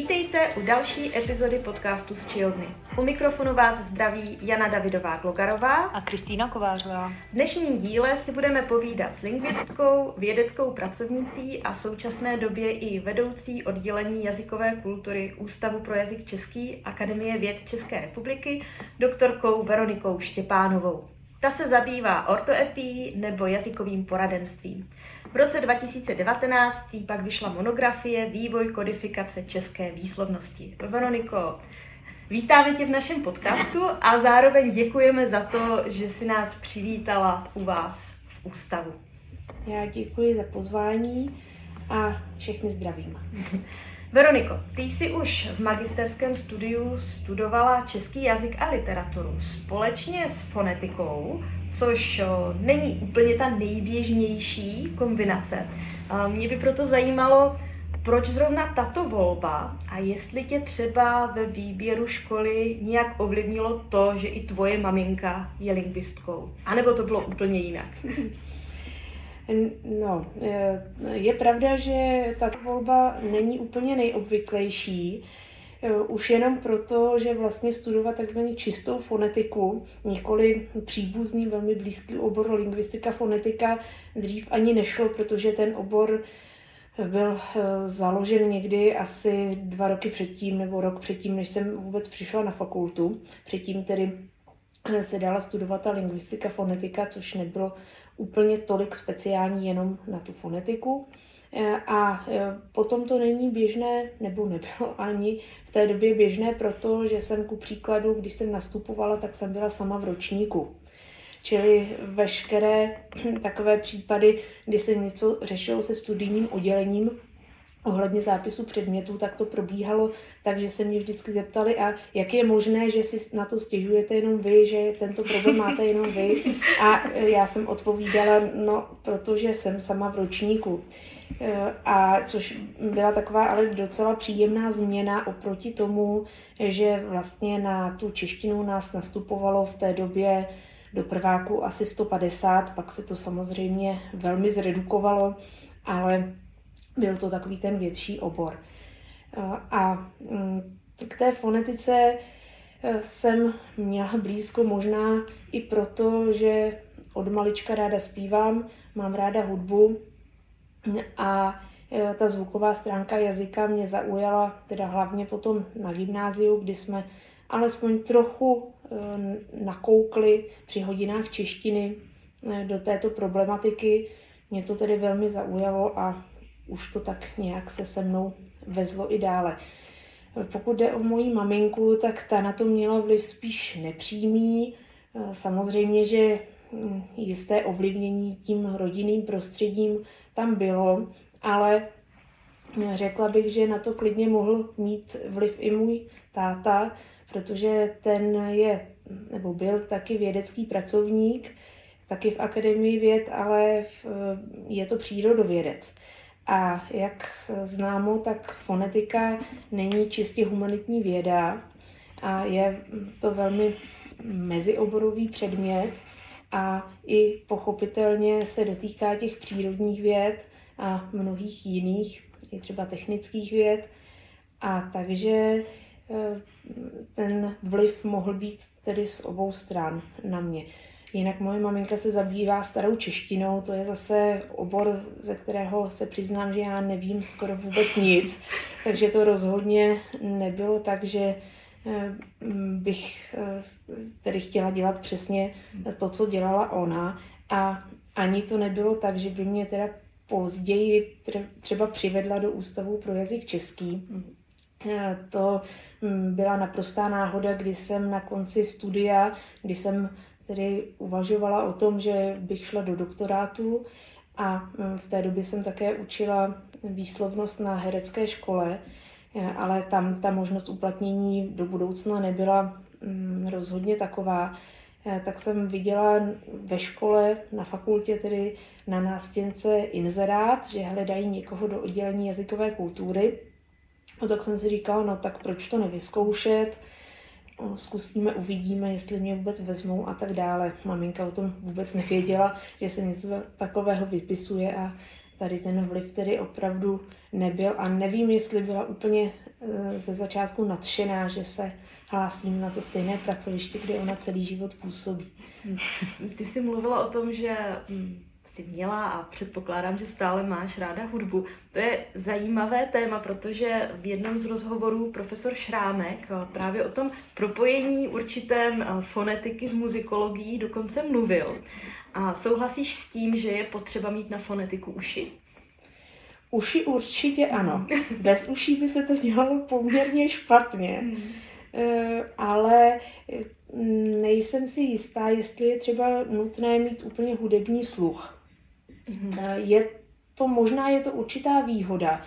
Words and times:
Vítejte 0.00 0.48
u 0.56 0.66
další 0.66 1.18
epizody 1.18 1.58
podcastu 1.58 2.14
z 2.14 2.26
Čijovny. 2.26 2.66
U 2.98 3.04
mikrofonu 3.04 3.54
vás 3.54 3.78
zdraví 3.78 4.38
Jana 4.42 4.68
Davidová 4.68 5.16
Glogarová 5.16 5.74
a 5.74 6.00
Kristýna 6.00 6.48
Kovářová. 6.48 7.08
V 7.08 7.32
dnešním 7.32 7.78
díle 7.78 8.16
si 8.16 8.32
budeme 8.32 8.62
povídat 8.62 9.16
s 9.16 9.22
lingvistkou, 9.22 10.14
vědeckou 10.18 10.70
pracovnicí 10.70 11.62
a 11.62 11.74
současné 11.74 12.36
době 12.36 12.72
i 12.72 13.00
vedoucí 13.00 13.64
oddělení 13.64 14.24
jazykové 14.24 14.76
kultury 14.82 15.34
Ústavu 15.38 15.80
pro 15.80 15.94
jazyk 15.94 16.24
český 16.24 16.82
Akademie 16.84 17.38
věd 17.38 17.68
České 17.68 18.00
republiky, 18.00 18.62
doktorkou 18.98 19.62
Veronikou 19.62 20.20
Štěpánovou. 20.20 21.04
Ta 21.40 21.50
se 21.50 21.68
zabývá 21.68 22.28
ortoepí 22.28 23.12
nebo 23.16 23.46
jazykovým 23.46 24.04
poradenstvím. 24.04 24.88
V 25.32 25.36
roce 25.36 25.60
2019 25.60 26.96
pak 27.06 27.22
vyšla 27.22 27.52
monografie 27.52 28.26
Vývoj 28.26 28.68
kodifikace 28.68 29.42
české 29.42 29.92
výslovnosti. 29.92 30.76
Veroniko, 30.88 31.58
vítáme 32.30 32.74
tě 32.74 32.86
v 32.86 32.90
našem 32.90 33.22
podcastu 33.22 33.82
a 34.00 34.18
zároveň 34.18 34.70
děkujeme 34.70 35.26
za 35.26 35.40
to, 35.40 35.84
že 35.86 36.08
si 36.08 36.26
nás 36.26 36.54
přivítala 36.54 37.48
u 37.54 37.64
vás 37.64 38.12
v 38.28 38.46
ústavu. 38.46 38.92
Já 39.66 39.86
děkuji 39.86 40.34
za 40.34 40.42
pozvání 40.52 41.42
a 41.90 42.22
všechny 42.38 42.70
zdravím. 42.70 43.18
Veroniko, 44.12 44.60
ty 44.76 44.82
jsi 44.82 45.10
už 45.10 45.48
v 45.54 45.60
magisterském 45.60 46.36
studiu 46.36 46.96
studovala 46.96 47.86
český 47.86 48.22
jazyk 48.22 48.56
a 48.58 48.70
literaturu 48.70 49.36
společně 49.40 50.28
s 50.28 50.42
fonetikou, 50.42 51.44
což 51.74 52.20
není 52.60 52.98
úplně 53.02 53.34
ta 53.34 53.48
nejběžnější 53.48 54.92
kombinace. 54.98 55.66
Mě 56.28 56.48
by 56.48 56.56
proto 56.56 56.86
zajímalo, 56.86 57.56
proč 58.02 58.26
zrovna 58.26 58.72
tato 58.76 59.08
volba 59.08 59.76
a 59.88 59.98
jestli 59.98 60.44
tě 60.44 60.60
třeba 60.60 61.26
ve 61.26 61.46
výběru 61.46 62.06
školy 62.06 62.78
nějak 62.80 63.20
ovlivnilo 63.20 63.78
to, 63.88 64.12
že 64.16 64.28
i 64.28 64.40
tvoje 64.46 64.78
maminka 64.78 65.50
je 65.60 65.72
lingvistkou? 65.72 66.50
A 66.66 66.74
nebo 66.74 66.92
to 66.92 67.02
bylo 67.02 67.20
úplně 67.26 67.60
jinak? 67.60 67.86
No, 70.00 70.26
je 71.12 71.34
pravda, 71.34 71.76
že 71.76 72.24
tato 72.38 72.58
volba 72.64 73.16
není 73.30 73.58
úplně 73.58 73.96
nejobvyklejší. 73.96 75.24
Už 76.08 76.30
jenom 76.30 76.58
proto, 76.58 77.18
že 77.18 77.34
vlastně 77.34 77.72
studovat 77.72 78.16
takzvaně 78.16 78.54
čistou 78.54 78.98
fonetiku, 78.98 79.86
nikoli 80.04 80.68
příbuzný, 80.84 81.46
velmi 81.46 81.74
blízký 81.74 82.18
obor 82.18 82.50
lingvistika, 82.50 83.10
fonetika, 83.10 83.78
dřív 84.16 84.48
ani 84.50 84.74
nešlo, 84.74 85.08
protože 85.08 85.52
ten 85.52 85.76
obor 85.76 86.22
byl 87.08 87.40
eh, 87.56 87.60
založen 87.88 88.48
někdy 88.48 88.96
asi 88.96 89.58
dva 89.62 89.88
roky 89.88 90.10
předtím, 90.10 90.58
nebo 90.58 90.80
rok 90.80 91.00
předtím, 91.00 91.36
než 91.36 91.48
jsem 91.48 91.76
vůbec 91.76 92.08
přišla 92.08 92.44
na 92.44 92.50
fakultu. 92.50 93.20
Předtím 93.46 93.84
tedy 93.84 94.12
eh, 94.84 95.02
se 95.02 95.18
dala 95.18 95.40
studovat 95.40 95.82
ta 95.82 95.90
lingvistika, 95.90 96.48
fonetika, 96.48 97.06
což 97.06 97.34
nebylo 97.34 97.72
úplně 98.16 98.58
tolik 98.58 98.96
speciální 98.96 99.66
jenom 99.66 99.98
na 100.06 100.20
tu 100.20 100.32
fonetiku. 100.32 101.06
E, 101.52 101.76
a 101.86 102.24
e, 102.28 102.58
potom 102.72 103.04
to 103.04 103.18
není 103.18 103.50
běžné, 103.50 104.10
nebo 104.20 104.46
nebylo 104.46 104.94
ani 105.00 105.40
v 105.64 105.70
té 105.70 105.86
době 105.86 106.14
běžné, 106.14 106.54
protože 106.54 107.20
jsem 107.20 107.44
ku 107.44 107.56
příkladu, 107.56 108.14
když 108.14 108.32
jsem 108.32 108.52
nastupovala, 108.52 109.16
tak 109.16 109.34
jsem 109.34 109.52
byla 109.52 109.70
sama 109.70 109.98
v 109.98 110.04
ročníku. 110.04 110.76
Čili 111.42 111.88
veškeré 112.00 112.96
takové 113.42 113.78
případy, 113.78 114.42
kdy 114.64 114.78
se 114.78 114.94
něco 114.94 115.38
řešilo 115.42 115.82
se 115.82 115.94
studijním 115.94 116.48
oddělením, 116.50 117.10
ohledně 117.84 118.20
zápisu 118.22 118.64
předmětů, 118.64 119.18
tak 119.18 119.36
to 119.36 119.44
probíhalo, 119.44 120.10
takže 120.44 120.70
se 120.70 120.84
mě 120.84 120.98
vždycky 120.98 121.32
zeptali, 121.32 121.76
a 121.76 121.94
jak 122.14 122.34
je 122.34 122.44
možné, 122.44 122.90
že 122.90 123.02
si 123.02 123.36
na 123.36 123.44
to 123.44 123.60
stěžujete 123.60 124.14
jenom 124.14 124.38
vy, 124.38 124.66
že 124.66 124.92
tento 124.98 125.22
problém 125.22 125.56
máte 125.56 125.84
jenom 125.84 126.12
vy. 126.12 126.42
A 126.82 127.08
já 127.10 127.46
jsem 127.46 127.68
odpovídala, 127.68 128.40
no, 128.54 128.88
protože 129.02 129.54
jsem 129.54 129.80
sama 129.80 130.10
v 130.10 130.16
ročníku. 130.16 130.84
A 131.84 132.20
což 132.26 132.56
byla 132.92 133.12
taková 133.12 133.44
ale 133.44 133.66
docela 133.66 134.14
příjemná 134.14 134.70
změna 134.70 135.26
oproti 135.26 135.72
tomu, 135.72 136.24
že 136.58 137.04
vlastně 137.08 137.58
na 137.58 137.96
tu 137.96 138.10
češtinu 138.10 138.62
nás 138.62 138.92
nastupovalo 138.92 139.66
v 139.66 139.74
té 139.74 139.92
době 139.92 140.46
do 140.94 141.02
prváku 141.02 141.64
asi 141.64 141.86
150, 141.86 142.74
pak 142.74 142.92
se 142.92 143.02
to 143.02 143.16
samozřejmě 143.16 144.00
velmi 144.14 144.52
zredukovalo, 144.52 145.34
ale 145.84 146.32
byl 146.96 147.16
to 147.16 147.30
takový 147.30 147.56
ten 147.56 147.78
větší 147.78 148.20
obor. 148.20 148.58
A 149.70 150.10
mm, 150.30 150.78
k 151.08 151.18
té 151.18 151.32
fonetice 151.32 151.92
e, 152.82 153.02
jsem 153.02 153.54
měla 153.76 154.12
blízko 154.22 154.64
možná 154.64 155.22
i 155.52 155.60
proto, 155.60 156.32
že 156.32 156.78
od 157.14 157.28
malička 157.28 157.74
ráda 157.74 157.98
zpívám, 157.98 158.68
mám 158.94 159.14
ráda 159.14 159.44
hudbu 159.44 159.98
a 161.16 161.60
e, 161.92 162.14
ta 162.14 162.28
zvuková 162.28 162.74
stránka 162.74 163.18
jazyka 163.18 163.66
mě 163.66 163.86
zaujala 163.86 164.62
teda 164.66 164.86
hlavně 164.86 165.26
potom 165.26 165.64
na 165.82 165.92
gymnáziu, 165.92 166.56
kdy 166.56 166.74
jsme 166.74 167.04
alespoň 167.50 167.98
trochu 167.98 168.72
e, 168.90 169.64
nakoukli 169.64 170.44
při 170.66 170.80
hodinách 170.80 171.30
češtiny 171.30 171.94
do 172.66 172.78
této 172.78 173.10
problematiky. 173.10 174.08
Mě 174.50 174.62
to 174.62 174.74
tedy 174.74 174.96
velmi 174.96 175.30
zaujalo 175.30 175.98
a 175.98 176.24
už 176.66 176.92
to 176.92 177.00
tak 177.00 177.26
nějak 177.38 177.70
se 177.70 177.84
se 177.84 178.02
mnou 178.02 178.32
vezlo 178.66 179.14
i 179.14 179.18
dále. 179.18 179.56
Pokud 180.52 180.76
jde 180.76 180.92
o 180.92 180.98
moji 180.98 181.34
maminku, 181.34 181.96
tak 181.96 182.26
ta 182.28 182.40
na 182.40 182.52
to 182.52 182.64
měla 182.64 183.00
vliv 183.00 183.24
spíš 183.24 183.78
nepřímý. 183.82 184.74
Samozřejmě, 185.32 186.04
že 186.04 186.38
hm, 186.72 187.02
jisté 187.16 187.64
ovlivnění 187.64 188.36
tím 188.36 188.74
rodinným 188.74 189.22
prostředím 189.22 189.98
tam 190.40 190.54
bylo, 190.54 191.08
ale 191.42 191.88
řekla 192.94 193.28
bych, 193.28 193.52
že 193.52 193.66
na 193.66 193.78
to 193.78 193.94
klidně 193.94 194.28
mohl 194.28 194.68
mít 194.78 195.16
vliv 195.28 195.56
i 195.58 195.70
můj 195.70 196.00
táta, 196.32 196.92
protože 197.32 197.96
ten 198.02 198.34
je, 198.34 198.88
nebo 199.30 199.54
byl 199.54 199.84
taky 199.84 200.18
vědecký 200.18 200.64
pracovník, 200.64 201.50
taky 202.08 202.30
v 202.30 202.40
Akademii 202.40 202.98
věd, 202.98 203.28
ale 203.32 203.82
v, 203.82 204.06
je 204.68 204.86
to 204.86 204.96
přírodovědec. 204.96 205.94
A 206.46 206.86
jak 206.90 207.28
známo, 207.64 208.18
tak 208.18 208.52
fonetika 208.52 209.38
není 209.72 210.10
čistě 210.10 210.46
humanitní 210.46 211.02
věda 211.02 211.62
a 212.22 212.44
je 212.44 212.80
to 213.20 213.30
velmi 213.30 213.74
mezioborový 214.24 215.28
předmět 215.28 215.90
a 216.52 216.90
i 217.06 217.42
pochopitelně 217.46 218.46
se 218.46 218.64
dotýká 218.64 219.14
těch 219.14 219.36
přírodních 219.36 220.02
věd 220.02 220.46
a 220.78 221.08
mnohých 221.12 221.66
jiných, 221.66 222.24
i 222.50 222.60
třeba 222.60 222.86
technických 222.86 223.52
věd. 223.52 223.88
A 224.60 224.90
takže 224.92 225.64
eh, 226.10 226.40
ten 227.14 227.56
vliv 227.62 228.04
mohl 228.04 228.34
být 228.34 228.60
tedy 228.84 229.06
z 229.06 229.20
obou 229.20 229.52
stran 229.52 230.02
na 230.24 230.40
mě. 230.40 230.64
Jinak 231.12 231.40
moje 231.40 231.60
maminka 231.60 231.96
se 231.96 232.10
zabývá 232.10 232.62
starou 232.62 232.96
češtinou, 232.96 233.60
to 233.60 233.72
je 233.72 233.84
zase 233.84 234.42
obor, 234.54 235.04
ze 235.20 235.34
kterého 235.34 235.90
se 235.90 236.06
přiznám, 236.06 236.52
že 236.52 236.60
já 236.60 236.80
nevím 236.80 237.22
skoro 237.22 237.56
vůbec 237.56 237.96
nic. 237.96 238.40
Takže 238.84 239.08
to 239.08 239.24
rozhodně 239.24 240.00
nebylo 240.20 240.80
tak, 240.80 241.04
že 241.04 241.34
bych 242.78 243.34
eh, 243.34 243.62
tedy 244.22 244.40
chtěla 244.40 244.70
dělat 244.70 245.00
přesně 245.00 245.54
to, 245.98 246.08
co 246.08 246.26
dělala 246.26 246.72
ona. 246.72 247.18
A 247.50 247.84
ani 248.16 248.42
to 248.42 248.58
nebylo 248.58 248.94
tak, 248.94 249.16
že 249.16 249.30
by 249.30 249.44
mě 249.44 249.66
teda 249.66 249.88
později 250.26 251.16
třeba 251.60 251.86
přivedla 251.86 252.38
do 252.38 252.50
Ústavu 252.50 252.98
pro 252.98 253.14
jazyk 253.14 253.44
český. 253.44 254.08
Eh, 254.90 255.18
to 255.30 255.60
hm, 256.02 256.34
byla 256.34 256.56
naprostá 256.56 257.08
náhoda, 257.08 257.52
kdy 257.54 257.74
jsem 257.74 258.10
na 258.10 258.20
konci 258.20 258.64
studia, 258.64 259.32
kdy 259.62 259.74
jsem 259.74 260.10
tedy 260.46 260.84
uvažovala 260.98 261.62
o 261.62 261.72
tom, 261.72 262.00
že 262.00 262.36
bych 262.40 262.66
šla 262.66 262.82
do 262.82 262.96
doktorátu 262.96 263.86
a 264.36 264.70
mm, 264.78 264.98
v 264.98 265.06
té 265.06 265.22
době 265.22 265.44
jsem 265.44 265.64
také 265.64 265.94
učila 265.94 266.62
výslovnost 266.84 267.60
na 267.60 267.74
herecké 267.74 268.26
škole, 268.26 268.78
eh, 268.86 268.99
ale 269.56 269.82
tam 269.82 270.14
ta 270.20 270.30
možnost 270.30 270.68
uplatnění 270.68 271.48
do 271.48 271.64
budoucna 271.64 272.20
nebyla 272.20 272.82
mm, 273.00 273.48
rozhodně 273.52 273.96
taková. 273.96 274.54
Tak 275.24 275.38
jsem 275.38 275.66
viděla 275.66 276.20
ve 276.64 276.78
škole, 276.78 277.36
na 277.52 277.64
fakultě 277.64 278.16
tedy 278.16 278.54
na 278.86 279.00
nástěnce 279.00 279.78
inzerát, 279.78 280.70
že 280.70 280.82
hledají 280.82 281.26
někoho 281.26 281.66
do 281.66 281.80
oddělení 281.80 282.26
jazykové 282.26 282.70
kultury. 282.70 283.38
No 284.22 284.28
tak 284.28 284.42
jsem 284.42 284.60
si 284.60 284.68
říkala, 284.68 285.02
no 285.02 285.16
tak 285.16 285.42
proč 285.42 285.68
to 285.68 285.78
nevyzkoušet, 285.78 286.80
zkusíme, 287.76 288.34
uvidíme, 288.34 288.92
jestli 288.92 289.20
mě 289.20 289.34
vůbec 289.34 289.60
vezmou 289.60 290.08
a 290.08 290.14
tak 290.14 290.32
dále. 290.32 290.72
Maminka 290.84 291.26
o 291.26 291.30
tom 291.30 291.54
vůbec 291.60 291.94
nevěděla, 291.94 292.56
že 292.80 292.88
se 292.88 293.02
něco 293.02 293.28
takového 293.56 294.06
vypisuje 294.06 294.76
a 294.76 294.92
tady 295.40 295.58
ten 295.58 295.86
vliv 295.86 296.12
tedy 296.12 296.38
opravdu 296.38 297.00
nebyl 297.32 297.74
a 297.78 297.88
nevím, 297.88 298.30
jestli 298.30 298.62
byla 298.62 298.86
úplně 298.86 299.32
eh, 299.60 299.98
ze 299.98 300.14
začátku 300.14 300.64
nadšená, 300.64 301.28
že 301.28 301.44
se 301.44 301.72
hlásím 302.10 302.60
na 302.60 302.70
to 302.70 302.82
stejné 302.82 303.18
pracoviště, 303.18 303.78
kde 303.78 303.94
ona 303.94 304.16
celý 304.16 304.44
život 304.44 304.74
působí. 304.74 305.32
Ty 306.36 306.46
jsi 306.46 306.60
mluvila 306.60 307.06
o 307.06 307.10
tom, 307.10 307.32
že 307.32 307.56
hm, 307.88 308.22
jsi 308.46 308.62
měla 308.62 309.08
a 309.08 309.22
předpokládám, 309.22 309.98
že 309.98 310.06
stále 310.06 310.42
máš 310.42 310.78
ráda 310.78 311.04
hudbu. 311.06 311.44
To 311.72 311.78
je 311.78 312.04
zajímavé 312.14 312.86
téma, 312.86 313.18
protože 313.18 313.90
v 313.94 314.06
jednom 314.06 314.38
z 314.38 314.44
rozhovorů 314.44 315.12
profesor 315.12 315.54
Šrámek 315.54 316.28
eh, 316.30 316.46
právě 316.52 316.84
o 316.84 316.90
tom 316.90 317.10
propojení 317.34 318.08
určitém 318.08 318.82
eh, 318.82 318.86
fonetiky 319.00 319.68
s 319.68 319.74
muzikologií 319.74 320.58
dokonce 320.58 321.02
mluvil. 321.02 321.62
A 322.14 322.34
souhlasíš 322.34 322.94
s 322.94 323.12
tím, 323.12 323.36
že 323.36 323.48
je 323.48 323.64
potřeba 323.64 324.10
mít 324.10 324.30
na 324.30 324.38
fonetiku 324.38 324.90
uši? 324.90 325.32
Uši 326.50 326.84
určitě 326.84 327.46
ano. 327.46 327.86
Bez 328.20 328.48
uší 328.48 328.76
by 328.76 328.88
se 328.88 329.02
to 329.02 329.16
dělalo 329.16 329.60
poměrně 329.68 330.28
špatně. 330.28 330.98
Hmm. 331.02 331.32
Eh, 331.74 332.24
ale 332.38 333.00
nejsem 334.20 334.68
si 334.68 334.80
jistá, 334.80 335.28
jestli 335.28 335.66
je 335.66 335.78
třeba 335.78 336.24
nutné 336.30 336.78
mít 336.78 337.02
úplně 337.04 337.34
hudební 337.34 337.84
sluch. 337.84 338.42
Mm-hmm. 339.10 339.54
Je 339.54 339.88
to 340.34 340.48
možná 340.48 340.88
je 340.88 341.00
to 341.00 341.12
určitá 341.12 341.60
výhoda. 341.60 342.24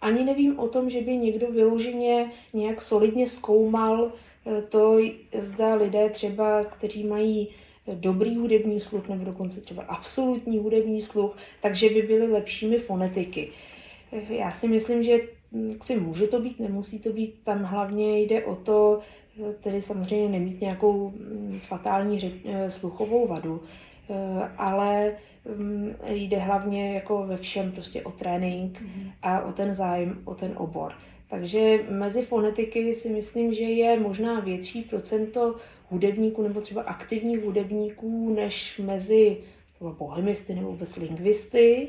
Ani 0.00 0.24
nevím 0.24 0.58
o 0.58 0.68
tom, 0.68 0.90
že 0.90 1.00
by 1.00 1.16
někdo 1.16 1.46
vyloženě 1.46 2.32
nějak 2.52 2.82
solidně 2.82 3.26
zkoumal 3.26 4.12
eh, 4.46 4.62
to, 4.62 4.98
zda 5.38 5.74
lidé 5.74 6.10
třeba, 6.10 6.64
kteří 6.64 7.04
mají 7.04 7.48
dobrý 7.94 8.36
hudební 8.36 8.80
sluch 8.80 9.08
nebo 9.08 9.24
dokonce 9.24 9.60
třeba 9.60 9.82
absolutní 9.82 10.58
hudební 10.58 11.02
sluch, 11.02 11.36
takže 11.62 11.88
by 11.88 12.02
byli 12.02 12.32
lepšími 12.32 12.78
fonetiky. 12.78 13.48
Eh, 14.12 14.34
já 14.34 14.50
si 14.50 14.68
myslím, 14.68 15.02
že 15.02 15.18
si 15.82 15.96
může 15.96 16.26
to 16.26 16.40
být, 16.40 16.60
nemusí 16.60 16.98
to 16.98 17.12
být, 17.12 17.34
tam 17.44 17.62
hlavně 17.62 18.20
jde 18.20 18.44
o 18.44 18.56
to, 18.56 19.00
tedy 19.60 19.82
samozřejmě 19.82 20.28
nemít 20.28 20.60
nějakou 20.60 21.08
hm, 21.08 21.60
fatální 21.68 22.20
řeč, 22.20 22.32
sluchovou 22.68 23.26
vadu, 23.26 23.62
ale 24.58 25.16
Mm, 25.56 25.94
jde 26.06 26.38
hlavně 26.38 26.94
jako 26.94 27.26
ve 27.26 27.36
všem 27.36 27.72
prostě 27.72 28.02
o 28.02 28.10
trénink 28.10 28.80
mm-hmm. 28.80 29.12
a 29.22 29.40
o 29.40 29.52
ten 29.52 29.74
zájem, 29.74 30.20
o 30.24 30.34
ten 30.34 30.52
obor. 30.56 30.92
Takže 31.30 31.78
mezi 31.90 32.22
fonetiky 32.22 32.94
si 32.94 33.08
myslím, 33.08 33.54
že 33.54 33.62
je 33.64 34.00
možná 34.00 34.40
větší 34.40 34.82
procento 34.82 35.56
hudebníků 35.90 36.42
nebo 36.42 36.60
třeba 36.60 36.82
aktivních 36.82 37.44
hudebníků 37.44 38.34
než 38.34 38.78
mezi 38.84 39.38
bohemisty 39.80 40.54
nebo 40.54 40.68
vůbec 40.68 40.96
lingvisty. 40.96 41.88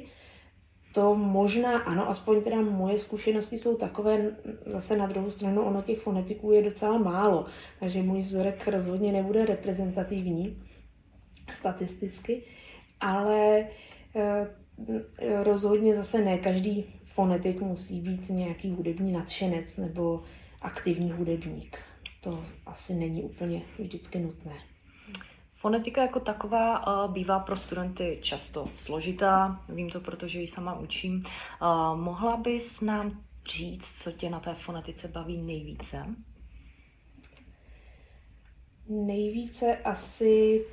To 0.93 1.15
možná 1.15 1.79
ano, 1.79 2.09
aspoň 2.09 2.41
teda 2.41 2.61
moje 2.61 2.99
zkušenosti 2.99 3.57
jsou 3.57 3.75
takové, 3.77 4.35
zase 4.65 4.97
na 4.97 5.05
druhou 5.05 5.29
stranu 5.29 5.61
ono 5.63 5.81
těch 5.81 5.99
fonetiků 5.99 6.51
je 6.51 6.63
docela 6.63 6.97
málo, 6.97 7.45
takže 7.79 8.03
můj 8.03 8.21
vzorek 8.21 8.67
rozhodně 8.67 9.11
nebude 9.11 9.45
reprezentativní 9.45 10.63
statisticky 11.51 12.43
ale 12.99 13.67
eh, 14.15 14.47
rozhodně 15.43 15.95
zase 15.95 16.21
ne 16.21 16.37
každý 16.37 16.85
fonetik 17.05 17.61
musí 17.61 18.01
být 18.01 18.29
nějaký 18.29 18.71
hudební 18.71 19.11
nadšenec 19.11 19.77
nebo 19.77 20.23
aktivní 20.61 21.11
hudebník. 21.11 21.79
To 22.25 22.45
asi 22.65 22.93
není 22.93 23.23
úplně 23.23 23.61
vždycky 23.79 24.19
nutné. 24.19 24.53
Fonetika 25.53 26.01
jako 26.01 26.19
taková 26.19 26.77
eh, 26.77 27.11
bývá 27.11 27.39
pro 27.39 27.57
studenty 27.57 28.19
často 28.21 28.69
složitá, 28.75 29.63
vím 29.69 29.89
to, 29.89 29.99
protože 29.99 30.39
ji 30.39 30.47
sama 30.47 30.79
učím. 30.79 31.23
Eh, 31.25 31.65
mohla 31.95 32.37
bys 32.37 32.81
nám 32.81 33.23
říct, 33.49 34.03
co 34.03 34.11
tě 34.11 34.29
na 34.29 34.39
té 34.39 34.53
fonetice 34.53 35.07
baví 35.07 35.41
nejvíce? 35.41 36.05
Nejvíce 38.89 39.77
asi 39.77 40.65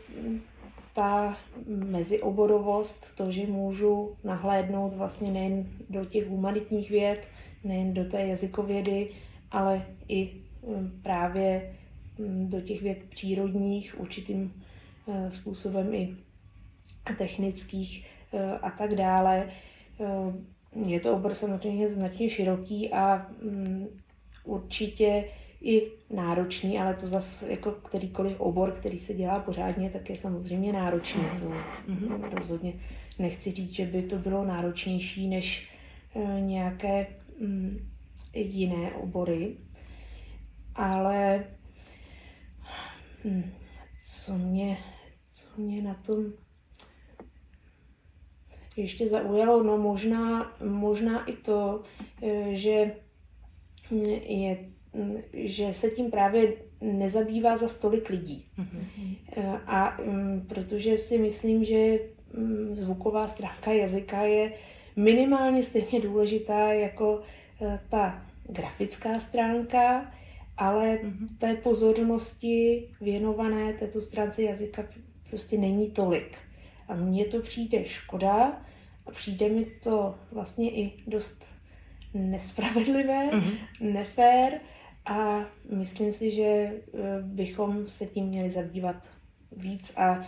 ta 0.94 1.36
mezioborovost, 1.66 3.16
to, 3.16 3.32
že 3.32 3.46
můžu 3.46 4.16
nahlédnout 4.24 4.94
vlastně 4.94 5.30
nejen 5.30 5.66
do 5.90 6.04
těch 6.04 6.28
humanitních 6.28 6.90
věd, 6.90 7.28
nejen 7.64 7.94
do 7.94 8.04
té 8.04 8.26
jazykovědy, 8.26 9.10
ale 9.50 9.86
i 10.08 10.41
právě 11.02 11.76
mm, 12.18 12.50
do 12.50 12.60
těch 12.60 12.82
věd 12.82 12.98
přírodních, 13.08 14.00
určitým 14.00 14.62
e, 15.08 15.30
způsobem 15.30 15.94
i 15.94 16.16
technických 17.18 18.06
e, 18.32 18.58
a 18.58 18.70
tak 18.70 18.94
dále. 18.94 19.46
E, 19.46 19.50
je 20.86 21.00
to 21.00 21.14
obor 21.14 21.34
samozřejmě 21.34 21.88
značně 21.88 22.30
široký 22.30 22.92
a 22.92 23.26
mm, 23.42 23.86
určitě 24.44 25.24
i 25.62 25.82
náročný, 26.10 26.78
ale 26.78 26.94
to 26.94 27.06
zase 27.06 27.50
jako 27.50 27.70
kterýkoliv 27.70 28.40
obor, 28.40 28.72
který 28.72 28.98
se 28.98 29.14
dělá 29.14 29.40
pořádně, 29.40 29.90
tak 29.90 30.10
je 30.10 30.16
samozřejmě 30.16 30.72
náročný. 30.72 31.22
To 31.38 31.44
mm-hmm. 31.44 32.30
rozhodně 32.30 32.72
nechci 33.18 33.52
říct, 33.52 33.72
že 33.72 33.86
by 33.86 34.02
to 34.02 34.16
bylo 34.16 34.44
náročnější 34.44 35.28
než 35.28 35.68
nějaké 36.40 37.06
mm, 37.40 37.78
jiné 38.34 38.92
obory, 38.92 39.56
ale 40.74 41.44
hm, 43.24 43.52
co 44.04 44.38
mě, 44.38 44.78
co 45.30 45.60
mě 45.60 45.82
na 45.82 45.94
tom 45.94 46.24
ještě 48.76 49.08
zaujalo, 49.08 49.62
no 49.62 49.78
možná, 49.78 50.52
možná 50.64 51.24
i 51.24 51.32
to, 51.32 51.82
e, 52.22 52.54
že 52.54 52.94
je 54.26 54.72
že 55.32 55.72
se 55.72 55.90
tím 55.90 56.10
právě 56.10 56.54
nezabývá 56.80 57.56
za 57.56 57.68
stolik 57.68 58.08
lidí. 58.08 58.46
Mm-hmm. 58.58 59.60
A 59.66 59.98
um, 59.98 60.46
protože 60.48 60.98
si 60.98 61.18
myslím, 61.18 61.64
že 61.64 61.98
zvuková 62.72 63.28
stránka 63.28 63.72
jazyka 63.72 64.22
je 64.22 64.52
minimálně 64.96 65.62
stejně 65.62 66.00
důležitá 66.00 66.72
jako 66.72 67.22
uh, 67.60 67.74
ta 67.90 68.26
grafická 68.48 69.20
stránka, 69.20 70.12
ale 70.62 70.96
mm-hmm. 70.96 71.28
té 71.38 71.54
pozornosti 71.54 72.88
věnované 73.00 73.74
této 73.74 74.00
stránce 74.00 74.42
jazyka 74.42 74.84
prostě 75.30 75.58
není 75.58 75.90
tolik. 75.90 76.36
A 76.88 76.94
mně 76.94 77.24
to 77.24 77.40
přijde 77.40 77.84
škoda 77.84 78.62
a 79.06 79.10
přijde 79.10 79.48
mi 79.48 79.64
to 79.64 80.14
vlastně 80.32 80.70
i 80.70 80.92
dost 81.06 81.44
nespravedlivé, 82.14 83.30
mm-hmm. 83.30 83.58
nefér 83.80 84.60
a 85.04 85.46
myslím 85.70 86.12
si, 86.12 86.30
že 86.30 86.44
eh, 86.44 86.80
bychom 87.22 87.88
se 87.88 88.06
tím 88.06 88.24
měli 88.24 88.50
zabývat 88.50 89.10
víc 89.56 89.92
a 89.96 90.26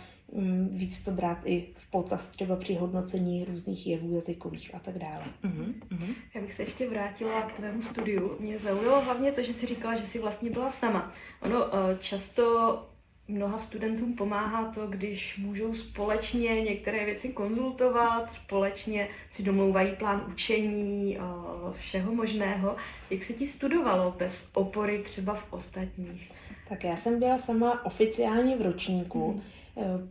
víc 0.71 0.99
to 0.99 1.11
brát 1.11 1.37
i 1.45 1.67
v 1.75 1.91
potaz 1.91 2.27
třeba 2.27 2.55
při 2.55 2.73
hodnocení 2.73 3.45
různých 3.45 3.87
jevů 3.87 4.15
jazykových 4.15 4.75
a 4.75 4.79
tak 4.79 4.97
dále. 4.97 5.23
Mm-hmm. 5.43 6.15
Já 6.33 6.41
bych 6.41 6.53
se 6.53 6.63
ještě 6.63 6.89
vrátila 6.89 7.41
k 7.41 7.53
tvému 7.53 7.81
studiu. 7.81 8.37
Mě 8.39 8.57
zaujalo 8.57 9.01
hlavně 9.01 9.31
to, 9.31 9.43
že 9.43 9.53
jsi 9.53 9.65
říkala, 9.65 9.95
že 9.95 10.05
jsi 10.05 10.19
vlastně 10.19 10.49
byla 10.49 10.69
sama. 10.69 11.11
Ono 11.41 11.75
eh, 11.75 11.97
často 11.99 12.85
mnoha 13.27 13.57
studentům 13.57 14.13
pomáhá 14.13 14.71
to, 14.71 14.87
když 14.87 15.37
můžou 15.37 15.73
společně 15.73 16.61
některé 16.61 17.05
věci 17.05 17.29
konzultovat, 17.29 18.31
společně 18.31 19.07
si 19.29 19.43
domlouvají 19.43 19.95
plán 19.95 20.25
učení, 20.31 21.17
všeho 21.71 22.15
možného. 22.15 22.75
Jak 23.09 23.23
se 23.23 23.33
ti 23.33 23.47
studovalo 23.47 24.15
bez 24.17 24.47
opory 24.53 25.01
třeba 25.03 25.33
v 25.33 25.53
ostatních? 25.53 26.31
Tak 26.69 26.83
já 26.83 26.97
jsem 26.97 27.19
byla 27.19 27.37
sama 27.37 27.85
oficiálně 27.85 28.57
v 28.57 28.61
ročníku. 28.61 29.31
Hmm. 29.31 29.41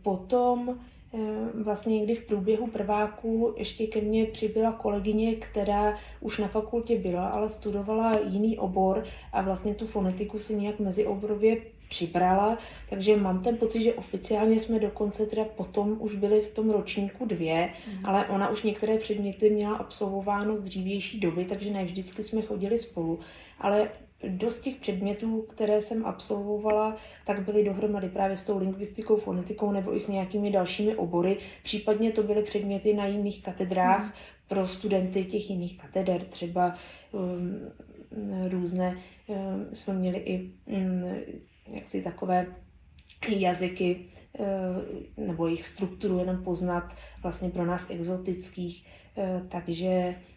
Potom 0.01 0.69
e, 0.69 1.17
vlastně 1.63 1.99
někdy 1.99 2.15
v 2.15 2.27
průběhu 2.27 2.67
prváku 2.67 3.53
ještě 3.57 3.87
ke 3.87 4.01
mně 4.01 4.25
přibyla 4.25 4.71
kolegyně, 4.71 5.35
která 5.35 5.97
už 6.21 6.37
na 6.37 6.47
fakultě 6.47 6.97
byla, 6.97 7.27
ale 7.27 7.49
studovala 7.49 8.11
jiný 8.29 8.57
obor 8.57 9.03
a 9.33 9.41
vlastně 9.41 9.75
tu 9.75 9.87
fonetiku 9.87 10.39
si 10.39 10.55
nějak 10.55 10.79
mezioborově 10.79 11.57
přibrala, 11.89 12.57
takže 12.89 13.17
mám 13.17 13.43
ten 13.43 13.57
pocit, 13.57 13.83
že 13.83 13.93
oficiálně 13.93 14.59
jsme 14.59 14.79
dokonce 14.79 15.25
teda 15.25 15.45
potom 15.45 15.97
už 15.99 16.15
byli 16.15 16.41
v 16.41 16.51
tom 16.51 16.69
ročníku 16.69 17.25
dvě, 17.25 17.69
mm. 17.87 18.05
ale 18.05 18.25
ona 18.25 18.49
už 18.49 18.63
některé 18.63 18.97
předměty 18.97 19.49
měla 19.49 19.75
absolvováno 19.75 20.55
z 20.55 20.61
dřívější 20.61 21.19
doby, 21.19 21.45
takže 21.45 21.71
ne 21.71 21.85
vždycky 21.85 22.23
jsme 22.23 22.41
chodili 22.41 22.77
spolu, 22.77 23.19
ale 23.59 23.89
dost 24.23 24.59
těch 24.59 24.75
předmětů, 24.75 25.41
které 25.41 25.81
jsem 25.81 26.05
absolvovala, 26.05 26.97
tak 27.25 27.41
byly 27.45 27.63
dohromady 27.63 28.09
právě 28.09 28.37
s 28.37 28.43
tou 28.43 28.57
lingvistikou, 28.57 29.17
fonetikou 29.17 29.71
nebo 29.71 29.95
i 29.95 29.99
s 29.99 30.07
nějakými 30.07 30.51
dalšími 30.51 30.95
obory. 30.95 31.37
Případně 31.63 32.11
to 32.11 32.23
byly 32.23 32.43
předměty 32.43 32.93
na 32.93 33.05
jiných 33.05 33.43
katedrách 33.43 34.05
mm. 34.05 34.11
pro 34.47 34.67
studenty 34.67 35.25
těch 35.25 35.49
jiných 35.49 35.77
kateder, 35.77 36.21
třeba 36.21 36.75
um, 37.11 37.59
různé, 38.49 38.97
um, 39.27 39.65
jsme 39.73 39.93
měli 39.93 40.17
i 40.17 40.51
um, 40.65 41.03
jaksi 41.67 42.01
takové 42.01 42.45
jazyky 43.29 44.05
eh, 44.39 44.45
nebo 45.17 45.47
jejich 45.47 45.65
strukturu 45.65 46.19
jenom 46.19 46.43
poznat 46.43 46.95
vlastně 47.23 47.49
pro 47.49 47.65
nás 47.65 47.89
exotických 47.89 48.85
takže 49.49 50.15
mm, 50.17 50.34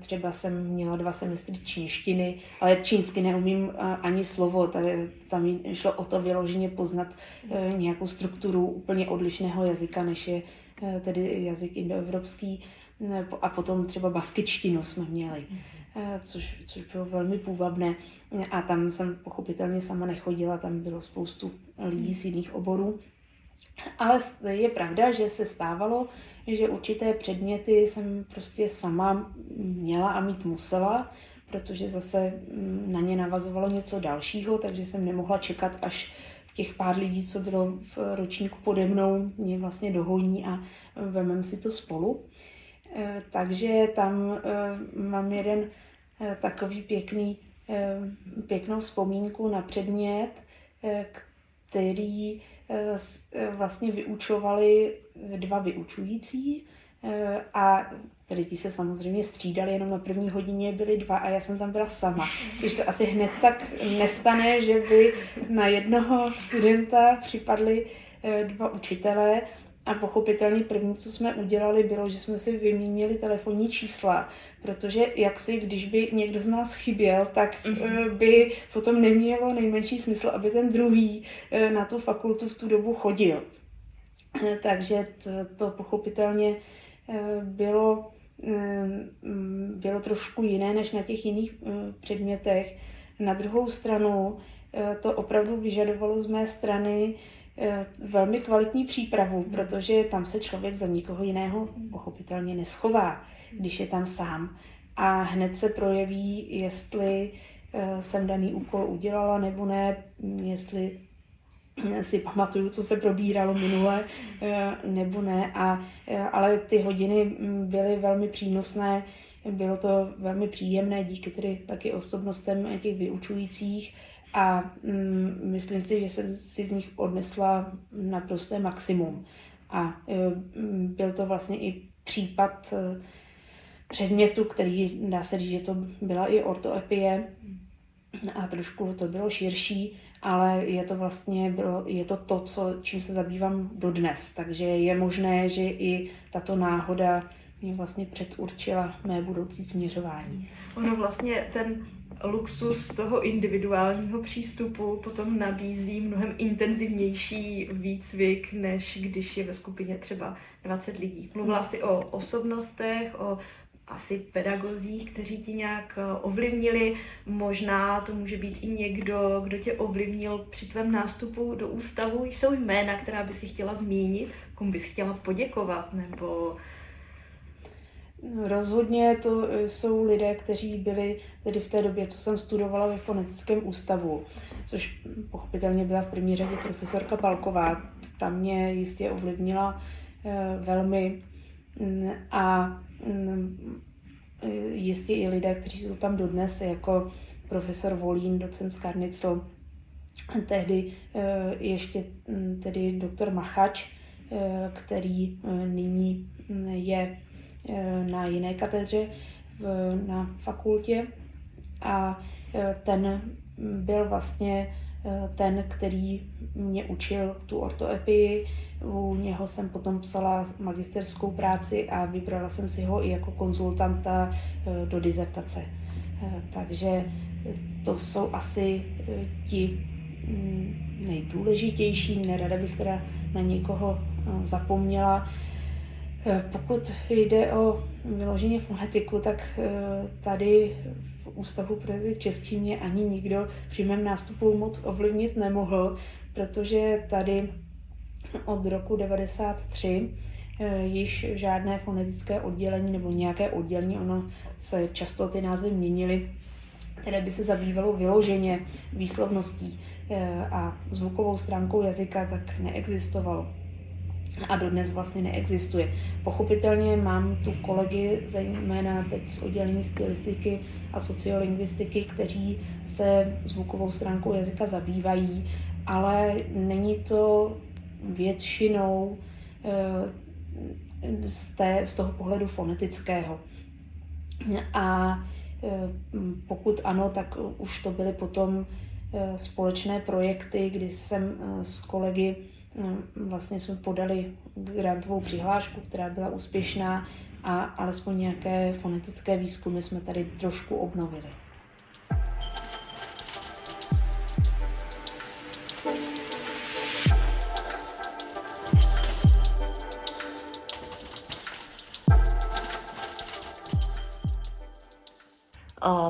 třeba 0.00 0.32
jsem 0.32 0.66
měla 0.66 0.96
dva 0.96 1.12
semestry 1.12 1.56
čínštiny, 1.64 2.34
ale 2.60 2.76
čínsky 2.82 3.20
neumím 3.20 3.72
ani 3.78 4.24
slovo, 4.24 4.66
tady, 4.66 5.10
tam 5.28 5.58
šlo 5.72 5.92
o 5.92 6.04
to 6.04 6.22
vyloženě 6.22 6.68
poznat 6.68 7.06
nějakou 7.76 8.06
strukturu 8.06 8.66
úplně 8.66 9.08
odlišného 9.08 9.64
jazyka, 9.64 10.02
než 10.02 10.28
je 10.28 10.42
tedy 11.00 11.44
jazyk 11.44 11.76
indoevropský 11.76 12.60
a 13.42 13.48
potom 13.48 13.86
třeba 13.86 14.10
baskičtinu 14.10 14.84
jsme 14.84 15.04
měli. 15.04 15.44
Eh, 15.96 16.20
což, 16.22 16.56
což 16.66 16.82
bylo 16.92 17.04
velmi 17.04 17.38
půvabné. 17.38 17.94
A 18.50 18.62
tam 18.62 18.90
jsem 18.90 19.16
pochopitelně 19.16 19.80
sama 19.80 20.06
nechodila, 20.06 20.58
tam 20.58 20.80
bylo 20.80 21.02
spoustu 21.02 21.52
lidí 21.78 22.14
z 22.14 22.24
jiných 22.24 22.54
oborů. 22.54 22.98
Ale 23.98 24.18
je 24.48 24.68
pravda, 24.68 25.12
že 25.12 25.28
se 25.28 25.46
stávalo, 25.46 26.08
že 26.46 26.68
určité 26.68 27.12
předměty 27.12 27.72
jsem 27.72 28.24
prostě 28.34 28.68
sama 28.68 29.32
měla 29.56 30.12
a 30.12 30.20
mít 30.20 30.44
musela, 30.44 31.12
protože 31.50 31.90
zase 31.90 32.32
mm, 32.52 32.84
na 32.86 33.00
ně 33.00 33.16
navazovalo 33.16 33.68
něco 33.68 34.00
dalšího, 34.00 34.58
takže 34.58 34.86
jsem 34.86 35.04
nemohla 35.04 35.38
čekat, 35.38 35.78
až 35.82 36.12
těch 36.56 36.74
pár 36.74 36.98
lidí, 36.98 37.26
co 37.26 37.40
bylo 37.40 37.72
v 37.96 37.98
ročníku 38.14 38.58
pode 38.64 38.86
mnou, 38.86 39.30
mě 39.36 39.58
vlastně 39.58 39.92
dohoní 39.92 40.46
a 40.46 40.58
vemem 40.96 41.42
si 41.42 41.56
to 41.56 41.70
spolu. 41.70 42.24
Eh, 42.96 43.22
takže 43.30 43.88
tam 43.94 44.38
eh, 44.44 44.98
mám 44.98 45.32
jeden 45.32 45.70
Eh, 46.20 46.36
takový 46.40 46.82
pěkný, 46.82 47.38
pěknou 48.46 48.80
vzpomínku 48.80 49.48
na 49.48 49.62
předmět, 49.62 50.30
který 51.70 52.42
vlastně 53.50 53.92
vyučovali 53.92 54.94
dva 55.36 55.58
vyučující 55.58 56.64
a 57.54 57.90
tady 58.26 58.44
ti 58.44 58.56
se 58.56 58.70
samozřejmě 58.70 59.24
střídali, 59.24 59.72
jenom 59.72 59.90
na 59.90 59.98
první 59.98 60.30
hodině 60.30 60.72
byli 60.72 60.96
dva 60.96 61.16
a 61.16 61.28
já 61.28 61.40
jsem 61.40 61.58
tam 61.58 61.72
byla 61.72 61.86
sama, 61.86 62.28
což 62.60 62.72
se 62.72 62.84
asi 62.84 63.04
hned 63.04 63.30
tak 63.40 63.72
nestane, 63.98 64.64
že 64.64 64.80
by 64.88 65.14
na 65.48 65.66
jednoho 65.66 66.32
studenta 66.32 67.16
připadli 67.20 67.86
dva 68.46 68.72
učitelé 68.72 69.40
a 69.86 69.94
pochopitelně 69.94 70.64
první, 70.64 70.94
co 70.94 71.12
jsme 71.12 71.34
udělali, 71.34 71.82
bylo, 71.82 72.08
že 72.08 72.20
jsme 72.20 72.38
si 72.38 72.56
vyměnili 72.56 73.14
telefonní 73.14 73.68
čísla, 73.68 74.28
protože 74.62 75.06
jak 75.16 75.40
si, 75.40 75.60
když 75.60 75.84
by 75.84 76.08
někdo 76.12 76.40
z 76.40 76.46
nás 76.46 76.74
chyběl, 76.74 77.28
tak 77.34 77.64
mm-hmm. 77.64 78.10
by 78.10 78.52
potom 78.72 79.00
nemělo 79.00 79.54
nejmenší 79.54 79.98
smysl, 79.98 80.28
aby 80.28 80.50
ten 80.50 80.72
druhý 80.72 81.24
eh, 81.50 81.70
na 81.70 81.84
tu 81.84 81.98
fakultu 81.98 82.48
v 82.48 82.54
tu 82.54 82.68
dobu 82.68 82.94
chodil. 82.94 83.42
Eh, 84.46 84.58
takže 84.62 85.04
to, 85.24 85.30
to 85.56 85.70
pochopitelně 85.70 86.56
bylo, 87.42 88.10
bylo 89.74 90.00
trošku 90.00 90.42
jiné 90.42 90.74
než 90.74 90.92
na 90.92 91.02
těch 91.02 91.26
jiných 91.26 91.54
předmětech. 92.00 92.76
Na 93.20 93.34
druhou 93.34 93.70
stranu 93.70 94.38
to 95.02 95.12
opravdu 95.12 95.56
vyžadovalo 95.56 96.22
z 96.22 96.26
mé 96.26 96.46
strany 96.46 97.14
velmi 97.98 98.40
kvalitní 98.40 98.84
přípravu, 98.84 99.42
protože 99.42 100.04
tam 100.04 100.26
se 100.26 100.40
člověk 100.40 100.76
za 100.76 100.86
nikoho 100.86 101.24
jiného 101.24 101.68
pochopitelně 101.90 102.54
neschová, 102.54 103.24
když 103.52 103.80
je 103.80 103.86
tam 103.86 104.06
sám. 104.06 104.56
A 104.96 105.22
hned 105.22 105.56
se 105.56 105.68
projeví, 105.68 106.46
jestli 106.58 107.30
eh, 107.72 108.02
jsem 108.02 108.26
daný 108.26 108.54
úkol 108.54 108.84
udělala 108.84 109.38
nebo 109.38 109.66
ne, 109.66 109.96
jestli 110.42 111.00
eh, 111.92 112.04
si 112.04 112.18
pamatuju, 112.18 112.70
co 112.70 112.82
se 112.82 112.96
probíralo 112.96 113.54
minule, 113.54 114.04
nebo 114.84 115.22
ne. 115.22 115.52
A, 115.54 115.84
ale 116.32 116.58
ty 116.58 116.78
hodiny 116.78 117.24
mm, 117.24 117.66
byly 117.66 117.96
velmi 117.96 118.28
přínosné, 118.28 119.04
bylo 119.50 119.76
to 119.76 120.14
velmi 120.18 120.48
příjemné 120.48 121.04
díky 121.04 121.30
tedy 121.30 121.58
taky 121.66 121.92
osobnostem 121.92 122.78
těch 122.78 122.96
vyučujících 122.96 123.94
a 124.34 124.70
mm, 124.82 125.40
myslím 125.42 125.80
si, 125.80 126.00
že 126.00 126.08
jsem 126.08 126.34
si 126.34 126.64
z 126.64 126.70
nich 126.70 126.90
odnesla 126.96 127.72
naprosté 127.92 128.58
maximum. 128.58 129.24
A 129.70 130.00
e, 130.08 130.14
byl 130.96 131.12
to 131.12 131.26
vlastně 131.26 131.56
i 131.56 131.82
případ 132.04 132.74
e, 132.76 133.02
předmětu, 133.88 134.44
který 134.44 135.00
dá 135.08 135.22
se 135.22 135.38
říct, 135.38 135.50
že 135.50 135.60
to 135.60 135.76
byla 136.02 136.26
i 136.26 136.42
ortoepie 136.42 137.28
a 138.34 138.46
trošku 138.46 138.94
to 138.98 139.08
bylo 139.08 139.30
širší, 139.30 139.96
ale 140.22 140.64
je 140.64 140.84
to 140.84 140.96
vlastně 140.96 141.50
bylo, 141.50 141.84
je 141.86 142.04
to 142.04 142.16
to, 142.16 142.40
co, 142.40 142.74
čím 142.82 143.02
se 143.02 143.14
zabývám 143.14 143.70
dodnes. 143.74 144.30
Takže 144.30 144.64
je 144.64 144.98
možné, 144.98 145.48
že 145.48 145.62
i 145.62 146.10
tato 146.32 146.56
náhoda 146.56 147.30
mě 147.62 147.74
vlastně 147.74 148.06
předurčila 148.06 148.94
mé 149.06 149.22
budoucí 149.22 149.64
směřování. 149.64 150.48
Ono 150.76 150.96
vlastně 150.96 151.46
ten 151.52 151.86
luxus 152.26 152.88
toho 152.88 153.22
individuálního 153.22 154.22
přístupu 154.22 155.00
potom 155.04 155.38
nabízí 155.38 156.00
mnohem 156.00 156.34
intenzivnější 156.38 157.68
výcvik, 157.72 158.52
než 158.52 158.98
když 159.02 159.36
je 159.36 159.44
ve 159.44 159.54
skupině 159.54 159.98
třeba 159.98 160.36
20 160.64 160.98
lidí. 160.98 161.30
Mluvila 161.34 161.62
si 161.62 161.82
o 161.82 162.00
osobnostech, 162.00 163.20
o 163.20 163.38
asi 163.88 164.18
pedagozích, 164.18 165.12
kteří 165.12 165.38
ti 165.38 165.52
nějak 165.52 165.98
eh, 165.98 166.20
ovlivnili. 166.22 166.94
Možná 167.26 168.00
to 168.00 168.14
může 168.14 168.36
být 168.36 168.58
i 168.62 168.66
někdo, 168.66 169.40
kdo 169.44 169.58
tě 169.58 169.72
ovlivnil 169.72 170.46
při 170.50 170.66
tvém 170.66 170.92
nástupu 170.92 171.54
do 171.54 171.68
ústavu. 171.68 172.24
Jsou 172.24 172.52
jména, 172.52 172.98
která 172.98 173.22
by 173.22 173.34
si 173.34 173.48
chtěla 173.48 173.74
zmínit, 173.74 174.28
komu 174.54 174.72
bys 174.72 174.84
chtěla 174.84 175.14
poděkovat, 175.14 175.94
nebo 175.94 176.56
Rozhodně 178.32 179.16
to 179.22 179.48
e, 179.50 179.68
jsou 179.68 180.04
lidé, 180.04 180.34
kteří 180.34 180.76
byli 180.76 181.20
tedy 181.44 181.60
v 181.60 181.68
té 181.68 181.82
době, 181.82 182.06
co 182.06 182.18
jsem 182.18 182.38
studovala 182.38 182.86
ve 182.86 182.96
fonetickém 182.96 183.68
ústavu, 183.68 184.22
což 184.66 185.02
pochopitelně 185.30 185.84
byla 185.84 186.02
v 186.02 186.10
první 186.10 186.36
řadě 186.36 186.56
profesorka 186.56 187.16
Palková. 187.16 187.82
Ta 188.18 188.28
mě 188.28 188.72
jistě 188.72 189.10
ovlivnila 189.10 189.82
e, 190.24 190.56
velmi 190.60 191.22
a 192.30 192.76
e, 194.42 194.48
jistě 194.74 195.14
i 195.14 195.28
lidé, 195.28 195.54
kteří 195.54 195.78
jsou 195.78 195.94
tam 195.94 196.16
dodnes, 196.16 196.60
jako 196.60 197.12
profesor 197.48 197.94
Volín, 197.94 198.38
docent 198.38 198.70
Skarnicl, 198.70 199.44
tehdy 200.46 200.92
ještě 201.58 202.04
tedy 202.62 202.92
doktor 202.92 203.30
Machač, 203.30 203.86
který 204.74 205.38
nyní 205.66 206.30
je 206.72 207.16
na 208.10 208.26
jiné 208.26 208.54
katedře 208.54 209.06
na 210.06 210.30
fakultě 210.38 211.06
a 211.82 212.20
eh, 212.54 212.76
ten 212.82 213.20
byl 213.58 214.08
vlastně 214.08 214.74
eh, 215.04 215.28
ten, 215.36 215.64
který 215.68 216.20
mě 216.54 216.84
učil 216.84 217.36
tu 217.46 217.58
ortoepii. 217.58 218.46
U 218.84 219.14
něho 219.14 219.46
jsem 219.46 219.68
potom 219.68 220.00
psala 220.00 220.44
magisterskou 220.58 221.30
práci 221.30 221.90
a 221.90 222.04
vybrala 222.04 222.48
jsem 222.48 222.68
si 222.68 222.84
ho 222.84 223.06
i 223.06 223.10
jako 223.10 223.30
konzultanta 223.30 224.36
do 224.84 225.00
dizertace. 225.00 225.64
Takže 226.52 227.04
to 227.84 227.98
jsou 227.98 228.34
asi 228.34 228.82
ti 229.46 229.86
mm, 230.28 230.74
nejdůležitější, 231.08 232.26
nerada 232.26 232.56
bych 232.56 232.76
teda 232.76 233.02
na 233.34 233.40
někoho 233.40 233.98
zapomněla. 234.42 235.28
Eh, 236.26 236.44
pokud 236.52 236.92
jde 237.10 237.52
o 237.52 237.84
vyloženě 238.04 238.60
fonetiku, 238.60 239.18
tak 239.18 239.58
eh, 239.58 240.08
tady 240.20 240.76
v 241.22 241.28
Ústavu 241.34 241.76
pro 241.76 241.92
jazyk 241.92 242.18
český 242.18 242.56
mě 242.56 242.78
ani 242.78 243.04
nikdo 243.04 243.48
při 243.70 243.84
mém 243.84 244.04
nástupu 244.04 244.58
moc 244.58 244.80
ovlivnit 244.84 245.36
nemohl, 245.36 245.96
protože 246.34 247.02
tady 247.10 247.48
od 248.44 248.66
roku 248.66 248.96
93 248.96 250.10
eh, 250.60 250.86
již 250.86 251.26
žádné 251.34 251.78
fonetické 251.78 252.40
oddělení 252.40 252.92
nebo 252.92 253.10
nějaké 253.10 253.50
oddělení, 253.50 253.98
ono 253.98 254.24
se 254.58 254.88
často 254.92 255.28
ty 255.28 255.42
názvy 255.42 255.70
měnily, 255.70 256.30
které 256.94 257.20
by 257.20 257.30
se 257.30 257.44
zabývalo 257.44 257.92
vyloženě 257.92 258.60
výslovností 258.92 259.80
a 260.50 260.76
zvukovou 260.90 261.38
stránkou 261.38 261.82
jazyka, 261.82 262.26
tak 262.26 262.58
neexistovalo 262.58 263.46
a 264.48 264.56
dodnes 264.56 264.92
vlastně 264.92 265.22
neexistuje. 265.22 265.92
Pochopitelně 266.24 266.96
mám 266.96 267.36
tu 267.36 267.52
kolegy, 267.52 268.22
zejména 268.26 269.04
teď 269.10 269.30
z 269.30 269.42
oddělení 269.42 269.84
stylistiky 269.84 270.60
a 270.92 271.00
sociolingvistiky, 271.00 272.04
kteří 272.04 272.58
se 272.86 273.36
zvukovou 273.44 273.90
stránkou 273.90 274.34
jazyka 274.34 274.66
zabývají, 274.66 275.50
ale 275.86 276.34
není 276.54 276.98
to 276.98 277.56
většinou 278.02 279.18
eh, 279.64 281.28
z, 281.28 281.46
té, 281.46 281.82
z 281.84 281.94
toho 281.94 282.12
pohledu 282.12 282.46
fonetického. 282.46 283.40
A 284.72 285.18
eh, 285.62 285.68
pokud 286.46 286.80
ano, 286.84 287.10
tak 287.14 287.38
už 287.58 287.82
to 287.82 287.90
byly 287.90 288.12
potom 288.12 288.66
eh, 289.12 289.38
společné 289.38 290.00
projekty, 290.00 290.70
kdy 290.70 290.90
jsem 290.90 291.34
s 291.62 291.80
kolegy 291.80 292.36
vlastně 293.16 293.60
jsme 293.60 293.76
podali 293.76 294.32
grantovou 294.56 295.20
přihlášku, 295.20 295.80
která 295.80 296.10
byla 296.10 296.28
úspěšná 296.28 297.08
a 297.44 297.62
alespoň 297.62 298.18
nějaké 298.18 298.72
fonetické 298.72 299.36
výzkumy 299.36 299.82
jsme 299.82 300.00
tady 300.00 300.24
trošku 300.24 300.76
obnovili. 300.76 301.43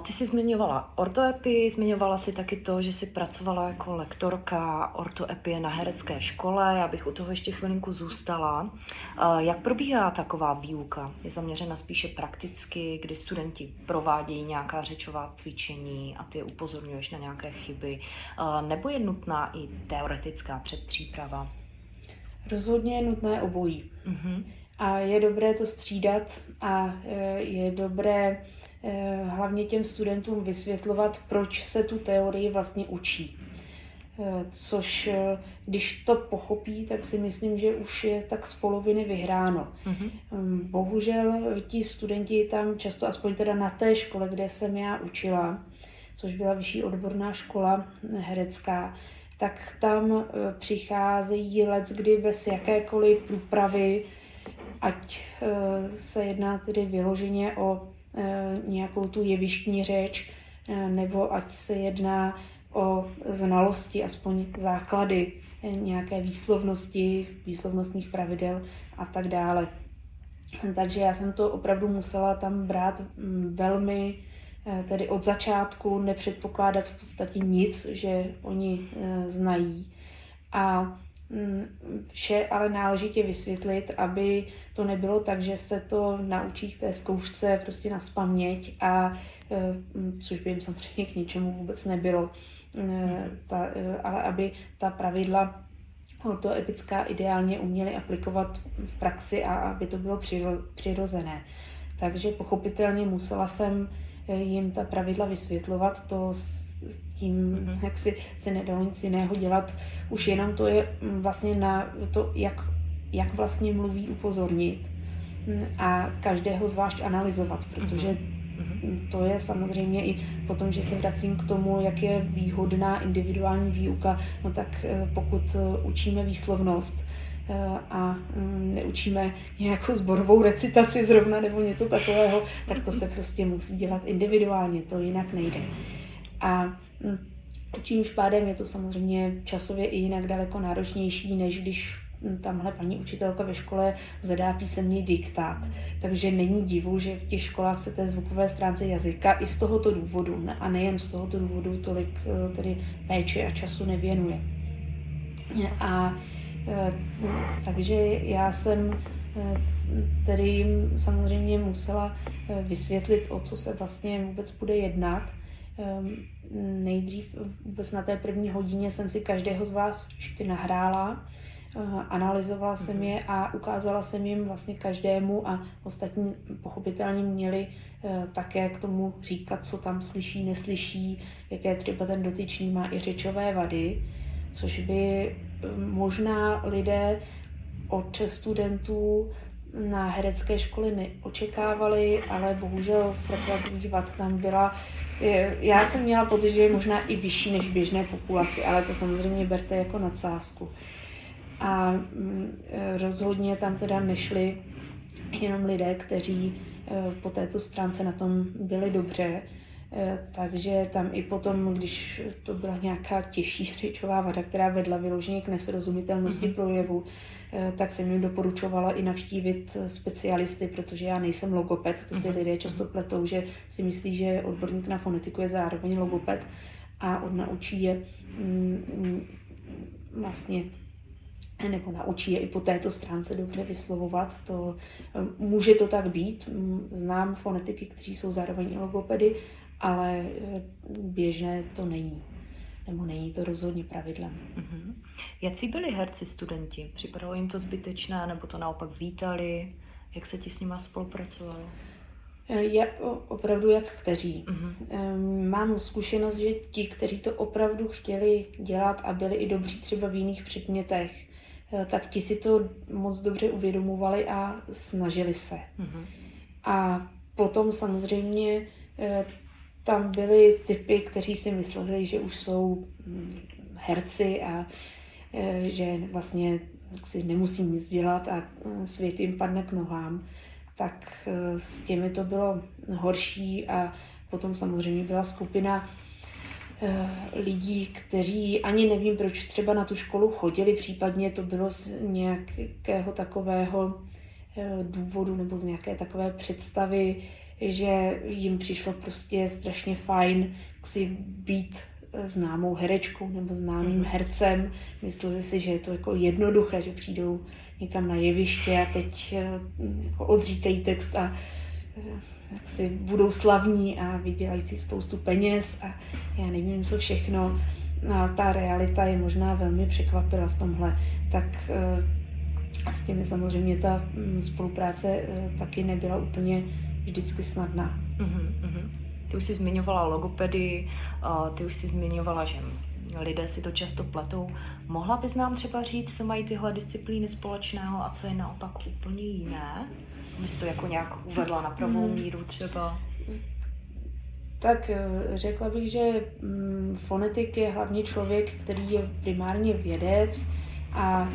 Ty 0.07 0.12
jsi 0.12 0.26
zmiňovala 0.26 0.93
ortoepii, 0.97 1.71
zmiňovala 1.71 2.19
si 2.19 2.33
taky 2.33 2.57
to, 2.57 2.83
že 2.83 2.93
jsi 2.93 3.07
pracovala 3.07 3.69
jako 3.69 3.97
lektorka 3.97 4.90
ortoepie 4.95 5.61
na 5.61 5.69
herecké 5.69 6.21
škole. 6.21 6.75
Já 6.78 6.88
bych 6.88 7.07
u 7.07 7.12
toho 7.12 7.31
ještě 7.31 7.52
chvilinku 7.52 7.93
zůstala. 7.93 8.71
Jak 9.38 9.59
probíhá 9.59 10.11
taková 10.11 10.54
výuka? 10.54 11.12
Je 11.25 11.31
zaměřena 11.31 11.76
spíše 11.76 12.09
prakticky, 12.09 12.99
kdy 13.02 13.16
studenti 13.16 13.73
provádějí 13.87 14.43
nějaká 14.43 14.83
řečová 14.83 15.33
cvičení 15.37 16.16
a 16.16 16.25
ty 16.25 16.43
upozorňuješ 16.43 17.11
na 17.11 17.19
nějaké 17.19 17.50
chyby? 17.50 18.00
Nebo 18.69 18.88
je 18.88 18.99
nutná 18.99 19.57
i 19.57 19.69
teoretická 19.87 20.59
předpříprava? 20.59 21.49
Rozhodně 22.50 22.97
je 22.97 23.02
nutné 23.02 23.43
obojí. 23.43 23.90
Mm-hmm. 24.07 24.45
A 24.78 24.99
je 24.99 25.21
dobré 25.21 25.54
to 25.54 25.66
střídat 25.66 26.40
a 26.61 26.95
e, 27.04 27.40
je 27.40 27.71
dobré 27.71 28.45
hlavně 29.29 29.64
těm 29.64 29.85
studentům 29.85 30.45
vysvětlovat, 30.45 31.21
proč 31.29 31.64
se 31.64 31.83
tu 31.83 31.99
teorii 31.99 32.50
vlastně 32.50 32.85
učí. 32.85 33.37
Eh, 34.19 34.45
což 34.50 35.07
eh, 35.07 35.38
když 35.67 36.03
to 36.07 36.14
pochopí, 36.14 36.87
tak 36.87 37.05
si 37.05 37.19
myslím, 37.19 37.59
že 37.59 37.76
už 37.76 38.05
je 38.05 38.23
tak 38.23 38.47
z 38.47 38.55
poloviny 38.55 39.05
vyhráno. 39.05 39.73
Mm-hmm. 39.87 40.11
Bohužel 40.62 41.43
ti 41.67 41.85
studenti 41.85 42.49
tam 42.50 42.79
často, 42.79 43.07
aspoň 43.07 43.35
teda 43.35 43.55
na 43.55 43.71
té 43.71 43.97
škole, 43.97 44.29
kde 44.29 44.49
jsem 44.49 44.76
já 44.76 44.99
učila, 45.00 45.64
což 46.17 46.35
byla 46.35 46.55
vyšší 46.55 46.85
odborná 46.85 47.33
škola 47.33 47.87
herecká, 48.19 48.97
tak 49.38 49.76
tam 49.81 50.25
přicházejí 50.59 51.62
let, 51.62 51.88
kdy 51.88 52.17
bez 52.17 52.47
jakékoliv 52.47 53.19
průpravy, 53.19 54.05
ať 54.81 55.21
se 55.97 56.25
jedná 56.25 56.59
tedy 56.59 56.87
vyloženě 56.87 57.57
o 57.57 57.88
Eh, 57.88 57.94
nějakou 58.66 59.09
tu 59.09 59.23
jevištní 59.23 59.85
řeč, 59.85 60.30
eh, 60.68 60.88
nebo 60.88 61.35
ať 61.35 61.54
se 61.54 61.73
jedná 61.73 62.38
o 62.73 63.06
znalosti, 63.28 64.04
aspoň 64.04 64.47
základy 64.59 65.33
eh, 65.62 65.71
nějaké 65.71 66.21
výslovnosti, 66.21 67.26
výslovnostních 67.47 68.09
pravidel 68.09 68.62
a 68.99 69.04
tak 69.04 69.28
dále. 69.28 69.68
Takže 70.75 71.00
já 71.00 71.14
jsem 71.14 71.33
to 71.33 71.50
opravdu 71.50 71.88
musela 71.88 72.35
tam 72.35 72.66
brát 72.66 73.02
mm, 73.16 73.52
velmi, 73.56 74.14
tedy 74.88 75.09
od 75.09 75.25
začátku, 75.25 75.99
nepředpokládat 75.99 76.88
v 76.88 76.99
podstatě 76.99 77.38
nic, 77.38 77.87
že 77.87 78.25
oni 78.42 78.80
znají. 79.26 79.92
A 80.52 80.97
vše 82.12 82.47
ale 82.50 82.69
náležitě 82.69 83.23
vysvětlit, 83.23 83.90
aby 83.97 84.47
to 84.75 84.85
nebylo 84.85 85.21
tak, 85.21 85.43
že 85.43 85.57
se 85.57 85.81
to 85.81 86.19
naučí 86.23 86.73
k 86.73 86.81
té 86.81 86.93
zkoušce 86.93 87.61
prostě 87.62 87.90
na 87.90 87.99
spaměť, 87.99 88.76
a, 88.81 89.19
eh, 89.50 89.73
mm, 89.95 90.16
což 90.21 90.40
by 90.40 90.50
jim 90.50 90.61
samozřejmě 90.61 91.12
k 91.12 91.16
ničemu 91.16 91.52
vůbec 91.52 91.85
nebylo, 91.85 92.31
eh, 92.78 93.31
ta, 93.47 93.66
eh, 93.75 93.97
ale 94.04 94.23
aby 94.23 94.52
ta 94.78 94.90
pravidla 94.90 95.61
epická 96.57 97.02
ideálně 97.02 97.61
uměli 97.61 97.97
aplikovat 97.97 98.60
v 98.78 98.99
praxi 98.99 99.45
a 99.45 99.54
aby 99.54 99.87
to 99.87 99.99
bylo 99.99 100.21
přirozené. 100.75 101.45
Takže 102.00 102.32
pochopitelně 102.32 103.06
musela 103.06 103.47
jsem 103.47 103.89
jim 104.32 104.71
ta 104.71 104.84
pravidla 104.84 105.26
vysvětlovat, 105.26 106.06
to 106.06 106.32
tím, 107.15 107.54
mm-hmm. 107.54 107.84
jak 107.84 107.99
si 107.99 108.17
se 108.37 108.50
nedalo 108.50 108.84
nic 108.84 109.04
jiného 109.04 109.37
dělat. 109.37 109.75
Už 110.10 110.28
jenom 110.28 110.54
to 110.54 110.67
je 110.67 110.89
mm, 111.02 111.23
vlastně 111.23 111.54
na 111.54 111.95
to, 112.10 112.32
jak, 112.34 112.65
jak 113.13 113.34
vlastně 113.34 113.73
mluví, 113.73 114.08
upozornit 114.08 114.87
mm, 115.47 115.65
a 115.78 116.10
každého 116.21 116.69
zvlášť 116.69 117.00
analyzovat, 117.00 117.65
protože 117.75 118.08
mm-hmm. 118.08 119.08
to 119.10 119.25
je 119.25 119.41
samozřejmě 119.41 120.06
i 120.06 120.26
potom, 120.47 120.73
že 120.73 120.82
se 120.82 120.95
vracím 120.95 121.37
k 121.37 121.49
tomu, 121.49 121.80
jak 121.80 122.02
je 122.02 122.21
výhodná 122.21 123.00
individuální 123.00 123.71
výuka, 123.71 124.19
no 124.45 124.52
tak 124.52 124.84
eh, 124.84 125.10
pokud 125.15 125.43
eh, 125.54 125.82
učíme 125.82 126.25
výslovnost, 126.25 127.00
eh, 127.00 127.33
a 127.91 128.17
neučíme 128.59 129.35
nějakou 129.59 129.97
zborovou 129.97 130.43
recitaci 130.43 131.04
zrovna 131.04 131.41
nebo 131.41 131.61
něco 131.61 131.89
takového, 131.89 132.43
tak 132.69 132.85
to 132.85 132.93
se 132.93 133.09
prostě 133.09 133.47
musí 133.47 133.76
dělat 133.76 134.02
individuálně, 134.04 134.83
to 134.83 134.99
jinak 134.99 135.33
nejde. 135.33 135.61
A. 136.41 136.76
Čímž 137.83 138.11
pádem 138.11 138.49
je 138.49 138.54
to 138.54 138.67
samozřejmě 138.67 139.33
časově 139.45 139.87
i 139.87 139.97
jinak 139.97 140.26
daleko 140.26 140.61
náročnější, 140.61 141.37
než 141.37 141.61
když 141.61 141.97
hm, 142.23 142.39
tamhle 142.43 142.73
paní 142.73 142.97
učitelka 142.97 143.45
ve 143.45 143.54
škole 143.54 143.95
zadá 144.23 144.52
písemný 144.52 145.02
diktát. 145.02 145.59
Takže 146.00 146.30
není 146.30 146.65
divu, 146.65 146.99
že 146.99 147.17
v 147.17 147.26
těch 147.26 147.43
školách 147.43 147.78
se 147.78 147.91
té 147.91 148.07
zvukové 148.07 148.49
stránce 148.49 148.87
jazyka 148.87 149.33
i 149.33 149.47
z 149.47 149.57
tohoto 149.57 149.95
důvodu, 149.95 150.47
a 150.61 150.69
nejen 150.69 150.99
z 150.99 151.07
tohoto 151.07 151.39
důvodu, 151.39 151.76
tolik 151.76 152.09
eh, 152.26 152.57
tedy 152.57 152.76
péče 153.07 153.47
a 153.47 153.50
času 153.50 153.87
nevěnuje. 153.87 154.41
A 155.80 156.15
eh, 156.17 156.44
takže 157.65 157.95
já 158.23 158.53
jsem 158.53 159.00
eh, 159.37 159.61
tedy 160.27 160.49
jim 160.49 160.99
samozřejmě 160.99 161.59
musela 161.59 162.17
vysvětlit, 162.63 163.27
o 163.31 163.41
co 163.41 163.57
se 163.57 163.73
vlastně 163.73 164.25
vůbec 164.25 164.50
bude 164.50 164.77
jednat. 164.77 165.23
Ehm, 165.79 166.17
nejdřív 166.85 167.37
vůbec 167.65 167.93
na 167.93 168.03
té 168.03 168.17
první 168.17 168.50
hodině 168.50 168.91
jsem 168.91 169.09
si 169.09 169.21
každého 169.21 169.67
z 169.67 169.73
vás 169.73 170.09
ještě 170.17 170.47
nahrála, 170.47 171.27
eh, 171.77 171.81
analyzovala 172.09 172.77
jsem 172.77 173.03
je 173.03 173.25
a 173.29 173.55
ukázala 173.55 174.03
jsem 174.03 174.27
jim 174.27 174.45
vlastně 174.45 174.75
každému 174.75 175.49
a 175.49 175.67
ostatní 175.85 176.35
pochopitelně 176.63 177.23
měli 177.23 177.67
eh, 178.05 178.27
také 178.33 178.69
k 178.69 178.81
tomu 178.81 179.15
říkat, 179.23 179.65
co 179.65 179.79
tam 179.79 180.00
slyší, 180.00 180.45
neslyší, 180.45 181.23
jaké 181.50 181.75
třeba 181.75 182.07
ten 182.07 182.23
dotyčný 182.23 182.71
má 182.71 182.93
i 182.93 182.99
řečové 182.99 183.55
vady, 183.55 184.03
což 184.53 184.81
by 184.81 185.27
eh, 185.27 185.53
možná 185.77 186.63
lidé 186.67 187.21
od 187.89 188.23
studentů 188.27 189.31
na 189.75 190.09
herecké 190.09 190.59
školy 190.59 190.97
neočekávali, 190.97 192.23
ale 192.23 192.57
bohužel 192.61 193.17
frekvence 193.27 193.89
vad 193.89 194.17
tam 194.17 194.39
byla. 194.39 194.77
Já 195.61 195.87
jsem 195.87 196.03
měla 196.03 196.25
pocit, 196.25 196.53
že 196.53 196.61
je 196.61 196.73
možná 196.73 197.07
i 197.07 197.17
vyšší 197.17 197.53
než 197.53 197.69
běžné 197.69 198.05
populaci, 198.05 198.65
ale 198.65 198.83
to 198.83 198.95
samozřejmě 198.95 199.47
berte 199.47 199.77
jako 199.77 199.99
nadsázku. 199.99 200.69
A 201.61 201.93
mm, 201.93 202.63
rozhodně 202.99 203.57
tam 203.57 203.77
teda 203.77 204.00
nešli 204.00 204.57
jenom 205.41 205.65
lidé, 205.65 205.95
kteří 205.95 206.55
e, 206.89 207.11
po 207.23 207.31
této 207.31 207.61
stránce 207.61 208.05
na 208.05 208.13
tom 208.13 208.45
byli 208.61 208.91
dobře, 208.91 209.43
takže 210.33 210.89
tam 210.93 211.11
i 211.13 211.23
potom, 211.23 211.75
když 211.75 212.23
to 212.43 212.54
byla 212.54 212.78
nějaká 212.83 213.23
těžší 213.23 213.65
řečová 213.65 214.21
vada, 214.21 214.43
která 214.43 214.69
vedla 214.69 214.97
vyloženě 214.97 215.41
k 215.41 215.49
nesrozumitelnosti 215.49 216.47
mm-hmm. 216.47 216.54
projevu, 216.54 217.04
Eh, 217.57 217.73
tak 217.76 217.91
jsem 217.91 218.11
jim 218.11 218.21
doporučovala 218.21 218.93
i 218.93 219.02
navštívit 219.02 219.76
eh, 219.80 219.89
specialisty, 219.89 220.69
protože 220.69 221.04
já 221.04 221.19
nejsem 221.19 221.52
logoped, 221.52 222.04
to 222.09 222.15
si 222.15 222.28
mhm. 222.28 222.39
lidé 222.39 222.57
často 222.57 222.85
pletou, 222.85 223.26
že 223.26 223.45
si 223.69 223.83
myslí, 223.83 224.17
že 224.17 224.43
odborník 224.45 224.89
na 224.89 224.99
fonetiku 224.99 225.41
je 225.41 225.49
zároveň 225.49 225.99
logoped 225.99 226.47
a 227.00 227.23
odnaučí 227.23 227.83
je 227.83 228.02
mm, 228.39 228.85
mm, 228.97 229.26
vlastně 230.21 230.65
nebo 231.69 231.93
naučí 231.93 232.33
je 232.33 232.39
i 232.39 232.47
po 232.47 232.61
této 232.61 232.91
stránce 232.91 233.35
dobře 233.35 233.65
vyslovovat. 233.65 234.41
To, 234.47 234.76
eh, 235.15 235.21
může 235.39 235.75
to 235.75 235.89
tak 235.89 236.11
být. 236.11 236.50
Znám 236.93 237.35
fonetiky, 237.35 237.87
kteří 237.87 238.17
jsou 238.17 238.33
zároveň 238.33 238.78
logopedy, 238.78 239.37
ale 239.80 240.26
běžné 240.89 241.63
to 241.76 241.87
není 241.87 242.23
nebo 242.87 243.04
není 243.04 243.32
to 243.32 243.45
rozhodně 243.45 243.84
pravidlem. 243.84 244.39
Uh-huh. 244.56 244.95
Jaký 245.43 245.69
byli 245.69 245.91
herci 245.91 246.26
studenti? 246.26 246.91
Připadalo 246.95 247.34
jim 247.34 247.49
to 247.49 247.58
zbytečné, 247.58 248.26
nebo 248.26 248.47
to 248.47 248.58
naopak 248.58 248.99
vítali? 249.00 249.73
Jak 250.15 250.26
se 250.26 250.39
ti 250.39 250.50
s 250.50 250.60
nimi 250.60 250.75
spolupracovalo? 250.78 251.67
Eh, 252.49 252.63
je 252.63 252.93
opravdu 253.28 253.71
jak 253.71 253.84
kteří. 253.84 254.45
Uh-huh. 254.49 254.75
Mám 255.49 255.78
zkušenost, 255.78 256.37
že 256.37 256.52
ti, 256.52 256.87
kteří 256.87 257.19
to 257.19 257.34
opravdu 257.34 257.89
chtěli 257.89 258.47
dělat 258.58 259.00
a 259.04 259.13
byli 259.13 259.34
i 259.34 259.49
dobří 259.49 259.80
třeba 259.80 260.08
v 260.08 260.15
jiných 260.15 260.45
předmětech, 260.45 261.28
eh, 261.73 261.87
tak 261.91 262.06
ti 262.06 262.21
si 262.21 262.37
to 262.37 262.69
moc 262.93 263.21
dobře 263.21 263.50
uvědomovali 263.50 264.28
a 264.28 264.63
snažili 264.73 265.34
se. 265.34 265.54
Uh-huh. 265.54 266.04
A 266.65 267.06
potom 267.34 267.73
samozřejmě 267.73 268.67
eh, 268.99 269.26
tam 269.84 270.10
byly 270.10 270.58
typy, 270.66 271.00
kteří 271.00 271.34
si 271.34 271.50
mysleli, 271.50 272.06
že 272.06 272.20
už 272.20 272.36
jsou 272.36 272.86
hm, 273.06 273.38
herci 273.75 274.42
a 274.42 274.66
e, 275.34 275.70
že 275.70 275.99
vlastně 276.12 276.60
si 277.04 277.23
nemusí 277.23 277.62
nic 277.62 277.90
dělat 277.90 278.28
a 278.28 278.36
e, 278.36 278.86
svět 278.86 279.20
jim 279.20 279.38
padne 279.38 279.62
k 279.62 279.73
nohám. 279.73 280.26
tak 280.76 281.28
s 281.56 281.80
těmi 281.80 282.10
to 282.10 282.25
bylo 282.25 282.62
horší 282.94 283.66
a 283.68 283.92
potom 284.30 284.54
samozřejmě 284.54 285.04
byla 285.04 285.25
skupina 285.25 285.90
lidí, 287.32 287.86
kteří 287.86 288.60
ani 288.60 288.88
nevím, 288.88 289.16
proč 289.16 289.47
třeba 289.49 289.75
na 289.75 289.84
tu 289.84 289.97
školu 289.97 290.30
chodili, 290.30 290.75
případně 290.75 291.30
to 291.30 291.42
bylo 291.42 291.70
z 291.70 291.88
nějakého 292.00 293.12
takového 293.12 294.00
důvodu 294.82 295.36
nebo 295.36 295.58
z 295.58 295.64
nějaké 295.64 295.94
takové 295.94 296.30
představy, 296.30 297.16
že 297.60 298.21
jim 298.28 298.58
přišlo 298.58 298.93
prostě 298.93 299.49
strašně 299.49 299.97
fajn 299.97 300.54
si 300.84 301.17
být 301.26 301.78
známou 302.25 302.75
herečkou 302.75 303.28
nebo 303.28 303.54
známým 303.54 303.99
mm. 303.99 304.04
hercem. 304.04 304.73
Mysleli 305.02 305.43
si, 305.43 305.60
že 305.60 305.71
je 305.71 305.78
to 305.78 305.93
jako 305.93 306.14
jednoduché, 306.14 306.82
že 306.82 306.93
přijdou 306.93 307.40
někam 307.80 308.08
na 308.08 308.14
jeviště 308.14 308.86
a 308.88 308.93
teď 308.93 309.34
eh, 309.38 309.60
jako 310.04 310.26
odříkají 310.26 310.80
text 310.80 311.17
a 311.17 311.32
eh, 311.97 312.00
jak 312.52 312.69
si 312.69 312.88
budou 312.88 313.30
slavní 313.30 313.99
a 313.99 314.17
vydělají 314.17 314.60
si 314.60 314.76
spoustu 314.76 315.17
peněz 315.17 315.78
a 315.82 315.95
já 316.38 316.47
nevím, 316.47 316.84
co 316.84 316.99
všechno. 316.99 317.60
A 318.14 318.28
ta 318.28 318.52
realita 318.52 319.04
je 319.04 319.19
možná 319.19 319.54
velmi 319.54 319.86
překvapila 319.86 320.47
v 320.47 320.58
tomhle. 320.58 320.99
Tak 321.32 321.71
eh, 321.71 322.93
s 322.93 323.02
těmi 323.02 323.25
samozřejmě 323.25 323.76
ta 323.76 324.04
mm, 324.14 324.43
spolupráce 324.43 325.21
taky 325.58 325.84
nebyla 325.84 326.17
úplně 326.17 326.62
vždycky 327.04 327.43
snadná. 327.43 327.99
Mm-hmm. 328.19 328.90
Ty 329.30 329.36
už 329.36 329.45
jsi 329.45 329.54
zmiňovala 329.54 330.06
logopedy, 330.06 330.90
ty 331.54 331.64
už 331.64 331.75
jsi 331.75 331.86
zmiňovala, 331.86 332.45
že 332.45 332.58
lidé 333.19 333.49
si 333.49 333.62
to 333.62 333.71
často 333.71 334.04
pletou. 334.04 334.50
Mohla 334.86 335.17
bys 335.17 335.34
nám 335.34 335.54
třeba 335.54 335.82
říct, 335.82 336.17
co 336.17 336.25
mají 336.25 336.45
tyhle 336.45 336.73
disciplíny 336.73 337.28
společného 337.28 338.04
a 338.04 338.10
co 338.10 338.26
je 338.26 338.34
naopak 338.34 338.86
úplně 338.86 339.23
jiné? 339.23 339.88
Bys 340.38 340.56
to 340.56 340.64
jako 340.64 340.86
nějak 340.86 341.26
uvedla 341.26 341.62
na 341.62 341.71
pravou 341.71 342.08
mm. 342.08 342.14
míru 342.14 342.45
třeba? 342.45 342.99
Tak 344.58 344.90
eh, 344.90 345.08
řekla 345.34 345.71
bych, 345.71 345.93
že 345.93 346.10
mm, 346.43 346.99
fonetik 347.06 347.56
je 347.56 347.71
hlavně 347.71 348.02
člověk, 348.02 348.52
který 348.52 348.93
je 348.93 349.10
primárně 349.23 349.73
vědec 349.73 350.47
a 350.93 351.28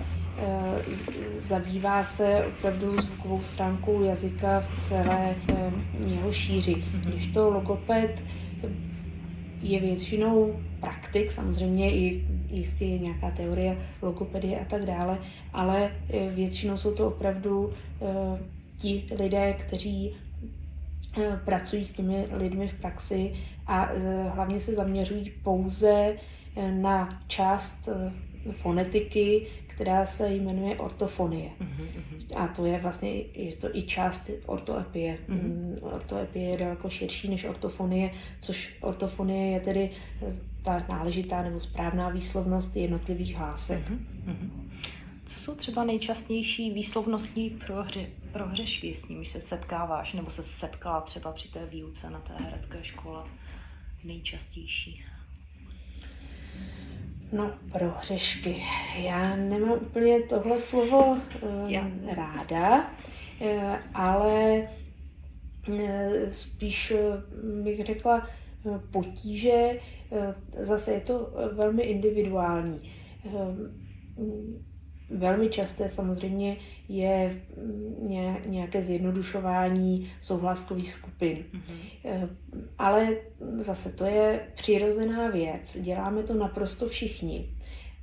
zabývá 1.37 2.03
se 2.03 2.45
opravdu 2.45 3.01
zvukovou 3.01 3.43
stránkou 3.43 4.03
jazyka 4.03 4.59
v 4.59 4.87
celé 4.87 5.35
eh, 5.53 5.71
jeho 6.07 6.33
šíři. 6.33 6.75
Mhm. 6.75 7.01
Když 7.01 7.27
to 7.27 7.49
logoped 7.49 8.23
je 9.61 9.79
většinou 9.79 10.59
praktik, 10.79 11.31
samozřejmě 11.31 11.91
i 11.95 12.27
jistě 12.49 12.85
je 12.85 12.99
nějaká 12.99 13.31
teorie 13.31 13.77
logopedie 14.01 14.59
a 14.59 14.65
tak 14.65 14.85
dále, 14.85 15.17
ale 15.53 15.91
eh, 16.09 16.29
většinou 16.29 16.77
jsou 16.77 16.93
to 16.93 17.07
opravdu 17.07 17.73
ti 18.77 19.03
lidé, 19.19 19.53
kteří 19.53 20.15
pracují 21.45 21.85
s 21.85 21.91
těmi 21.93 22.27
lidmi 22.31 22.67
v 22.67 22.73
praxi 22.73 23.33
a 23.67 23.89
hlavně 24.33 24.59
se 24.59 24.73
zaměřují 24.73 25.31
pouze 25.43 26.15
na 26.71 27.21
část 27.27 27.89
fonetiky, 28.51 29.47
která 29.79 30.05
se 30.05 30.33
jmenuje 30.33 30.75
ortofonie. 30.75 31.49
Mm-hmm. 31.61 32.43
A 32.43 32.47
to 32.47 32.65
je 32.65 32.79
vlastně 32.79 33.09
je 33.15 33.55
to 33.55 33.75
i 33.75 33.83
část 33.83 34.29
ortoepie. 34.45 35.17
Mm-hmm. 35.29 35.77
Ortoepie 35.81 36.49
je 36.49 36.57
daleko 36.57 36.89
širší 36.89 37.29
než 37.29 37.45
ortofonie, 37.45 38.11
což 38.41 38.75
ortofonie 38.81 39.51
je 39.51 39.59
tedy 39.59 39.91
eh, 40.21 40.35
ta 40.63 40.85
náležitá 40.89 41.41
nebo 41.43 41.59
správná 41.59 42.09
výslovnost 42.09 42.75
jednotlivých 42.75 43.35
hlásek. 43.35 43.89
Mm-hmm. 43.89 44.49
Co 45.25 45.39
jsou 45.39 45.55
třeba 45.55 45.83
nejčastější 45.83 46.71
výslovnostní 46.71 47.49
prohře, 47.49 48.05
prohřešky, 48.31 48.95
s 48.95 49.09
nimi 49.09 49.25
se 49.25 49.41
setkáváš, 49.41 50.13
nebo 50.13 50.31
se 50.31 50.43
setkala 50.43 51.01
třeba 51.01 51.31
při 51.31 51.47
té 51.47 51.65
výuce 51.65 52.09
na 52.09 52.19
té 52.19 52.33
herecké 52.43 52.83
škole? 52.83 53.23
Nejčastější. 54.03 55.03
No, 57.31 57.51
prohřešky. 57.71 58.63
Já 58.97 59.35
nemám 59.35 59.71
úplně 59.71 60.19
tohle 60.19 60.59
slovo 60.59 61.17
uh, 61.41 61.71
ráda, 62.15 62.91
uh, 63.41 63.75
ale 63.93 64.67
uh, 65.67 65.79
spíš 66.29 66.93
bych 67.63 67.85
řekla 67.85 68.27
potíže. 68.91 69.79
Zase 70.59 70.91
je 70.91 70.99
to 70.99 71.33
velmi 71.53 71.83
individuální. 71.83 72.91
Velmi 75.11 75.49
časté 75.49 75.89
samozřejmě 75.89 76.57
je 76.89 77.41
mm, 77.57 78.41
nějaké 78.45 78.83
zjednodušování 78.83 80.11
souhlaskových 80.21 80.91
skupin. 80.91 81.37
Mm-hmm. 81.53 82.29
Ale 82.77 83.09
zase 83.59 83.91
to 83.91 84.05
je 84.05 84.39
přirozená 84.55 85.29
věc. 85.29 85.77
Děláme 85.81 86.23
to 86.23 86.33
naprosto 86.33 86.87
všichni. 86.87 87.49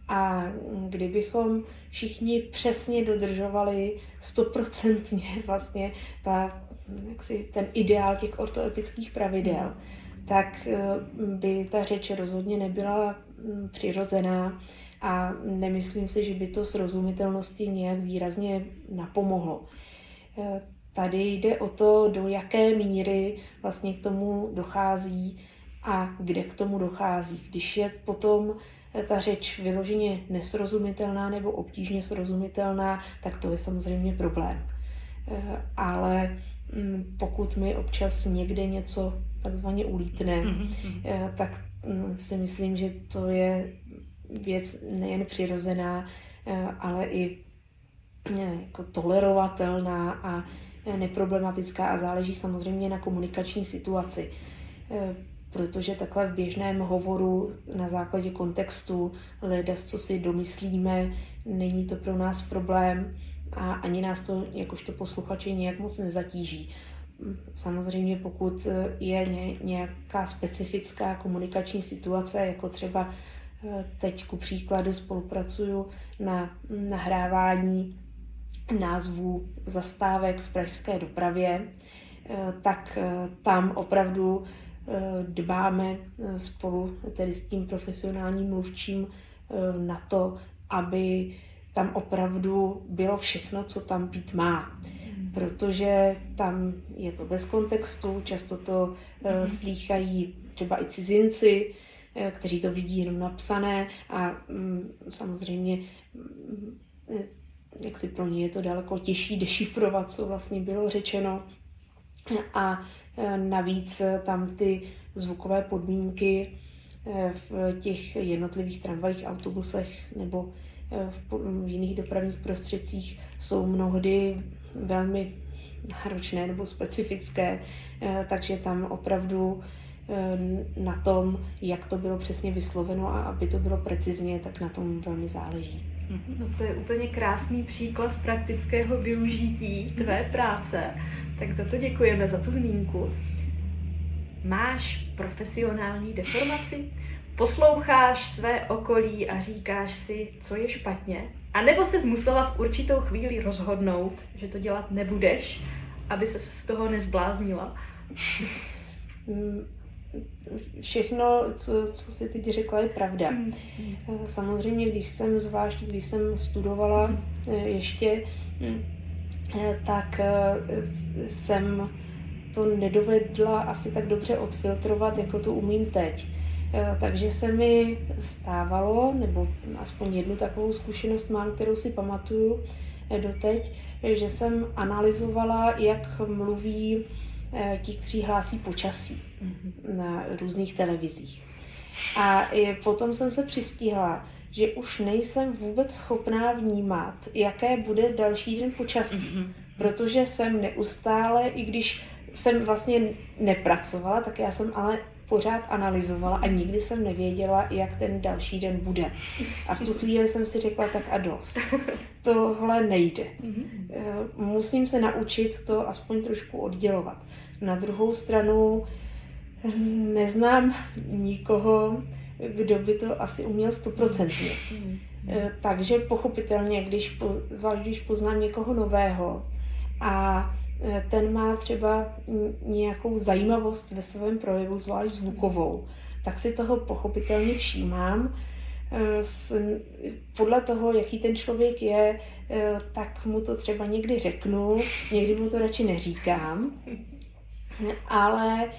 A 0.08 0.52
kdybychom 0.88 1.62
všichni 1.90 2.42
přesně 2.42 3.04
dodržovali 3.04 4.00
stoprocentně 4.20 5.28
vlastně 5.46 5.92
ta, 6.24 6.62
jaksi, 7.08 7.48
ten 7.52 7.66
ideál 7.74 8.16
těch 8.16 8.38
ortoepických 8.38 9.10
pravidel, 9.10 9.64
mm. 9.64 10.26
tak 10.26 10.66
eh, 10.66 10.78
by 11.16 11.68
ta 11.70 11.84
řeč 11.84 12.10
rozhodně 12.10 12.56
nebyla 12.56 13.18
mm, 13.44 13.68
přirozená 13.72 14.62
a 15.00 15.32
nemyslím 15.44 16.08
si, 16.08 16.24
že 16.24 16.34
by 16.34 16.46
to 16.46 16.64
srozumitelnosti 16.64 17.68
nějak 17.68 17.98
výrazně 17.98 18.64
napomohlo. 18.94 19.64
E, 20.38 20.60
tady 20.92 21.32
jde 21.32 21.58
o 21.58 21.68
to, 21.68 22.10
do 22.14 22.28
jaké 22.28 22.76
míry 22.76 23.36
vlastně 23.62 23.94
k 23.94 24.02
tomu 24.02 24.50
dochází 24.54 25.38
a 25.82 26.14
kde 26.20 26.42
k 26.42 26.54
tomu 26.54 26.78
dochází. 26.78 27.40
Když 27.50 27.76
je 27.76 27.92
potom 28.04 28.54
ta 29.08 29.20
řeč 29.20 29.58
vyloženě 29.58 30.20
nesrozumitelná 30.30 31.30
nebo 31.30 31.50
obtížně 31.50 32.02
srozumitelná, 32.02 33.00
tak 33.22 33.38
to 33.38 33.52
je 33.52 33.58
samozřejmě 33.58 34.12
problém. 34.12 34.66
E, 35.28 35.62
ale 35.76 36.38
mm, 36.72 37.16
pokud 37.18 37.56
mi 37.56 37.76
občas 37.76 38.24
někde 38.24 38.66
něco 38.66 39.22
takzvaně 39.42 39.84
ulítne, 39.84 40.42
mm-hmm. 40.42 41.34
tak 41.34 41.64
mm, 41.86 42.14
si 42.18 42.36
myslím, 42.36 42.76
že 42.76 42.90
to 43.12 43.28
je 43.28 43.72
věc 44.30 44.76
nejen 44.90 45.24
přirozená, 45.24 46.06
eh, 46.46 46.68
ale 46.78 47.06
i 47.06 47.38
eh, 48.30 48.54
jako 48.62 48.84
tolerovatelná 48.84 50.12
a 50.12 50.44
eh, 50.86 50.96
neproblematická 50.96 51.86
a 51.86 51.98
záleží 51.98 52.34
samozřejmě 52.34 52.88
na 52.88 52.98
komunikační 52.98 53.64
situaci. 53.64 54.30
Protože 55.50 55.94
takhle 55.94 56.26
v 56.26 56.34
běžném 56.34 56.78
hovoru 56.78 57.52
na 57.76 57.88
základě 57.88 58.30
kontextu 58.30 59.12
leda, 59.42 59.74
co 59.74 59.98
si 59.98 60.18
domyslíme, 60.18 61.12
není 61.46 61.84
to 61.86 61.96
pro 61.96 62.18
nás 62.18 62.42
problém 62.42 63.16
a 63.52 63.72
ani 63.72 64.02
nás 64.02 64.20
to 64.20 64.46
jakožto 64.52 64.92
posluchači 64.92 65.52
nějak 65.52 65.78
moc 65.78 65.98
nezatíží. 65.98 66.74
Samozřejmě 67.54 68.16
pokud 68.16 68.66
je 69.00 69.26
nějaká 69.62 70.26
specifická 70.26 71.14
komunikační 71.14 71.82
situace, 71.82 72.38
jako 72.46 72.68
třeba 72.68 73.14
Teď 74.00 74.26
ku 74.26 74.36
příkladu 74.36 74.92
spolupracuju 74.92 75.86
na 76.20 76.50
nahrávání 76.88 77.96
názvů 78.80 79.46
zastávek 79.66 80.40
v 80.40 80.52
pražské 80.52 80.98
dopravě, 80.98 81.68
tak 82.62 82.98
tam 83.42 83.70
opravdu 83.70 84.44
dbáme 85.28 85.96
spolu 86.36 86.96
tedy 87.16 87.32
s 87.32 87.46
tím 87.46 87.66
profesionálním 87.66 88.48
mluvčím 88.48 89.06
na 89.78 90.02
to, 90.08 90.36
aby 90.70 91.34
tam 91.74 91.90
opravdu 91.94 92.82
bylo 92.88 93.16
všechno, 93.16 93.64
co 93.64 93.80
tam 93.80 94.08
být 94.08 94.34
má. 94.34 94.70
Protože 95.34 96.16
tam 96.36 96.72
je 96.96 97.12
to 97.12 97.24
bez 97.24 97.44
kontextu, 97.44 98.22
často 98.24 98.56
to 98.56 98.86
mm. 98.86 99.46
slýchají 99.48 100.34
třeba 100.54 100.82
i 100.82 100.84
cizinci, 100.84 101.74
Eh, 101.74 101.85
kteří 102.30 102.60
to 102.60 102.72
vidí 102.72 102.98
jenom 102.98 103.18
napsané 103.18 103.88
a 104.10 104.36
mm, 104.48 104.92
samozřejmě 105.08 105.78
mm, 106.14 106.78
eh, 107.08 107.24
jak 107.80 107.98
si 107.98 108.08
pro 108.08 108.26
ně 108.26 108.42
je 108.42 108.48
to 108.48 108.62
daleko 108.62 108.98
těžší 108.98 109.36
dešifrovat, 109.36 110.10
co 110.10 110.26
vlastně 110.26 110.60
bylo 110.60 110.90
řečeno. 110.90 111.42
A 112.54 112.82
eh, 113.16 113.38
navíc 113.38 114.02
tam 114.24 114.48
ty 114.56 114.82
zvukové 115.14 115.62
podmínky 115.62 116.58
v 117.48 117.80
těch 117.80 118.16
jednotlivých 118.16 118.82
tramvajích, 118.82 119.24
autobusech 119.26 120.16
nebo 120.16 120.52
v 121.30 121.68
jiných 121.68 121.96
dopravních 121.96 122.38
prostředcích 122.38 123.20
jsou 123.40 123.66
mnohdy 123.66 124.42
velmi 124.74 125.34
náročné 125.90 126.46
nebo 126.46 126.66
specifické, 126.66 127.62
takže 128.28 128.56
tam 128.56 128.84
opravdu 128.84 129.62
Eh, 129.62 129.85
na 130.76 131.00
tom, 131.04 131.38
jak 131.60 131.86
to 131.86 131.98
bylo 131.98 132.18
přesně 132.18 132.52
vysloveno 132.52 133.08
a 133.08 133.22
aby 133.22 133.46
to 133.46 133.58
bylo 133.58 133.76
precizně, 133.76 134.38
tak 134.38 134.60
na 134.60 134.68
tom 134.68 135.00
velmi 135.00 135.28
záleží. 135.28 135.84
No 136.38 136.46
to 136.58 136.64
je 136.64 136.74
úplně 136.74 137.06
krásný 137.06 137.62
příklad 137.62 138.16
praktického 138.22 139.00
využití 139.00 139.90
tvé 139.90 140.28
práce, 140.32 140.94
tak 141.38 141.52
za 141.52 141.64
to 141.64 141.76
děkujeme, 141.76 142.28
za 142.28 142.38
tu 142.38 142.50
zmínku. 142.50 143.10
Máš 144.44 144.96
profesionální 145.16 146.12
deformaci? 146.12 146.84
Posloucháš 147.36 148.24
své 148.24 148.60
okolí 148.64 149.28
a 149.28 149.40
říkáš 149.40 149.92
si, 149.92 150.28
co 150.40 150.56
je 150.56 150.68
špatně? 150.68 151.24
A 151.54 151.62
nebo 151.62 151.84
se 151.84 152.04
musela 152.04 152.50
v 152.50 152.60
určitou 152.60 153.00
chvíli 153.00 153.40
rozhodnout, 153.40 154.12
že 154.34 154.48
to 154.48 154.58
dělat 154.58 154.90
nebudeš, 154.90 155.60
aby 156.10 156.26
se 156.26 156.38
z 156.38 156.64
toho 156.64 156.90
nezbláznila? 156.90 157.74
Všechno, 160.80 161.44
co, 161.54 161.86
co 161.92 162.12
jsi 162.12 162.28
teď 162.28 162.48
řekla, 162.48 162.80
je 162.80 162.88
pravda. 162.88 163.30
Mm. 163.30 163.52
Samozřejmě, 164.26 164.90
když 164.90 165.06
jsem, 165.06 165.40
zvlášť 165.40 165.82
když 165.82 166.04
jsem 166.04 166.38
studovala 166.38 167.06
mm. 167.06 167.18
ještě, 167.64 168.24
mm, 168.60 168.82
eh, 169.60 169.80
tak 169.86 170.20
jsem 171.28 171.90
to 172.54 172.76
nedovedla 172.76 173.60
asi 173.60 173.90
tak 173.90 174.06
dobře 174.06 174.38
odfiltrovat, 174.38 175.18
jako 175.18 175.38
to 175.38 175.54
umím 175.54 175.86
teď. 175.86 176.26
Takže 177.00 177.30
se 177.30 177.52
mi 177.52 177.98
stávalo, 178.20 179.14
nebo 179.18 179.48
aspoň 179.78 180.14
jednu 180.14 180.36
takovou 180.36 180.72
zkušenost 180.72 181.30
mám, 181.30 181.52
kterou 181.52 181.76
si 181.76 181.90
pamatuju 181.90 182.64
doteď, 183.22 183.72
že 184.02 184.28
jsem 184.28 184.66
analyzovala, 184.76 185.78
jak 185.78 186.20
mluví 186.26 187.04
Eh, 187.04 187.35
ti, 187.82 187.92
kteří 187.92 188.22
hlásí 188.22 188.58
počasí 188.58 189.22
mm-hmm. 189.42 189.96
na 189.96 190.24
různých 190.40 190.74
televizích. 190.74 191.42
A 192.16 192.50
potom 192.84 193.14
jsem 193.14 193.30
se 193.30 193.42
přistihla, 193.42 194.26
že 194.50 194.68
už 194.68 194.98
nejsem 194.98 195.52
vůbec 195.52 195.94
schopná 195.94 196.52
vnímat, 196.52 197.14
jaké 197.34 197.76
bude 197.76 198.12
další 198.12 198.60
den 198.60 198.70
počasí. 198.70 199.16
Mm-hmm. 199.16 199.52
Protože 199.78 200.26
jsem 200.26 200.62
neustále, 200.62 201.48
i 201.48 201.64
když 201.64 202.02
jsem 202.34 202.64
vlastně 202.64 203.00
nepracovala, 203.40 204.20
tak 204.20 204.38
já 204.38 204.50
jsem 204.50 204.72
ale 204.74 204.98
pořád 205.28 205.62
analyzovala 205.68 206.36
a 206.36 206.46
nikdy 206.46 206.80
jsem 206.80 207.04
nevěděla, 207.04 207.66
jak 207.70 207.98
ten 207.98 208.20
další 208.20 208.60
den 208.60 208.78
bude. 208.82 209.12
A 209.68 209.74
v 209.74 209.80
tu 209.80 209.94
chvíli 209.94 210.28
jsem 210.28 210.46
si 210.46 210.60
řekla, 210.60 210.88
tak 210.88 211.02
a 211.10 211.18
dost. 211.18 211.58
Tohle 212.22 212.86
nejde. 212.86 213.24
Mhm. 213.42 213.88
Eh, 213.90 214.02
musím 214.36 214.86
se 214.86 215.00
naučit 215.00 215.60
to 215.66 215.88
aspoň 215.88 216.24
trošku 216.24 216.58
oddělovat. 216.58 217.16
Na 217.60 217.74
druhou 217.74 218.14
stranu 218.14 218.84
neznám 220.14 220.74
nikoho, 221.10 222.02
kdo 222.56 222.78
by 222.78 222.94
to 222.94 223.22
asi 223.22 223.44
uměl 223.44 223.72
stoprocentně. 223.72 224.50
Eh, 225.28 225.50
takže 225.60 225.98
pochopitelně, 225.98 226.84
když, 226.84 227.18
když 227.82 228.00
poznám 228.00 228.40
někoho 228.40 228.74
nového 228.74 229.46
a 230.00 230.50
ten 231.10 231.32
má 231.32 231.56
třeba 231.56 232.06
nějakou 232.62 233.18
zajímavost 233.18 233.90
ve 233.90 234.02
svém 234.02 234.38
projevu, 234.38 234.78
zvlášť 234.78 235.14
zvukovou, 235.14 235.88
tak 236.24 236.38
si 236.38 236.52
toho 236.52 236.76
pochopitelně 236.76 237.54
všímám. 237.54 238.34
Eh, 238.92 239.80
podle 240.36 240.60
toho, 240.60 240.92
jaký 240.92 241.18
ten 241.18 241.36
člověk 241.36 241.82
je, 241.82 242.20
tak 242.92 243.26
mu 243.26 243.40
to 243.40 243.56
třeba 243.56 243.86
někdy 243.86 244.18
řeknu, 244.18 244.78
někdy 245.12 245.36
mu 245.36 245.50
to 245.50 245.58
radši 245.58 245.84
neříkám 245.84 246.70
ale 248.08 248.70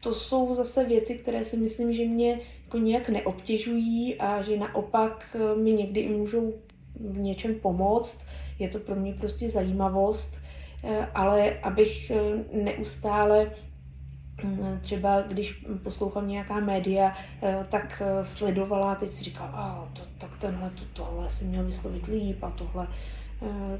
to 0.00 0.14
jsou 0.14 0.54
zase 0.54 0.84
věci, 0.84 1.14
které 1.14 1.44
si 1.44 1.56
myslím, 1.56 1.92
že 1.92 2.04
mě 2.04 2.40
jako 2.64 2.78
nějak 2.78 3.08
neobtěžují 3.08 4.14
a 4.14 4.42
že 4.42 4.56
naopak 4.56 5.36
mi 5.62 5.72
někdy 5.72 6.08
můžou 6.08 6.54
v 7.00 7.18
něčem 7.18 7.54
pomoct. 7.54 8.22
Je 8.60 8.68
to 8.68 8.78
pro 8.78 8.94
mě 8.94 9.14
prostě 9.14 9.48
zajímavost, 9.48 10.38
e, 10.84 11.06
ale 11.14 11.58
abych 11.62 12.12
neustále 12.52 13.50
třeba 14.80 15.20
když 15.20 15.64
poslouchám 15.82 16.28
nějaká 16.28 16.60
média, 16.60 17.14
tak 17.68 18.02
sledovala, 18.22 18.94
teď 18.94 19.08
si 19.08 19.24
říkala, 19.24 19.50
a 19.50 19.88
to, 19.92 20.02
tak 20.18 20.30
tenhle, 20.38 20.70
to, 20.70 20.82
tohle 20.92 21.30
si 21.30 21.44
měl 21.44 21.64
vyslovit 21.64 22.06
líp 22.06 22.42
a 22.42 22.50
tohle 22.50 22.86
Eh, 23.42 23.78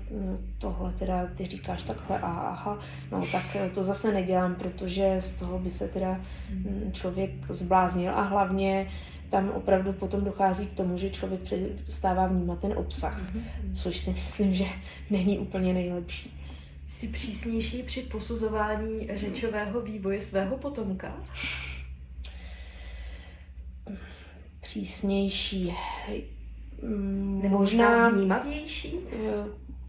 tohle 0.58 0.92
teda 0.92 1.26
ty 1.36 1.46
říkáš 1.46 1.82
takhle 1.82 2.18
a 2.18 2.26
aha, 2.26 2.78
no 3.12 3.26
tak 3.32 3.56
eh, 3.56 3.70
to 3.70 3.82
zase 3.82 4.12
nedělám, 4.12 4.54
protože 4.54 5.16
z 5.18 5.32
toho 5.32 5.58
by 5.58 5.70
se 5.70 5.88
teda 5.88 6.20
mm, 6.50 6.90
člověk 6.92 7.30
zbláznil 7.48 8.12
a 8.14 8.22
hlavně 8.22 8.88
tam 9.30 9.50
opravdu 9.50 9.92
potom 9.92 10.24
dochází 10.24 10.66
k 10.66 10.76
tomu, 10.76 10.98
že 10.98 11.10
člověk 11.10 11.40
přestává 11.82 12.26
vnímat 12.26 12.58
ten 12.60 12.72
obsah, 12.72 13.20
mm-hmm. 13.20 13.42
což 13.72 13.98
si 13.98 14.10
myslím, 14.10 14.54
že 14.54 14.64
není 15.10 15.38
úplně 15.38 15.74
nejlepší. 15.74 16.40
Jsi 16.88 17.08
přísnější 17.08 17.82
při 17.82 18.02
posuzování 18.02 19.08
řečového 19.14 19.80
vývoje 19.80 20.22
svého 20.22 20.56
potomka? 20.56 21.16
Přísnější. 24.60 25.74
Nebo 27.42 27.58
možná 27.58 28.08
vnímavější? 28.08 28.98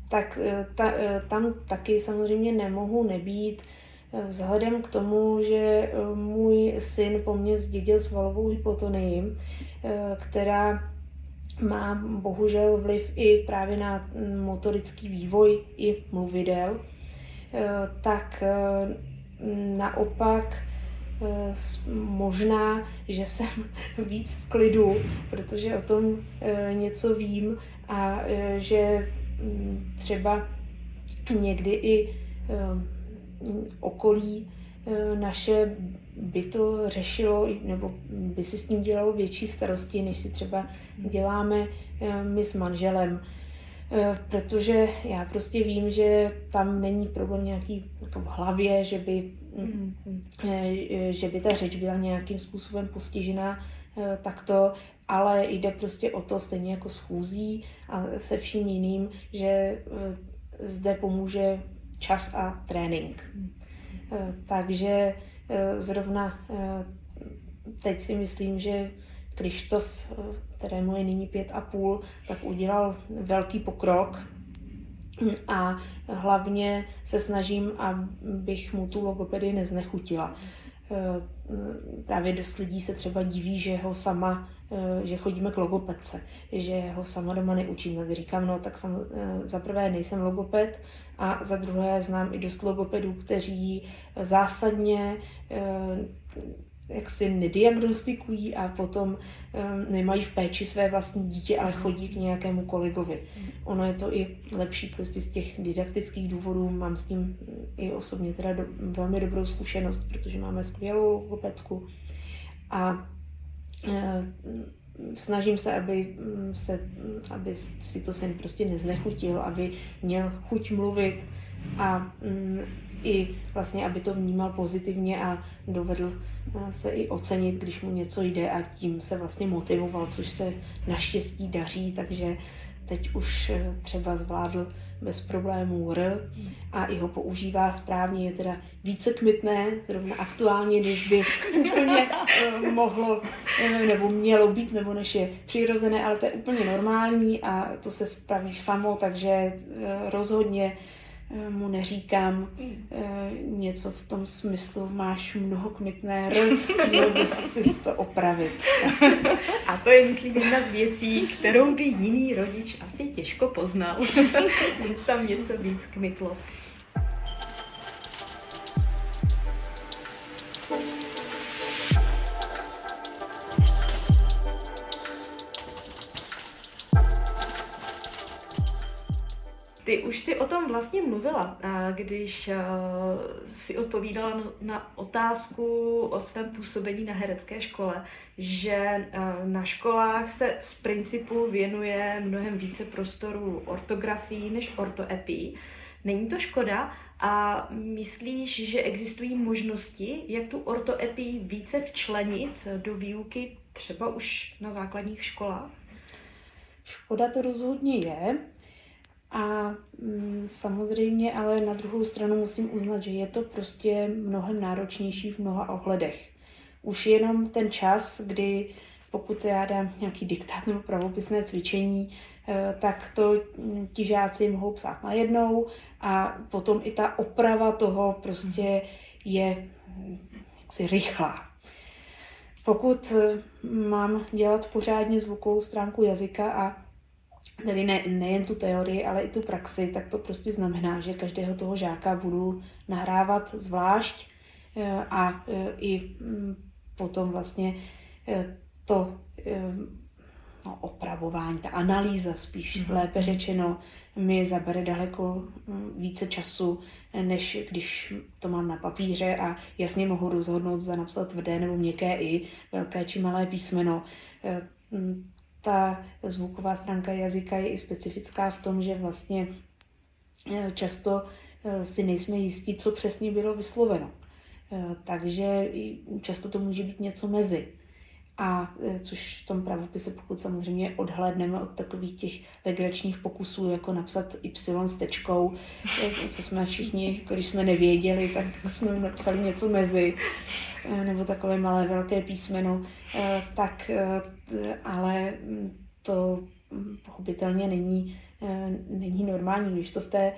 Tak 0.09 0.39
eh, 0.41 0.67
ta, 0.75 0.91
eh, 0.91 1.21
tam 1.27 1.53
taky 1.69 1.99
samozřejmě 1.99 2.51
nemohu 2.51 3.07
nebýt 3.07 3.61
eh, 3.61 3.80
vzhledem 4.27 4.81
k 4.81 4.87
tomu, 4.87 5.43
že 5.43 5.91
můj 6.13 6.73
syn 6.79 7.21
po 7.23 7.33
mně 7.33 7.59
zdědil 7.59 7.99
svalovou 7.99 8.47
hypotonii, 8.47 9.23
která 10.19 10.91
má 11.61 11.95
bohužel 12.05 12.77
vliv 12.77 13.11
i 13.15 13.37
právě 13.37 13.77
na 13.77 14.09
mm, 14.15 14.39
motorický 14.39 15.09
vývoj 15.09 15.59
i 15.77 16.03
mluvidel, 16.11 16.79
tak 18.01 18.43
naopak 19.77 20.63
možná, 21.93 22.87
že 23.07 23.25
jsem 23.25 23.47
víc 24.07 24.33
v 24.33 24.49
klidu, 24.49 24.95
protože 25.29 25.77
o 25.77 25.81
tom 25.81 26.17
něco 26.73 27.15
vím 27.15 27.57
a 27.87 28.19
že 28.57 29.07
mm, 29.43 29.93
třeba 29.99 30.47
někdy 31.39 31.69
i 31.71 32.15
okolí 33.79 34.47
naše 35.19 35.75
by 36.17 36.43
to 36.43 36.89
řešilo, 36.89 37.47
nebo 37.63 37.93
by 38.09 38.43
si 38.43 38.57
s 38.57 38.67
tím 38.67 38.83
dělalo 38.83 39.13
větší 39.13 39.47
starosti, 39.47 40.01
než 40.01 40.17
si 40.17 40.29
třeba 40.29 40.67
děláme 40.97 41.67
my 42.23 42.45
s 42.45 42.55
manželem. 42.55 43.21
Protože 44.29 44.87
já 45.03 45.25
prostě 45.25 45.63
vím, 45.63 45.91
že 45.91 46.31
tam 46.51 46.81
není 46.81 47.07
problém 47.07 47.45
nějaký 47.45 47.91
jako 48.01 48.19
v 48.19 48.25
hlavě, 48.25 48.83
že 48.83 48.97
by 48.97 49.31
mm-hmm. 49.57 49.91
že 51.09 51.29
by 51.29 51.41
ta 51.41 51.49
řeč 51.55 51.75
byla 51.75 51.95
nějakým 51.95 52.39
způsobem 52.39 52.87
postižená 52.87 53.65
takto, 54.21 54.73
ale 55.07 55.45
jde 55.49 55.71
prostě 55.71 56.11
o 56.11 56.21
to, 56.21 56.39
stejně 56.39 56.71
jako 56.71 56.89
schůzí 56.89 57.63
a 57.89 58.05
se 58.17 58.37
vším 58.37 58.67
jiným, 58.67 59.09
že 59.33 59.83
zde 60.59 60.93
pomůže 60.93 61.59
čas 62.01 62.33
a 62.33 62.63
trénink. 62.65 63.23
Takže 64.45 65.13
zrovna 65.77 66.39
teď 67.83 68.01
si 68.01 68.15
myslím, 68.15 68.59
že 68.59 68.91
Krištof, 69.35 70.11
kterému 70.57 70.97
je 70.97 71.03
nyní 71.03 71.27
pět 71.27 71.47
a 71.53 71.61
půl, 71.61 72.01
tak 72.27 72.43
udělal 72.43 72.95
velký 73.09 73.59
pokrok 73.59 74.19
a 75.47 75.77
hlavně 76.07 76.85
se 77.05 77.19
snažím, 77.19 77.71
abych 77.77 78.73
mu 78.73 78.87
tu 78.87 79.05
logopedii 79.05 79.53
neznechutila. 79.53 80.35
E, 81.51 82.03
právě 82.03 82.33
dost 82.33 82.57
lidí 82.57 82.81
se 82.81 82.93
třeba 82.93 83.23
diví, 83.23 83.59
že 83.59 83.77
ho 83.77 83.93
sama, 83.93 84.49
e, 84.71 85.07
že 85.07 85.17
chodíme 85.17 85.51
k 85.51 85.57
logopedce, 85.57 86.21
že 86.51 86.91
ho 86.91 87.05
sama 87.05 87.33
doma 87.33 87.55
neučím. 87.55 87.95
Tak 87.95 88.11
říkám, 88.11 88.47
no 88.47 88.59
tak 88.59 88.77
sam, 88.77 88.99
e, 89.13 89.47
za 89.47 89.59
prvé 89.59 89.91
nejsem 89.91 90.21
logoped 90.21 90.79
a 91.17 91.43
za 91.43 91.55
druhé 91.55 92.01
znám 92.01 92.33
i 92.33 92.39
dost 92.39 92.63
logopedů, 92.63 93.13
kteří 93.13 93.83
zásadně 94.21 95.17
jak 96.89 97.09
si 97.09 97.29
nediagnostikují 97.29 98.55
a 98.55 98.67
potom 98.67 99.09
um, 99.09 99.17
nemají 99.89 100.21
v 100.21 100.33
péči 100.35 100.65
své 100.65 100.89
vlastní 100.89 101.29
dítě, 101.29 101.57
ale 101.57 101.71
chodí 101.71 102.09
k 102.09 102.15
nějakému 102.15 102.65
kolegovi. 102.65 103.19
Ono 103.63 103.85
je 103.85 103.93
to 103.93 104.15
i 104.15 104.37
lepší 104.51 104.87
prostě 104.87 105.21
z 105.21 105.27
těch 105.27 105.61
didaktických 105.61 106.31
důvodů. 106.31 106.69
Mám 106.69 106.97
s 106.97 107.03
tím 107.03 107.37
i 107.77 107.91
osobně 107.91 108.33
teda 108.33 108.53
do, 108.53 108.65
velmi 108.79 109.19
dobrou 109.19 109.45
zkušenost, 109.45 110.07
protože 110.09 110.39
máme 110.39 110.63
skvělou 110.63 111.11
logopedku 111.11 111.87
a 112.69 113.07
uh, 113.87 113.93
snažím 115.15 115.57
se, 115.57 115.73
aby, 115.73 116.15
se, 116.53 116.79
aby 117.29 117.55
si 117.55 118.01
to 118.01 118.13
sen 118.13 118.33
prostě 118.33 118.65
neznechutil, 118.65 119.39
aby 119.39 119.71
měl 120.01 120.31
chuť 120.41 120.71
mluvit 120.71 121.25
a 121.77 122.15
um, 122.21 122.59
i 123.03 123.35
vlastně, 123.53 123.85
aby 123.85 123.99
to 123.99 124.13
vnímal 124.13 124.49
pozitivně 124.49 125.23
a 125.23 125.43
dovedl 125.67 126.13
se 126.69 126.89
i 126.89 127.09
ocenit, 127.09 127.55
když 127.55 127.81
mu 127.81 127.91
něco 127.91 128.21
jde 128.21 128.51
a 128.51 128.61
tím 128.61 129.01
se 129.01 129.17
vlastně 129.17 129.47
motivoval, 129.47 130.07
což 130.11 130.29
se 130.29 130.53
naštěstí 130.87 131.47
daří, 131.47 131.91
takže 131.91 132.37
teď 132.85 133.15
už 133.15 133.51
třeba 133.81 134.15
zvládl 134.15 134.67
bez 135.01 135.21
problémů 135.21 135.91
R 135.91 136.31
a 136.71 136.85
i 136.85 136.97
ho 136.97 137.07
používá 137.07 137.71
správně, 137.71 138.25
je 138.25 138.31
teda 138.31 138.57
více 138.83 139.13
kmitné, 139.13 139.65
zrovna 139.87 140.15
aktuálně, 140.15 140.81
než 140.81 141.07
by 141.07 141.21
úplně 141.59 142.09
uh, 142.63 142.71
mohlo 142.71 143.21
nebo 143.87 144.09
mělo 144.09 144.47
být, 144.47 144.73
nebo 144.73 144.93
než 144.93 145.15
je 145.15 145.29
přirozené, 145.45 146.05
ale 146.05 146.17
to 146.17 146.25
je 146.25 146.31
úplně 146.31 146.65
normální 146.65 147.41
a 147.41 147.71
to 147.83 147.91
se 147.91 148.05
spravíš 148.05 148.61
samo, 148.61 148.97
takže 148.99 149.53
rozhodně 150.09 150.73
Eh, 150.73 150.77
mu 151.49 151.67
neříkám 151.67 152.49
eh, 152.91 153.31
něco 153.45 153.91
v 153.91 154.07
tom 154.07 154.25
smyslu, 154.25 154.89
máš 154.91 155.35
mnoho 155.35 155.69
kmitné 155.69 156.31
R, 156.31 156.57
měl 156.89 157.09
bys 157.09 157.29
si 157.29 157.83
to 157.83 157.93
opravit. 157.93 158.51
A 159.67 159.77
to 159.77 159.89
je, 159.89 160.05
myslím, 160.05 160.37
jedna 160.37 160.61
z 160.61 160.71
věcí, 160.71 161.27
kterou 161.27 161.75
by 161.75 161.83
jiný 161.83 162.33
rodič 162.33 162.77
asi 162.81 163.03
těžko 163.03 163.47
poznal, 163.47 164.05
že 164.87 164.95
tam 165.05 165.27
něco 165.27 165.57
víc 165.57 165.85
kmitlo. 165.85 166.37
Ty 179.91 179.99
už 180.03 180.19
si 180.19 180.35
o 180.35 180.47
tom 180.47 180.67
vlastně 180.67 181.01
mluvila, 181.01 181.59
když 181.95 182.49
si 183.51 183.77
odpovídala 183.77 184.43
na 184.61 184.97
otázku 184.97 185.99
o 185.99 186.19
svém 186.19 186.49
působení 186.49 187.03
na 187.03 187.13
herecké 187.13 187.61
škole, 187.61 188.05
že 188.37 189.07
na 189.43 189.63
školách 189.63 190.31
se 190.31 190.57
z 190.61 190.73
principu 190.73 191.51
věnuje 191.51 192.23
mnohem 192.25 192.57
více 192.57 192.85
prostoru 192.85 193.63
ortografii 193.65 194.49
než 194.49 194.73
ortoepii. 194.77 195.55
Není 196.03 196.27
to 196.27 196.39
škoda 196.39 196.91
a 197.19 197.67
myslíš, 197.71 198.69
že 198.69 198.81
existují 198.81 199.35
možnosti, 199.35 200.23
jak 200.27 200.47
tu 200.47 200.59
ortoepii 200.59 201.39
více 201.39 201.81
včlenit 201.81 202.67
do 202.77 202.95
výuky 202.95 203.57
třeba 203.73 204.07
už 204.07 204.55
na 204.61 204.71
základních 204.71 205.23
školách? 205.23 205.69
Škoda 206.83 207.29
to 207.33 207.41
rozhodně 207.41 207.97
je. 207.97 208.37
A 209.31 209.75
mm, 210.01 210.47
samozřejmě, 210.51 211.33
ale 211.33 211.61
na 211.61 211.73
druhou 211.73 212.05
stranu 212.05 212.35
musím 212.35 212.75
uznat, 212.75 213.03
že 213.03 213.11
je 213.11 213.27
to 213.27 213.41
prostě 213.41 214.07
mnohem 214.15 214.61
náročnější 214.61 215.31
v 215.31 215.39
mnoha 215.39 215.69
ohledech. 215.69 216.29
Už 216.81 217.05
jenom 217.05 217.49
ten 217.49 217.71
čas, 217.71 218.21
kdy 218.25 218.69
pokud 219.11 219.45
já 219.45 219.65
dám 219.65 219.93
nějaký 219.99 220.25
diktát 220.25 220.67
nebo 220.67 220.79
pravopisné 220.79 221.43
cvičení, 221.43 222.17
eh, 222.47 222.75
tak 222.79 223.11
to 223.15 223.33
mm, 223.57 223.87
ti 223.93 224.05
žáci 224.05 224.49
mohou 224.49 224.71
psát 224.73 225.03
najednou 225.03 225.67
a 226.01 226.37
potom 226.49 226.81
i 226.83 226.91
ta 226.91 227.19
oprava 227.19 227.71
toho 227.71 228.19
prostě 228.23 228.81
je 229.25 229.67
mm, 229.97 230.19
jaksi 230.61 230.87
rychlá. 230.87 231.45
Pokud 232.65 233.13
eh, 233.17 233.41
mám 233.69 234.25
dělat 234.31 234.67
pořádně 234.67 235.21
zvukovou 235.21 235.61
stránku 235.61 236.03
jazyka 236.03 236.51
a 236.51 236.90
tedy 237.65 237.83
ne, 237.83 238.03
nejen 238.07 238.45
tu 238.45 238.55
teorii, 238.55 239.05
ale 239.05 239.21
i 239.21 239.29
tu 239.29 239.41
praxi, 239.41 239.87
tak 239.87 240.07
to 240.07 240.17
prostě 240.17 240.51
znamená, 240.51 240.99
že 240.99 241.13
každého 241.13 241.55
toho 241.55 241.75
žáka 241.75 242.15
budu 242.15 242.61
nahrávat 242.87 243.55
zvlášť 243.55 244.27
eh, 244.75 245.05
a 245.09 245.43
eh, 245.47 245.67
i 245.77 246.15
mm, 246.19 246.55
potom 246.95 247.31
vlastně 247.31 247.75
eh, 248.27 248.57
to 248.85 249.17
no, 250.65 250.77
opravování, 250.81 251.57
ta 251.57 251.69
analýza 251.69 252.33
spíš, 252.33 252.81
mm-hmm. 252.81 252.93
lépe 252.93 253.23
řečeno, 253.23 253.79
mi 254.15 254.45
zabere 254.45 254.83
daleko 254.83 255.47
mm, 255.67 255.93
více 255.97 256.27
času, 256.27 256.79
než 257.21 257.57
když 257.71 258.13
to 258.39 258.49
mám 258.49 258.67
na 258.67 258.77
papíře 258.77 259.37
a 259.37 259.55
jasně 259.77 260.07
mohu 260.07 260.29
rozhodnout, 260.29 260.79
zda 260.79 260.95
napsat 260.95 261.29
tvrdé 261.29 261.59
nebo 261.59 261.77
měkké 261.77 262.21
i, 262.21 262.47
velké 262.71 263.05
či 263.05 263.19
malé 263.19 263.45
písmeno. 263.45 264.03
Ta 265.61 266.05
zvuková 266.23 266.75
stránka 266.75 267.11
jazyka 267.11 267.57
je 267.57 267.69
i 267.69 267.77
specifická 267.77 268.49
v 268.49 268.61
tom, 268.61 268.83
že 268.83 268.95
vlastně 268.95 269.47
eh, 270.51 270.71
často 270.73 271.25
eh, 271.63 271.85
si 271.85 272.03
nejsme 272.03 272.37
jistí, 272.37 272.75
co 272.75 272.91
přesně 272.91 273.31
bylo 273.31 273.53
vysloveno. 273.53 274.11
Eh, 274.71 274.95
takže 275.03 275.71
často 276.21 276.49
to 276.49 276.59
může 276.59 276.83
být 276.83 276.99
něco 276.99 277.27
mezi. 277.27 277.67
A 278.43 278.73
což 279.01 279.41
v 279.43 279.47
tom 279.47 279.61
pravopise, 279.61 280.11
pokud 280.11 280.41
samozřejmě 280.41 280.93
odhlédneme 280.95 281.61
od 281.61 281.69
takových 281.69 282.19
těch 282.19 282.41
legračních 282.65 283.17
pokusů, 283.17 283.69
jako 283.69 283.93
napsat 283.93 284.35
Y 284.43 284.87
s 284.87 284.95
tečkou, 284.95 285.53
co 286.29 286.41
jsme 286.41 286.65
všichni, 286.65 287.21
když 287.33 287.45
jsme 287.45 287.63
nevěděli, 287.63 288.29
tak 288.29 288.45
jsme 288.67 288.99
napsali 288.99 289.39
něco 289.39 289.69
mezi, 289.69 290.13
nebo 291.03 291.25
takové 291.25 291.57
malé 291.57 291.87
velké 291.87 292.21
písmeno, 292.21 292.85
tak 293.55 293.91
ale 294.83 295.33
to 296.01 296.43
pochopitelně 297.05 297.67
není, 297.67 298.19
není 298.89 299.23
normální, 299.23 299.75
když 299.75 299.91
to 299.91 300.01
v 300.01 300.07
té 300.07 300.33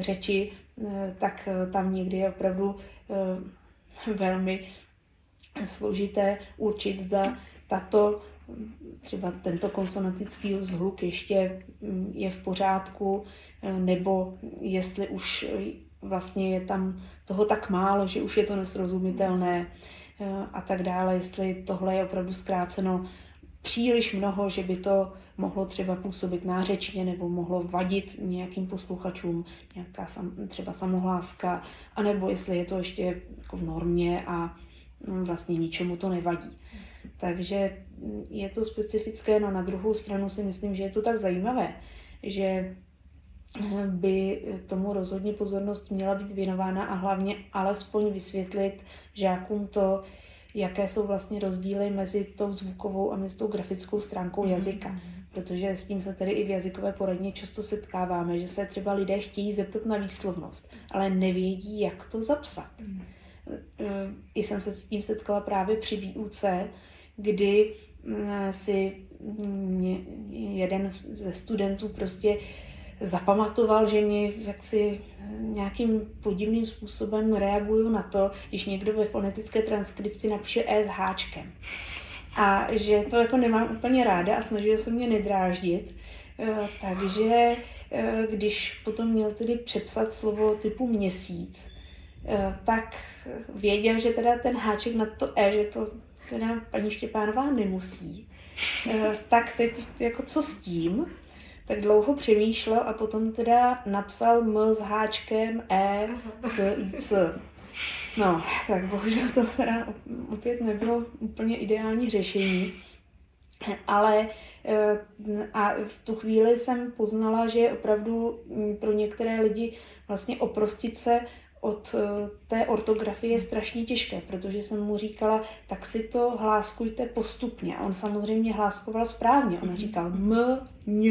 řeči, 0.00 0.52
tak 1.18 1.48
tam 1.72 1.94
někdy 1.94 2.16
je 2.16 2.28
opravdu 2.28 2.76
velmi 4.16 4.60
složité 5.64 6.38
určit, 6.56 6.98
zda 6.98 7.38
tato, 7.68 8.22
třeba 9.00 9.32
tento 9.42 9.68
konsonantický 9.68 10.58
zhluk 10.60 11.02
ještě 11.02 11.62
mm, 11.80 12.12
je 12.14 12.30
v 12.30 12.42
pořádku, 12.42 13.24
eh, 13.62 13.72
nebo 13.72 14.38
jestli 14.60 15.08
už 15.08 15.46
vlastně 16.02 16.54
je 16.54 16.60
tam 16.60 17.00
toho 17.24 17.44
tak 17.44 17.70
málo, 17.70 18.06
že 18.06 18.22
už 18.22 18.36
je 18.36 18.44
to 18.44 18.56
nesrozumitelné 18.56 19.66
eh, 20.20 20.46
a 20.52 20.60
tak 20.60 20.82
dále, 20.82 21.14
jestli 21.14 21.54
tohle 21.66 21.94
je 21.94 22.04
opravdu 22.04 22.32
zkráceno 22.32 23.06
příliš 23.62 24.14
mnoho, 24.14 24.50
že 24.50 24.62
by 24.62 24.76
to 24.76 25.12
mohlo 25.36 25.66
třeba 25.66 25.96
působit 25.96 26.44
nářečně 26.44 27.04
nebo 27.04 27.28
mohlo 27.28 27.62
vadit 27.62 28.16
nějakým 28.22 28.66
posluchačům, 28.66 29.44
nějaká 29.74 30.06
sam, 30.06 30.32
třeba 30.48 30.72
samohláska, 30.72 31.62
anebo 31.96 32.28
jestli 32.28 32.58
je 32.58 32.64
to 32.64 32.78
ještě 32.78 33.20
jako 33.38 33.56
v 33.56 33.62
normě 33.62 34.24
a 34.26 34.56
vlastně 35.06 35.56
ničemu 35.56 35.96
to 35.96 36.08
nevadí. 36.08 36.58
Takže 37.16 37.76
je 38.30 38.48
to 38.48 38.64
specifické, 38.64 39.40
no 39.40 39.50
na 39.50 39.62
druhou 39.62 39.94
stranu 39.94 40.28
si 40.28 40.42
myslím, 40.42 40.74
že 40.74 40.82
je 40.82 40.90
to 40.90 41.02
tak 41.02 41.16
zajímavé, 41.16 41.74
že 42.22 42.76
by 43.86 44.42
tomu 44.66 44.92
rozhodně 44.92 45.32
pozornost 45.32 45.90
měla 45.90 46.14
být 46.14 46.32
věnována 46.32 46.84
a 46.84 46.94
hlavně 46.94 47.36
alespoň 47.52 48.12
vysvětlit 48.12 48.74
žákům 49.14 49.66
to, 49.66 50.02
jaké 50.54 50.88
jsou 50.88 51.06
vlastně 51.06 51.40
rozdíly 51.40 51.90
mezi 51.90 52.24
tou 52.24 52.52
zvukovou 52.52 53.12
a 53.12 53.16
mezi 53.16 53.36
tou 53.38 53.46
grafickou 53.46 54.00
stránkou 54.00 54.42
mhm, 54.42 54.52
jazyka. 54.52 54.88
Mm-hmm. 54.88 55.24
Protože 55.34 55.70
s 55.70 55.86
tím 55.86 56.02
se 56.02 56.14
tedy 56.14 56.30
i 56.30 56.44
v 56.44 56.50
jazykové 56.50 56.92
poradně 56.92 57.32
často 57.32 57.62
setkáváme, 57.62 58.38
že 58.38 58.48
se 58.48 58.66
třeba 58.66 58.92
lidé 58.92 59.18
chtějí 59.18 59.52
zeptat 59.52 59.86
na 59.86 59.96
výslovnost, 59.96 60.72
ale 60.90 61.10
nevědí, 61.10 61.80
jak 61.80 62.04
to 62.10 62.22
zapsat. 62.22 62.70
Mm-hmm. 62.80 63.03
I 64.34 64.42
jsem 64.42 64.60
se 64.60 64.74
s 64.74 64.84
tím 64.84 65.02
setkala 65.02 65.40
právě 65.40 65.76
při 65.76 65.96
výuce, 65.96 66.68
kdy 67.16 67.74
mm, 68.04 68.52
si 68.52 68.96
mm, 69.20 70.06
jeden 70.30 70.90
ze 70.92 71.32
studentů 71.32 71.88
prostě 71.88 72.38
zapamatoval, 73.00 73.88
že 73.88 74.00
mě 74.00 74.32
jaksi 74.38 75.00
nějakým 75.38 76.00
podivným 76.22 76.66
způsobem 76.66 77.32
reaguju 77.32 77.88
na 77.88 78.02
to, 78.02 78.30
když 78.48 78.64
někdo 78.64 78.92
ve 78.92 79.04
fonetické 79.04 79.62
transkripci 79.62 80.28
napíše 80.28 80.64
E 80.66 80.84
s 80.84 80.86
háčkem. 80.86 81.52
A 82.36 82.66
že 82.72 83.04
to 83.10 83.16
jako 83.16 83.36
nemám 83.36 83.76
úplně 83.76 84.04
ráda 84.04 84.36
a 84.36 84.42
snažil 84.42 84.78
se 84.78 84.90
mě 84.90 85.08
nedráždit. 85.08 85.94
Eh, 86.38 86.68
takže 86.80 87.56
eh, 87.90 88.26
když 88.30 88.80
potom 88.84 89.08
měl 89.08 89.30
tedy 89.30 89.56
přepsat 89.56 90.14
slovo 90.14 90.54
typu 90.54 90.86
měsíc, 90.86 91.68
eh, 91.68 91.73
tak 92.64 92.96
věděl, 93.54 94.00
že 94.00 94.10
teda 94.10 94.38
ten 94.38 94.56
háček 94.56 94.94
na 94.94 95.06
to 95.06 95.32
E, 95.36 95.52
že 95.52 95.64
to 95.64 95.90
teda 96.30 96.60
paní 96.70 96.90
Štěpánová 96.90 97.50
nemusí. 97.50 98.28
Tak 99.28 99.56
teď 99.56 99.72
jako 100.00 100.22
co 100.22 100.42
s 100.42 100.58
tím? 100.58 101.06
tak 101.66 101.80
dlouho 101.80 102.14
přemýšlel 102.14 102.80
a 102.86 102.92
potom 102.92 103.32
teda 103.32 103.82
napsal 103.86 104.42
M 104.42 104.58
s 104.74 104.78
háčkem 104.78 105.62
E 105.70 106.08
s 106.42 106.76
c. 106.98 107.40
No, 108.18 108.42
tak 108.68 108.84
bohužel 108.84 109.28
to 109.34 109.46
teda 109.46 109.88
opět 110.32 110.60
nebylo 110.60 111.04
úplně 111.20 111.56
ideální 111.56 112.10
řešení. 112.10 112.72
Ale 113.86 114.28
eh, 114.64 114.98
a 115.52 115.74
v 115.86 116.04
tu 116.04 116.14
chvíli 116.14 116.56
jsem 116.56 116.92
poznala, 116.92 117.48
že 117.48 117.72
opravdu 117.72 118.40
mm, 118.46 118.76
pro 118.76 118.92
některé 118.92 119.40
lidi 119.40 119.76
vlastně 120.08 120.36
oprostit 120.36 120.96
se 120.96 121.20
od 121.64 121.94
té 122.48 122.66
ortografie 122.66 123.32
je 123.32 123.40
strašně 123.40 123.84
těžké, 123.84 124.20
protože 124.20 124.58
jsem 124.58 124.80
mu 124.80 124.98
říkala, 124.98 125.42
tak 125.66 125.86
si 125.86 126.08
to 126.08 126.30
hláskujte 126.30 127.06
postupně. 127.06 127.76
A 127.76 127.86
on 127.86 127.94
samozřejmě 127.94 128.52
hláskoval 128.52 129.06
správně. 129.06 129.58
On 129.62 129.76
říkal 129.76 130.06
m, 130.06 130.58
ň, 130.86 131.06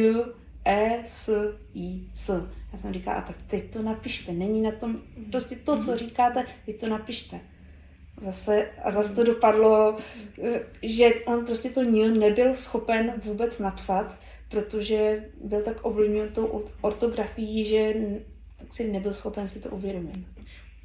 e, 0.65 1.03
s, 1.05 1.53
i, 1.73 2.01
s. 2.13 2.47
Já 2.73 2.79
jsem 2.79 2.93
říkala, 2.93 3.17
a 3.17 3.21
tak 3.21 3.37
teď 3.47 3.73
to 3.73 3.81
napište. 3.81 4.31
Není 4.31 4.61
na 4.61 4.71
tom, 4.71 5.01
prostě 5.31 5.55
to, 5.55 5.77
co 5.77 5.97
říkáte, 5.97 6.45
teď 6.65 6.79
to 6.79 6.89
napište. 6.89 7.39
Zase, 8.21 8.69
a 8.83 8.91
zase 8.91 9.15
to 9.15 9.23
dopadlo, 9.23 9.97
že 10.83 11.11
on 11.25 11.45
prostě 11.45 11.69
to 11.69 11.83
nebyl 11.83 12.55
schopen 12.55 13.13
vůbec 13.25 13.59
napsat, 13.59 14.17
protože 14.49 15.25
byl 15.43 15.61
tak 15.61 15.77
ovlivněn 15.81 16.29
tou 16.29 16.65
ortografií, 16.81 17.65
že 17.65 17.93
si 18.69 18.91
nebyl 18.91 19.13
schopen 19.13 19.47
si 19.47 19.59
to 19.59 19.69
uvědomit. 19.69 20.27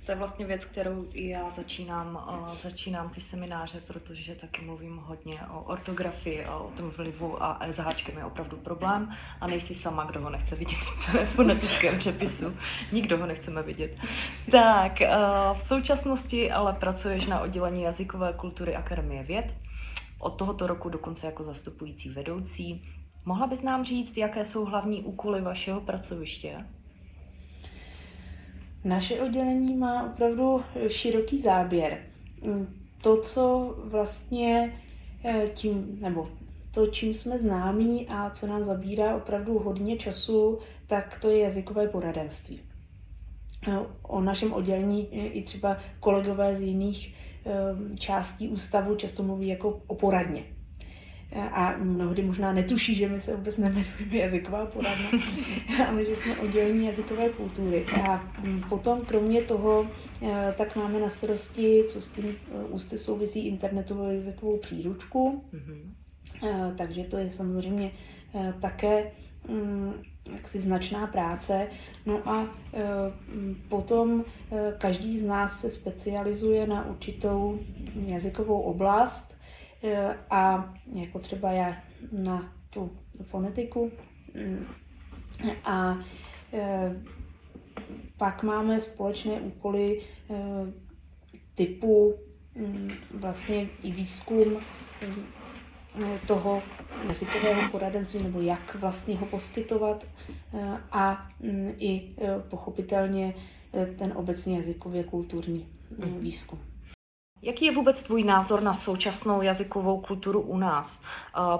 To 0.08 0.12
je 0.12 0.16
vlastně 0.16 0.46
věc, 0.46 0.64
kterou 0.64 1.06
i 1.12 1.28
já 1.28 1.50
začínám, 1.50 2.26
uh, 2.28 2.56
začínám 2.56 3.08
ty 3.08 3.20
semináře, 3.20 3.80
protože 3.86 4.34
taky 4.34 4.64
mluvím 4.64 4.96
hodně 4.96 5.40
o 5.50 5.60
ortografii 5.60 6.46
o 6.46 6.70
tom 6.76 6.90
vlivu 6.90 7.42
a 7.42 7.58
s 7.60 7.82
je 8.16 8.24
opravdu 8.24 8.56
problém 8.56 9.14
a 9.40 9.46
nejsi 9.46 9.74
sama, 9.74 10.04
kdo 10.04 10.20
ho 10.20 10.30
nechce 10.30 10.56
vidět 10.56 10.78
v 10.78 11.26
fonetickém 11.26 11.98
přepisu. 11.98 12.56
Nikdo 12.92 13.18
ho 13.18 13.26
nechceme 13.26 13.62
vidět. 13.62 13.96
Tak, 14.50 14.92
uh, 15.00 15.58
v 15.58 15.62
současnosti 15.62 16.50
ale 16.50 16.72
pracuješ 16.72 17.26
na 17.26 17.40
oddělení 17.40 17.82
jazykové 17.82 18.32
kultury 18.32 18.76
Akademie 18.76 19.22
věd. 19.22 19.54
Od 20.18 20.30
tohoto 20.30 20.66
roku 20.66 20.88
dokonce 20.88 21.26
jako 21.26 21.42
zastupující 21.42 22.08
vedoucí. 22.08 22.84
Mohla 23.24 23.46
bys 23.46 23.62
nám 23.62 23.84
říct, 23.84 24.16
jaké 24.16 24.44
jsou 24.44 24.64
hlavní 24.64 25.02
úkoly 25.02 25.40
vašeho 25.40 25.80
pracoviště? 25.80 26.64
Naše 28.84 29.20
oddělení 29.20 29.76
má 29.76 30.12
opravdu 30.12 30.62
široký 30.88 31.40
záběr. 31.40 31.98
To, 33.02 33.20
co 33.20 33.74
vlastně 33.84 34.72
eh, 35.24 35.48
tím, 35.54 35.98
nebo 36.00 36.28
to, 36.74 36.86
čím 36.86 37.14
jsme 37.14 37.38
známí 37.38 38.06
a 38.08 38.30
co 38.30 38.46
nám 38.46 38.64
zabírá 38.64 39.16
opravdu 39.16 39.58
hodně 39.58 39.96
času, 39.96 40.58
tak 40.86 41.18
to 41.20 41.30
je 41.30 41.38
jazykové 41.38 41.88
poradenství. 41.88 42.60
Eh, 43.68 43.78
o 44.02 44.20
našem 44.20 44.52
oddělení 44.52 45.08
eh, 45.12 45.26
i 45.26 45.42
třeba 45.42 45.76
kolegové 46.00 46.56
z 46.56 46.62
jiných 46.62 47.14
částí 47.98 48.48
ústavu 48.48 48.94
často 48.96 49.22
mluví 49.22 49.48
jako 49.48 49.82
o 49.86 49.94
poradně 49.94 50.44
a 51.36 51.74
mnohdy 51.78 52.22
možná 52.22 52.52
netuší, 52.52 52.94
že 52.94 53.08
my 53.08 53.20
se 53.20 53.36
vůbec 53.36 53.56
nemenujeme 53.56 54.16
jazyková 54.16 54.66
poradna, 54.66 55.10
ale 55.88 56.04
že 56.04 56.16
jsme 56.16 56.36
oddělení 56.36 56.86
jazykové 56.86 57.28
kultury. 57.28 57.86
A 57.86 58.32
potom 58.68 59.00
kromě 59.00 59.42
toho, 59.42 59.88
eh, 60.22 60.54
tak 60.58 60.76
máme 60.76 61.00
na 61.00 61.08
starosti, 61.08 61.84
co 61.88 62.00
s 62.00 62.08
tím 62.08 62.24
eh, 62.28 62.64
ústy 62.64 62.98
souvisí, 62.98 63.46
internetovou 63.46 64.10
jazykovou 64.10 64.58
příručku. 64.58 65.44
Mm-hmm. 65.54 66.74
Takže 66.76 67.04
to 67.04 67.16
je 67.16 67.30
samozřejmě 67.30 67.90
také 68.60 69.10
mm, 69.48 69.92
jaksi 70.32 70.58
značná 70.58 71.06
práce. 71.06 71.66
No 72.06 72.28
a 72.28 72.48
potom 73.68 74.24
každý 74.78 75.18
z 75.18 75.24
nás 75.24 75.60
se 75.60 75.70
specializuje 75.70 76.66
na 76.66 76.86
určitou 76.86 77.58
jazykovou 78.06 78.60
oblast 78.60 79.37
a 80.30 80.74
jako 80.94 81.18
třeba 81.18 81.52
já 81.52 81.76
na 82.12 82.52
tu 82.70 82.90
fonetiku. 83.22 83.92
Mm, 84.34 84.66
a 85.64 85.98
eh, 86.52 87.02
pak 88.16 88.42
máme 88.42 88.80
společné 88.80 89.40
úkoly 89.40 90.02
eh, 90.30 90.34
typu 91.54 92.14
mm, 92.54 92.90
vlastně 93.14 93.68
i 93.82 93.92
výzkum 93.92 94.56
toho 96.26 96.62
jazykového 97.08 97.70
poradenství, 97.70 98.22
nebo 98.22 98.40
jak 98.40 98.74
vlastně 98.74 99.16
ho 99.16 99.26
poskytovat 99.26 100.06
a 100.92 101.28
mm, 101.40 101.72
i 101.78 102.14
pochopitelně 102.48 103.34
ten 103.98 104.12
obecně 104.16 104.56
jazykově 104.56 105.04
kulturní 105.04 105.66
mhm. 105.98 106.20
výzkum. 106.20 106.58
Jaký 107.42 107.64
je 107.64 107.74
vůbec 107.74 108.02
tvůj 108.02 108.24
názor 108.24 108.62
na 108.62 108.74
současnou 108.74 109.42
jazykovou 109.42 110.00
kulturu 110.00 110.40
u 110.40 110.56
nás? 110.56 111.02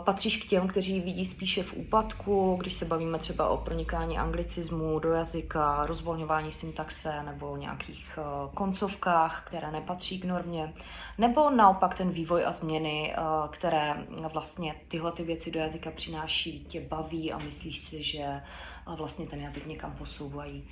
Patříš 0.04 0.36
k 0.36 0.48
těm, 0.48 0.68
kteří 0.68 1.00
vidí 1.00 1.26
spíše 1.26 1.62
v 1.62 1.74
úpadku, 1.74 2.56
když 2.60 2.74
se 2.74 2.84
bavíme 2.84 3.18
třeba 3.18 3.48
o 3.48 3.56
pronikání 3.56 4.18
anglicismu 4.18 4.98
do 4.98 5.12
jazyka, 5.12 5.86
rozvolňování 5.86 6.52
syntaxe 6.52 7.22
nebo 7.22 7.56
nějakých 7.56 8.18
e, 8.18 8.22
koncovkách, 8.54 9.44
které 9.46 9.70
nepatří 9.70 10.20
k 10.20 10.24
normě? 10.24 10.74
Nebo 11.18 11.50
naopak 11.50 11.94
ten 11.94 12.10
vývoj 12.10 12.44
a 12.46 12.52
změny, 12.52 13.14
e, 13.14 13.18
které 13.50 13.94
vlastně 14.32 14.74
tyhle 14.88 15.12
ty 15.12 15.22
věci 15.22 15.50
do 15.50 15.60
jazyka 15.60 15.90
přináší, 15.90 16.64
tě 16.68 16.80
baví 16.80 17.32
a 17.32 17.38
myslíš 17.38 17.78
si, 17.78 18.02
že 18.02 18.18
e, 18.18 18.42
vlastně 18.86 19.26
ten 19.26 19.40
jazyk 19.40 19.66
někam 19.66 19.92
posouvají? 19.98 20.68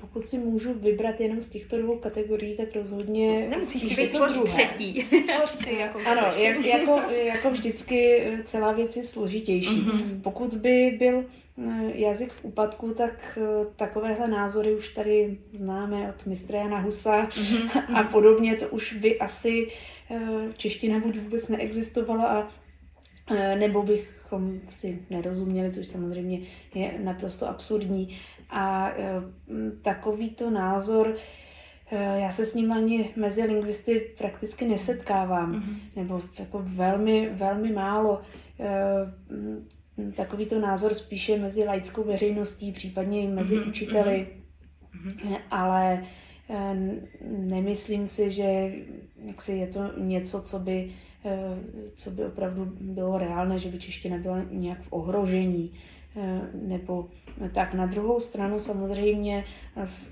Pokud 0.00 0.28
si 0.28 0.38
můžu 0.38 0.74
vybrat 0.74 1.20
jenom 1.20 1.42
z 1.42 1.48
těchto 1.48 1.78
dvou 1.78 1.98
kategorií, 1.98 2.56
tak 2.56 2.68
rozhodně... 2.74 3.48
Nemusíš 3.48 3.82
si 3.82 3.94
vytvořit 3.94 4.44
třetí. 4.44 5.06
si, 5.46 5.74
jako 5.74 5.98
ano, 6.06 6.22
jak, 6.36 6.64
jako, 6.64 7.00
jako 7.10 7.50
vždycky 7.50 8.26
celá 8.44 8.72
věc 8.72 8.96
je 8.96 9.04
složitější. 9.04 9.80
Mm-hmm. 9.80 10.20
Pokud 10.22 10.54
by 10.54 10.96
byl 10.98 11.24
eh, 11.58 11.92
jazyk 11.94 12.32
v 12.32 12.44
úpadku, 12.44 12.94
tak 12.94 13.38
eh, 13.42 13.66
takovéhle 13.76 14.28
názory 14.28 14.74
už 14.74 14.88
tady 14.88 15.38
známe 15.54 16.08
od 16.08 16.26
mistra 16.26 16.58
Jana 16.58 16.78
Husa 16.78 17.26
mm-hmm. 17.26 17.98
a 18.00 18.02
podobně. 18.02 18.56
To 18.56 18.68
už 18.68 18.92
by 18.92 19.18
asi 19.18 19.68
eh, 20.10 20.18
čeština 20.56 20.98
buď 20.98 21.18
vůbec 21.18 21.48
neexistovala 21.48 22.26
a 22.26 22.48
nebo 23.58 23.82
bychom 23.82 24.60
si 24.68 24.98
nerozuměli, 25.10 25.70
což 25.70 25.86
samozřejmě 25.86 26.40
je 26.74 26.94
naprosto 26.98 27.48
absurdní. 27.48 28.18
A 28.50 28.90
e, 28.90 29.22
takovýto 29.82 30.50
názor, 30.50 31.14
e, 31.90 32.20
já 32.20 32.32
se 32.32 32.46
s 32.46 32.54
ním 32.54 32.72
ani 32.72 33.10
mezi 33.16 33.42
lingvisty 33.42 34.00
prakticky 34.18 34.64
nesetkávám, 34.64 35.52
mm-hmm. 35.52 35.76
nebo 35.96 36.22
jako 36.38 36.62
velmi, 36.64 37.30
velmi 37.32 37.72
málo. 37.72 38.22
E, 38.60 40.12
takovýto 40.12 40.60
názor 40.60 40.94
spíše 40.94 41.38
mezi 41.38 41.64
laickou 41.64 42.04
veřejností, 42.04 42.72
případně 42.72 43.22
i 43.22 43.26
mezi 43.26 43.56
mm-hmm. 43.56 43.68
učiteli, 43.68 44.26
mm-hmm. 45.06 45.38
ale 45.50 46.04
nemyslím 47.26 48.06
si, 48.08 48.30
že 48.30 48.72
jaksi 49.24 49.52
je 49.52 49.66
to 49.66 49.80
něco, 49.98 50.42
co 50.42 50.58
by, 50.58 50.90
co 51.96 52.10
by 52.10 52.24
opravdu 52.24 52.72
bylo 52.80 53.18
reálné, 53.18 53.58
že 53.58 53.68
by 53.68 53.78
čeština 53.78 54.18
byla 54.18 54.42
nějak 54.50 54.82
v 54.82 54.92
ohrožení. 54.92 55.72
Eh, 56.18 56.40
nebo 56.52 57.08
tak 57.54 57.74
na 57.74 57.86
druhou 57.86 58.20
stranu 58.20 58.60
samozřejmě 58.60 59.44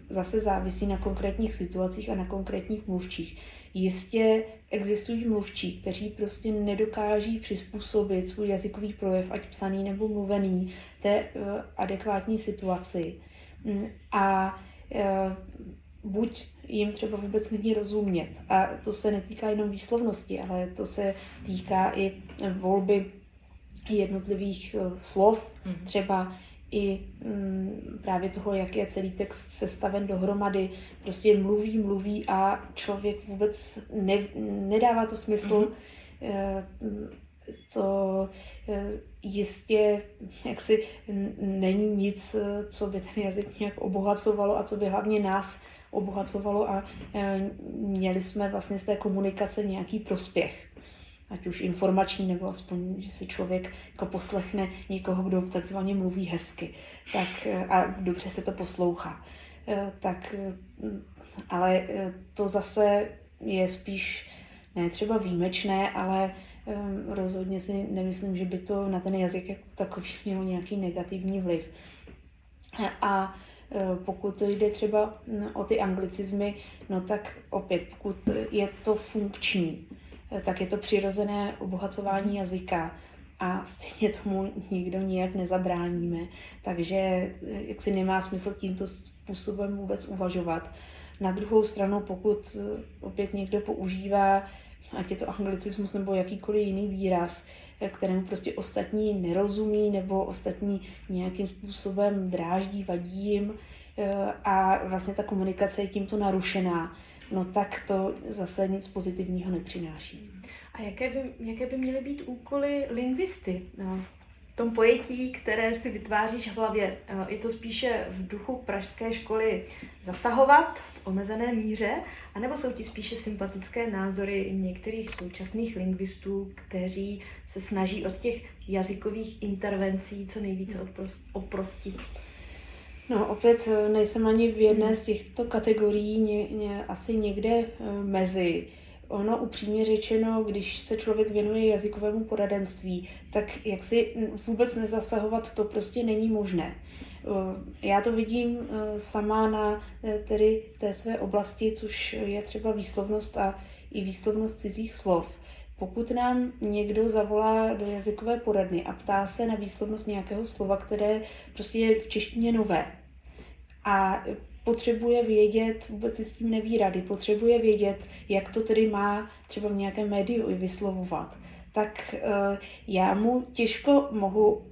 zase 0.09 0.41
závisí 0.41 0.87
na 0.87 0.99
konkrétních 0.99 1.53
situacích 1.53 2.11
a 2.11 2.15
na 2.15 2.27
konkrétních 2.27 2.89
mluvčích. 2.89 3.41
Jistě 3.75 4.45
existují 4.71 5.29
mluvčí, 5.29 5.81
kteří 5.81 6.09
prostě 6.09 6.53
nedokáží 6.53 7.39
přizpůsobit 7.39 8.29
svůj 8.29 8.49
jazykový 8.49 8.93
projev, 8.93 9.31
ať 9.31 9.47
psaný 9.47 9.85
nebo 9.85 10.09
mluvený, 10.09 10.73
té 11.03 11.09
eh, 11.09 11.31
adekvátní 11.77 12.39
situaci. 12.39 13.15
Mm, 13.65 13.87
a 14.13 14.59
eh, 14.95 15.37
buď 16.05 16.47
jim 16.69 16.93
třeba 16.93 17.19
vůbec 17.19 17.51
není 17.51 17.75
rozumět. 17.75 18.31
A 18.49 18.67
to 18.85 18.93
se 18.93 19.11
netýká 19.11 19.51
jenom 19.51 19.71
výslovnosti, 19.71 20.41
ale 20.41 20.67
to 20.67 20.87
se 20.87 21.15
týká 21.47 21.93
i 21.95 22.13
volby 22.59 23.07
jednotlivých 23.91 24.77
eh, 24.79 24.99
slov, 24.99 25.53
mm. 25.65 25.75
třeba 25.85 26.33
i 26.71 27.01
mm, 27.25 27.99
právě 28.03 28.29
toho, 28.29 28.55
jak 28.55 28.77
je 28.77 28.87
celý 28.87 29.11
text 29.11 29.51
sestaven 29.51 30.07
dohromady. 30.07 30.71
Prostě 31.03 31.39
mluví, 31.39 31.79
mluví 31.79 32.25
a 32.29 32.69
člověk 32.75 33.29
vůbec 33.29 33.79
ne, 33.93 34.19
nedává 34.69 35.07
to 35.07 35.17
smysl. 35.17 35.73
Mm. 36.81 37.11
To 37.75 38.29
eh, 38.69 38.91
jistě 39.23 40.03
jaksi 40.45 40.85
není 41.41 41.91
nic, 41.91 42.37
co 42.69 42.87
by 42.87 43.01
ten 43.01 43.25
jazyk 43.25 43.61
nějak 43.61 43.79
obohacovalo 43.79 44.59
a 44.59 44.63
co 44.63 44.77
by 44.77 44.87
hlavně 44.87 45.21
nás 45.21 45.61
obohacovalo 45.91 46.71
a 46.71 46.85
měli 47.75 48.21
jsme 48.21 48.49
vlastně 48.49 48.79
z 48.79 48.85
té 48.85 48.97
komunikace 48.97 49.65
nějaký 49.65 49.99
prospěch 49.99 50.74
ať 51.35 51.47
už 51.47 51.61
informační, 51.61 52.27
nebo 52.27 52.49
aspoň, 52.49 52.95
že 52.99 53.11
si 53.11 53.27
člověk 53.27 53.73
jako 53.93 54.07
poslechne 54.07 54.69
někoho, 54.89 55.23
kdo 55.23 55.43
takzvaně 55.43 55.95
mluví 55.95 56.27
hezky 56.27 56.75
tak, 57.13 57.47
eh, 57.47 57.67
a 57.67 57.95
dobře 58.01 58.29
se 58.29 58.43
to 58.43 58.53
poslouchá. 58.53 59.25
Eh, 59.69 59.93
tak, 60.01 60.35
eh, 60.39 60.53
ale 61.51 61.87
to 62.35 62.49
zase 62.49 63.09
je 63.41 63.69
spíš 63.69 64.31
ne 64.77 64.91
třeba 64.91 65.19
výjimečné, 65.19 65.91
ale 65.91 66.35
rozhodně 67.09 67.61
si 67.61 67.87
nemyslím, 67.91 68.37
že 68.37 68.45
by 68.45 68.59
to 68.59 68.89
na 68.89 69.01
ten 69.01 69.15
jazyk 69.15 69.49
jako 69.49 69.63
takový 69.75 70.11
mělo 70.25 70.45
nějaký 70.45 70.77
negativní 70.77 71.41
vliv. 71.41 71.71
A 73.03 73.35
Pokud 74.05 74.43
jde 74.43 74.71
třeba 74.71 75.23
mm, 75.27 75.49
o 75.55 75.65
ty 75.65 75.81
anglicizmy, 75.81 76.55
no 76.89 77.01
tak 77.01 77.39
opět, 77.51 77.83
pokud 77.91 78.17
je 78.51 78.69
to 78.85 78.95
funkční, 78.95 79.87
tak 80.45 80.61
je 80.61 80.67
to 80.67 80.77
přirozené 80.77 81.57
obohacování 81.59 82.37
jazyka 82.37 82.95
a 83.41 83.65
stejně 83.65 84.15
tomu 84.15 84.53
nikdo 84.71 84.99
nijak 84.99 85.35
nezabráníme. 85.35 86.19
Takže 86.63 87.31
jak 87.43 87.83
si 87.83 87.93
nemá 87.93 88.21
smysl 88.21 88.55
tímto 88.55 88.87
způsobem 88.87 89.77
vůbec 89.77 90.09
uvažovat. 90.09 90.71
Na 91.21 91.33
druhou 91.33 91.65
stranu, 91.65 92.01
pokud 92.01 92.57
opět 93.01 93.35
někdo 93.35 93.61
používá, 93.61 94.43
ať 94.97 95.11
je 95.11 95.17
to 95.17 95.31
anglicismus 95.31 95.93
nebo 95.93 96.15
jakýkoliv 96.15 96.67
jiný 96.67 96.89
výraz, 96.89 97.47
kterému 97.93 98.23
prostě 98.23 98.53
ostatní 98.53 99.15
nerozumí 99.15 99.91
nebo 99.91 100.25
ostatní 100.25 100.81
nějakým 101.09 101.47
způsobem 101.47 102.31
dráždí, 102.31 102.85
vadí 102.85 103.31
jim 103.31 103.55
a 104.45 104.87
vlastně 104.87 105.15
ta 105.15 105.23
komunikace 105.23 105.83
je 105.83 105.89
tímto 105.89 106.17
narušená, 106.17 106.97
no 107.35 107.45
tak 107.45 107.83
to 107.87 108.15
zase 108.29 108.69
nic 108.69 108.89
pozitivního 108.89 109.51
nepřináší. 109.51 110.31
A 110.75 110.83
jaké 110.83 111.11
by, 111.11 111.51
jaké 111.51 111.67
by 111.67 111.77
měly 111.77 112.01
být 112.01 112.23
úkoly 112.27 112.87
lingvisty? 112.91 113.63
No, 113.79 114.01
v 114.55 114.57
tom 114.57 114.71
pojetí, 114.71 115.33
které 115.33 115.75
si 115.75 115.91
vytváříš 115.91 116.49
v 116.49 116.57
hlavě, 116.57 116.99
je 117.29 117.39
to 117.39 117.51
spíše 117.51 118.07
v 118.11 118.29
duchu 118.29 118.57
pražské 118.57 119.13
školy 119.13 119.65
zasahovat 120.03 120.79
v 120.79 121.07
omezené 121.07 121.53
míře, 121.53 121.95
anebo 122.35 122.57
jsou 122.57 122.73
ti 122.73 122.85
spíše 122.85 123.17
sympatické 123.17 123.91
názory 123.91 124.51
některých 124.53 125.11
současných 125.11 125.77
lingvistů, 125.77 126.53
kteří 126.55 127.23
se 127.49 127.61
snaží 127.61 128.07
od 128.07 128.17
těch 128.17 128.69
jazykových 128.69 129.43
intervencí 129.43 130.27
co 130.27 130.41
nejvíce 130.41 130.89
oprostit? 131.33 131.97
No, 133.09 133.29
opět 133.29 133.69
eh, 133.69 133.89
nejsem 133.89 134.27
ani 134.27 134.53
v 134.53 134.61
jedné 134.61 134.95
z 134.95 135.05
těchto 135.05 135.45
kategorií, 135.45 136.19
ně, 136.19 136.49
ně, 136.49 136.85
asi 136.89 137.17
někde 137.17 137.51
eh, 137.51 137.65
mezi. 138.03 138.67
Ono 139.09 139.39
upřímně 139.39 139.85
řečeno, 139.85 140.45
když 140.45 140.79
se 140.79 140.97
člověk 140.97 141.31
věnuje 141.31 141.67
jazykovému 141.67 142.25
poradenství, 142.25 143.09
tak 143.33 143.67
jak 143.67 143.83
si 143.83 144.17
vůbec 144.47 144.75
nezasahovat, 144.75 145.55
to 145.55 145.65
prostě 145.65 146.03
není 146.03 146.29
možné. 146.29 146.75
Eh, 146.75 147.87
já 147.87 148.01
to 148.01 148.13
vidím 148.13 148.59
sama 148.99 149.51
na 149.51 149.83
tedy 150.29 150.63
té 150.79 150.93
své 150.93 151.19
oblasti, 151.19 151.73
což 151.73 152.13
je 152.13 152.43
třeba 152.43 152.73
výslovnost 152.73 153.37
a 153.37 153.59
i 153.91 154.01
výslovnost 154.01 154.59
cizích 154.59 154.95
slov. 154.95 155.44
Pokud 155.79 156.11
nám 156.11 156.53
někdo 156.61 157.09
zavolá 157.09 157.75
do 157.75 157.87
jazykové 157.87 158.41
poradny 158.41 158.85
a 158.85 158.93
ptá 158.93 159.27
se 159.27 159.47
na 159.47 159.55
výslovnost 159.55 160.07
nějakého 160.07 160.47
slova, 160.47 160.77
které 160.77 161.21
prostě 161.55 161.79
je 161.79 162.01
v 162.01 162.09
češtině 162.09 162.53
nové 162.53 162.87
a 163.85 164.25
potřebuje 164.65 165.25
vědět, 165.25 165.89
vůbec 165.89 166.17
si 166.17 166.25
s 166.25 166.33
tím 166.33 166.51
neví 166.51 166.79
rady, 166.79 167.03
potřebuje 167.03 167.59
vědět, 167.59 168.07
jak 168.29 168.49
to 168.49 168.61
tedy 168.61 168.91
má 168.91 169.31
třeba 169.49 169.69
v 169.69 169.75
nějakém 169.75 170.11
médiu 170.11 170.51
i 170.51 170.55
vyslovovat, 170.55 171.37
tak 171.73 172.15
uh, 172.15 172.59
já 172.89 173.15
mu 173.15 173.43
těžko 173.53 174.09
mohu 174.11 174.53
uh, 174.53 174.63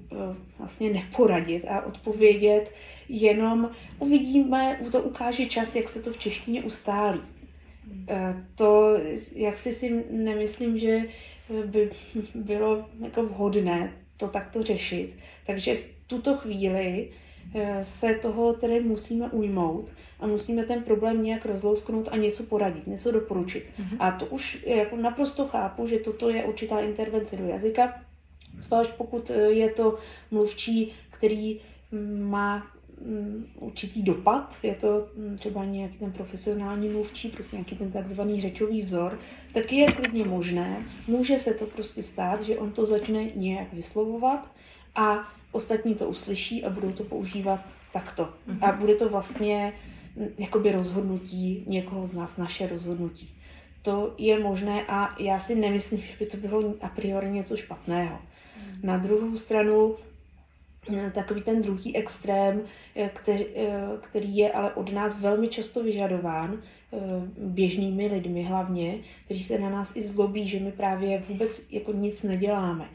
vlastně 0.58 0.90
neporadit 0.90 1.64
a 1.64 1.86
odpovědět, 1.86 2.72
jenom 3.08 3.70
uvidíme, 3.98 4.80
to 4.92 5.02
ukáže 5.02 5.46
čas, 5.46 5.76
jak 5.76 5.88
se 5.88 6.02
to 6.02 6.12
v 6.12 6.18
češtině 6.18 6.62
ustálí. 6.62 7.20
Uh, 7.92 8.40
to, 8.54 8.98
jak 9.34 9.58
si 9.58 9.72
si 9.72 10.04
nemyslím, 10.10 10.78
že 10.78 11.00
by 11.66 11.90
bylo 12.34 12.88
jako 13.04 13.22
vhodné 13.22 13.92
to 14.16 14.28
takto 14.28 14.62
řešit. 14.62 15.16
Takže 15.46 15.76
v 15.76 15.84
tuto 16.06 16.36
chvíli 16.36 17.08
Eh, 17.54 17.84
se 17.84 18.14
toho 18.14 18.52
tedy 18.52 18.80
musíme 18.80 19.30
ujmout 19.30 19.90
a 20.20 20.26
musíme 20.26 20.64
ten 20.64 20.82
problém 20.82 21.22
nějak 21.22 21.46
rozlousknout 21.46 22.08
a 22.10 22.16
něco 22.16 22.42
poradit, 22.42 22.86
něco 22.86 23.10
doporučit. 23.10 23.64
Mm-hmm. 23.78 23.96
A 23.98 24.10
to 24.10 24.26
už 24.26 24.64
jako 24.66 24.96
naprosto 24.96 25.48
chápu, 25.48 25.86
že 25.86 25.98
toto 25.98 26.30
je 26.30 26.44
určitá 26.44 26.80
intervence 26.80 27.36
do 27.36 27.44
jazyka, 27.44 28.02
zvlášť 28.58 28.90
pokud 28.90 29.30
eh, 29.30 29.34
je 29.34 29.70
to 29.70 29.98
mluvčí, 30.30 30.92
který 31.10 31.60
má 32.18 32.66
určitý 33.60 34.02
dopad, 34.02 34.56
je 34.62 34.74
to 34.74 35.08
mm, 35.16 35.36
třeba 35.38 35.64
nějaký 35.64 35.98
ten 35.98 36.12
profesionální 36.12 36.88
mluvčí, 36.88 37.28
prostě 37.28 37.56
nějaký 37.56 37.76
ten 37.76 37.92
takzvaný 37.92 38.40
řečový 38.40 38.82
vzor, 38.82 39.18
tak 39.54 39.72
je 39.72 39.92
klidně 39.92 40.24
možné, 40.24 40.86
může 41.06 41.38
se 41.38 41.54
to 41.54 41.66
prostě 41.66 42.02
stát, 42.02 42.42
že 42.42 42.58
on 42.58 42.72
to 42.72 42.86
začne 42.86 43.24
nějak 43.34 43.72
vyslovovat 43.72 44.52
a 44.94 45.32
ostatní 45.52 45.94
to 45.94 46.08
uslyší 46.08 46.64
a 46.64 46.70
budou 46.70 46.92
to 46.92 47.04
používat 47.04 47.74
takto. 47.92 48.24
Mm-hmm. 48.24 48.68
A 48.68 48.72
bude 48.72 48.94
to 48.94 49.08
vlastně 49.08 49.72
jakoby 50.38 50.72
rozhodnutí 50.72 51.64
někoho 51.66 52.06
z 52.06 52.12
nás, 52.12 52.36
naše 52.36 52.66
rozhodnutí. 52.66 53.30
To 53.82 54.14
je 54.18 54.40
možné 54.40 54.84
a 54.88 55.16
já 55.18 55.38
si 55.38 55.54
nemyslím, 55.54 56.00
že 56.00 56.14
by 56.18 56.26
to 56.26 56.36
bylo 56.36 56.74
a 56.80 56.88
priori 56.88 57.30
něco 57.30 57.56
špatného. 57.56 58.18
Mm. 58.56 58.78
Na 58.82 58.96
druhou 58.96 59.36
stranu 59.36 59.96
takový 61.12 61.42
ten 61.42 61.62
druhý 61.62 61.96
extrém, 61.96 62.62
eh, 62.96 63.10
který, 63.14 63.46
eh, 63.56 63.82
který 64.00 64.36
je 64.36 64.52
ale 64.52 64.74
od 64.74 64.92
nás 64.92 65.20
velmi 65.20 65.48
často 65.48 65.82
vyžadován, 65.82 66.62
běžnými 67.38 68.08
lidmi 68.08 68.42
hlavně, 68.42 68.98
kteří 69.24 69.44
se 69.44 69.58
na 69.58 69.70
nás 69.70 69.96
i 69.96 70.02
zlobí, 70.02 70.48
že 70.48 70.60
my 70.60 70.72
právě 70.72 71.22
vůbec 71.28 71.66
jako 71.70 71.92
nic 71.92 72.22
neděláme. 72.22 72.88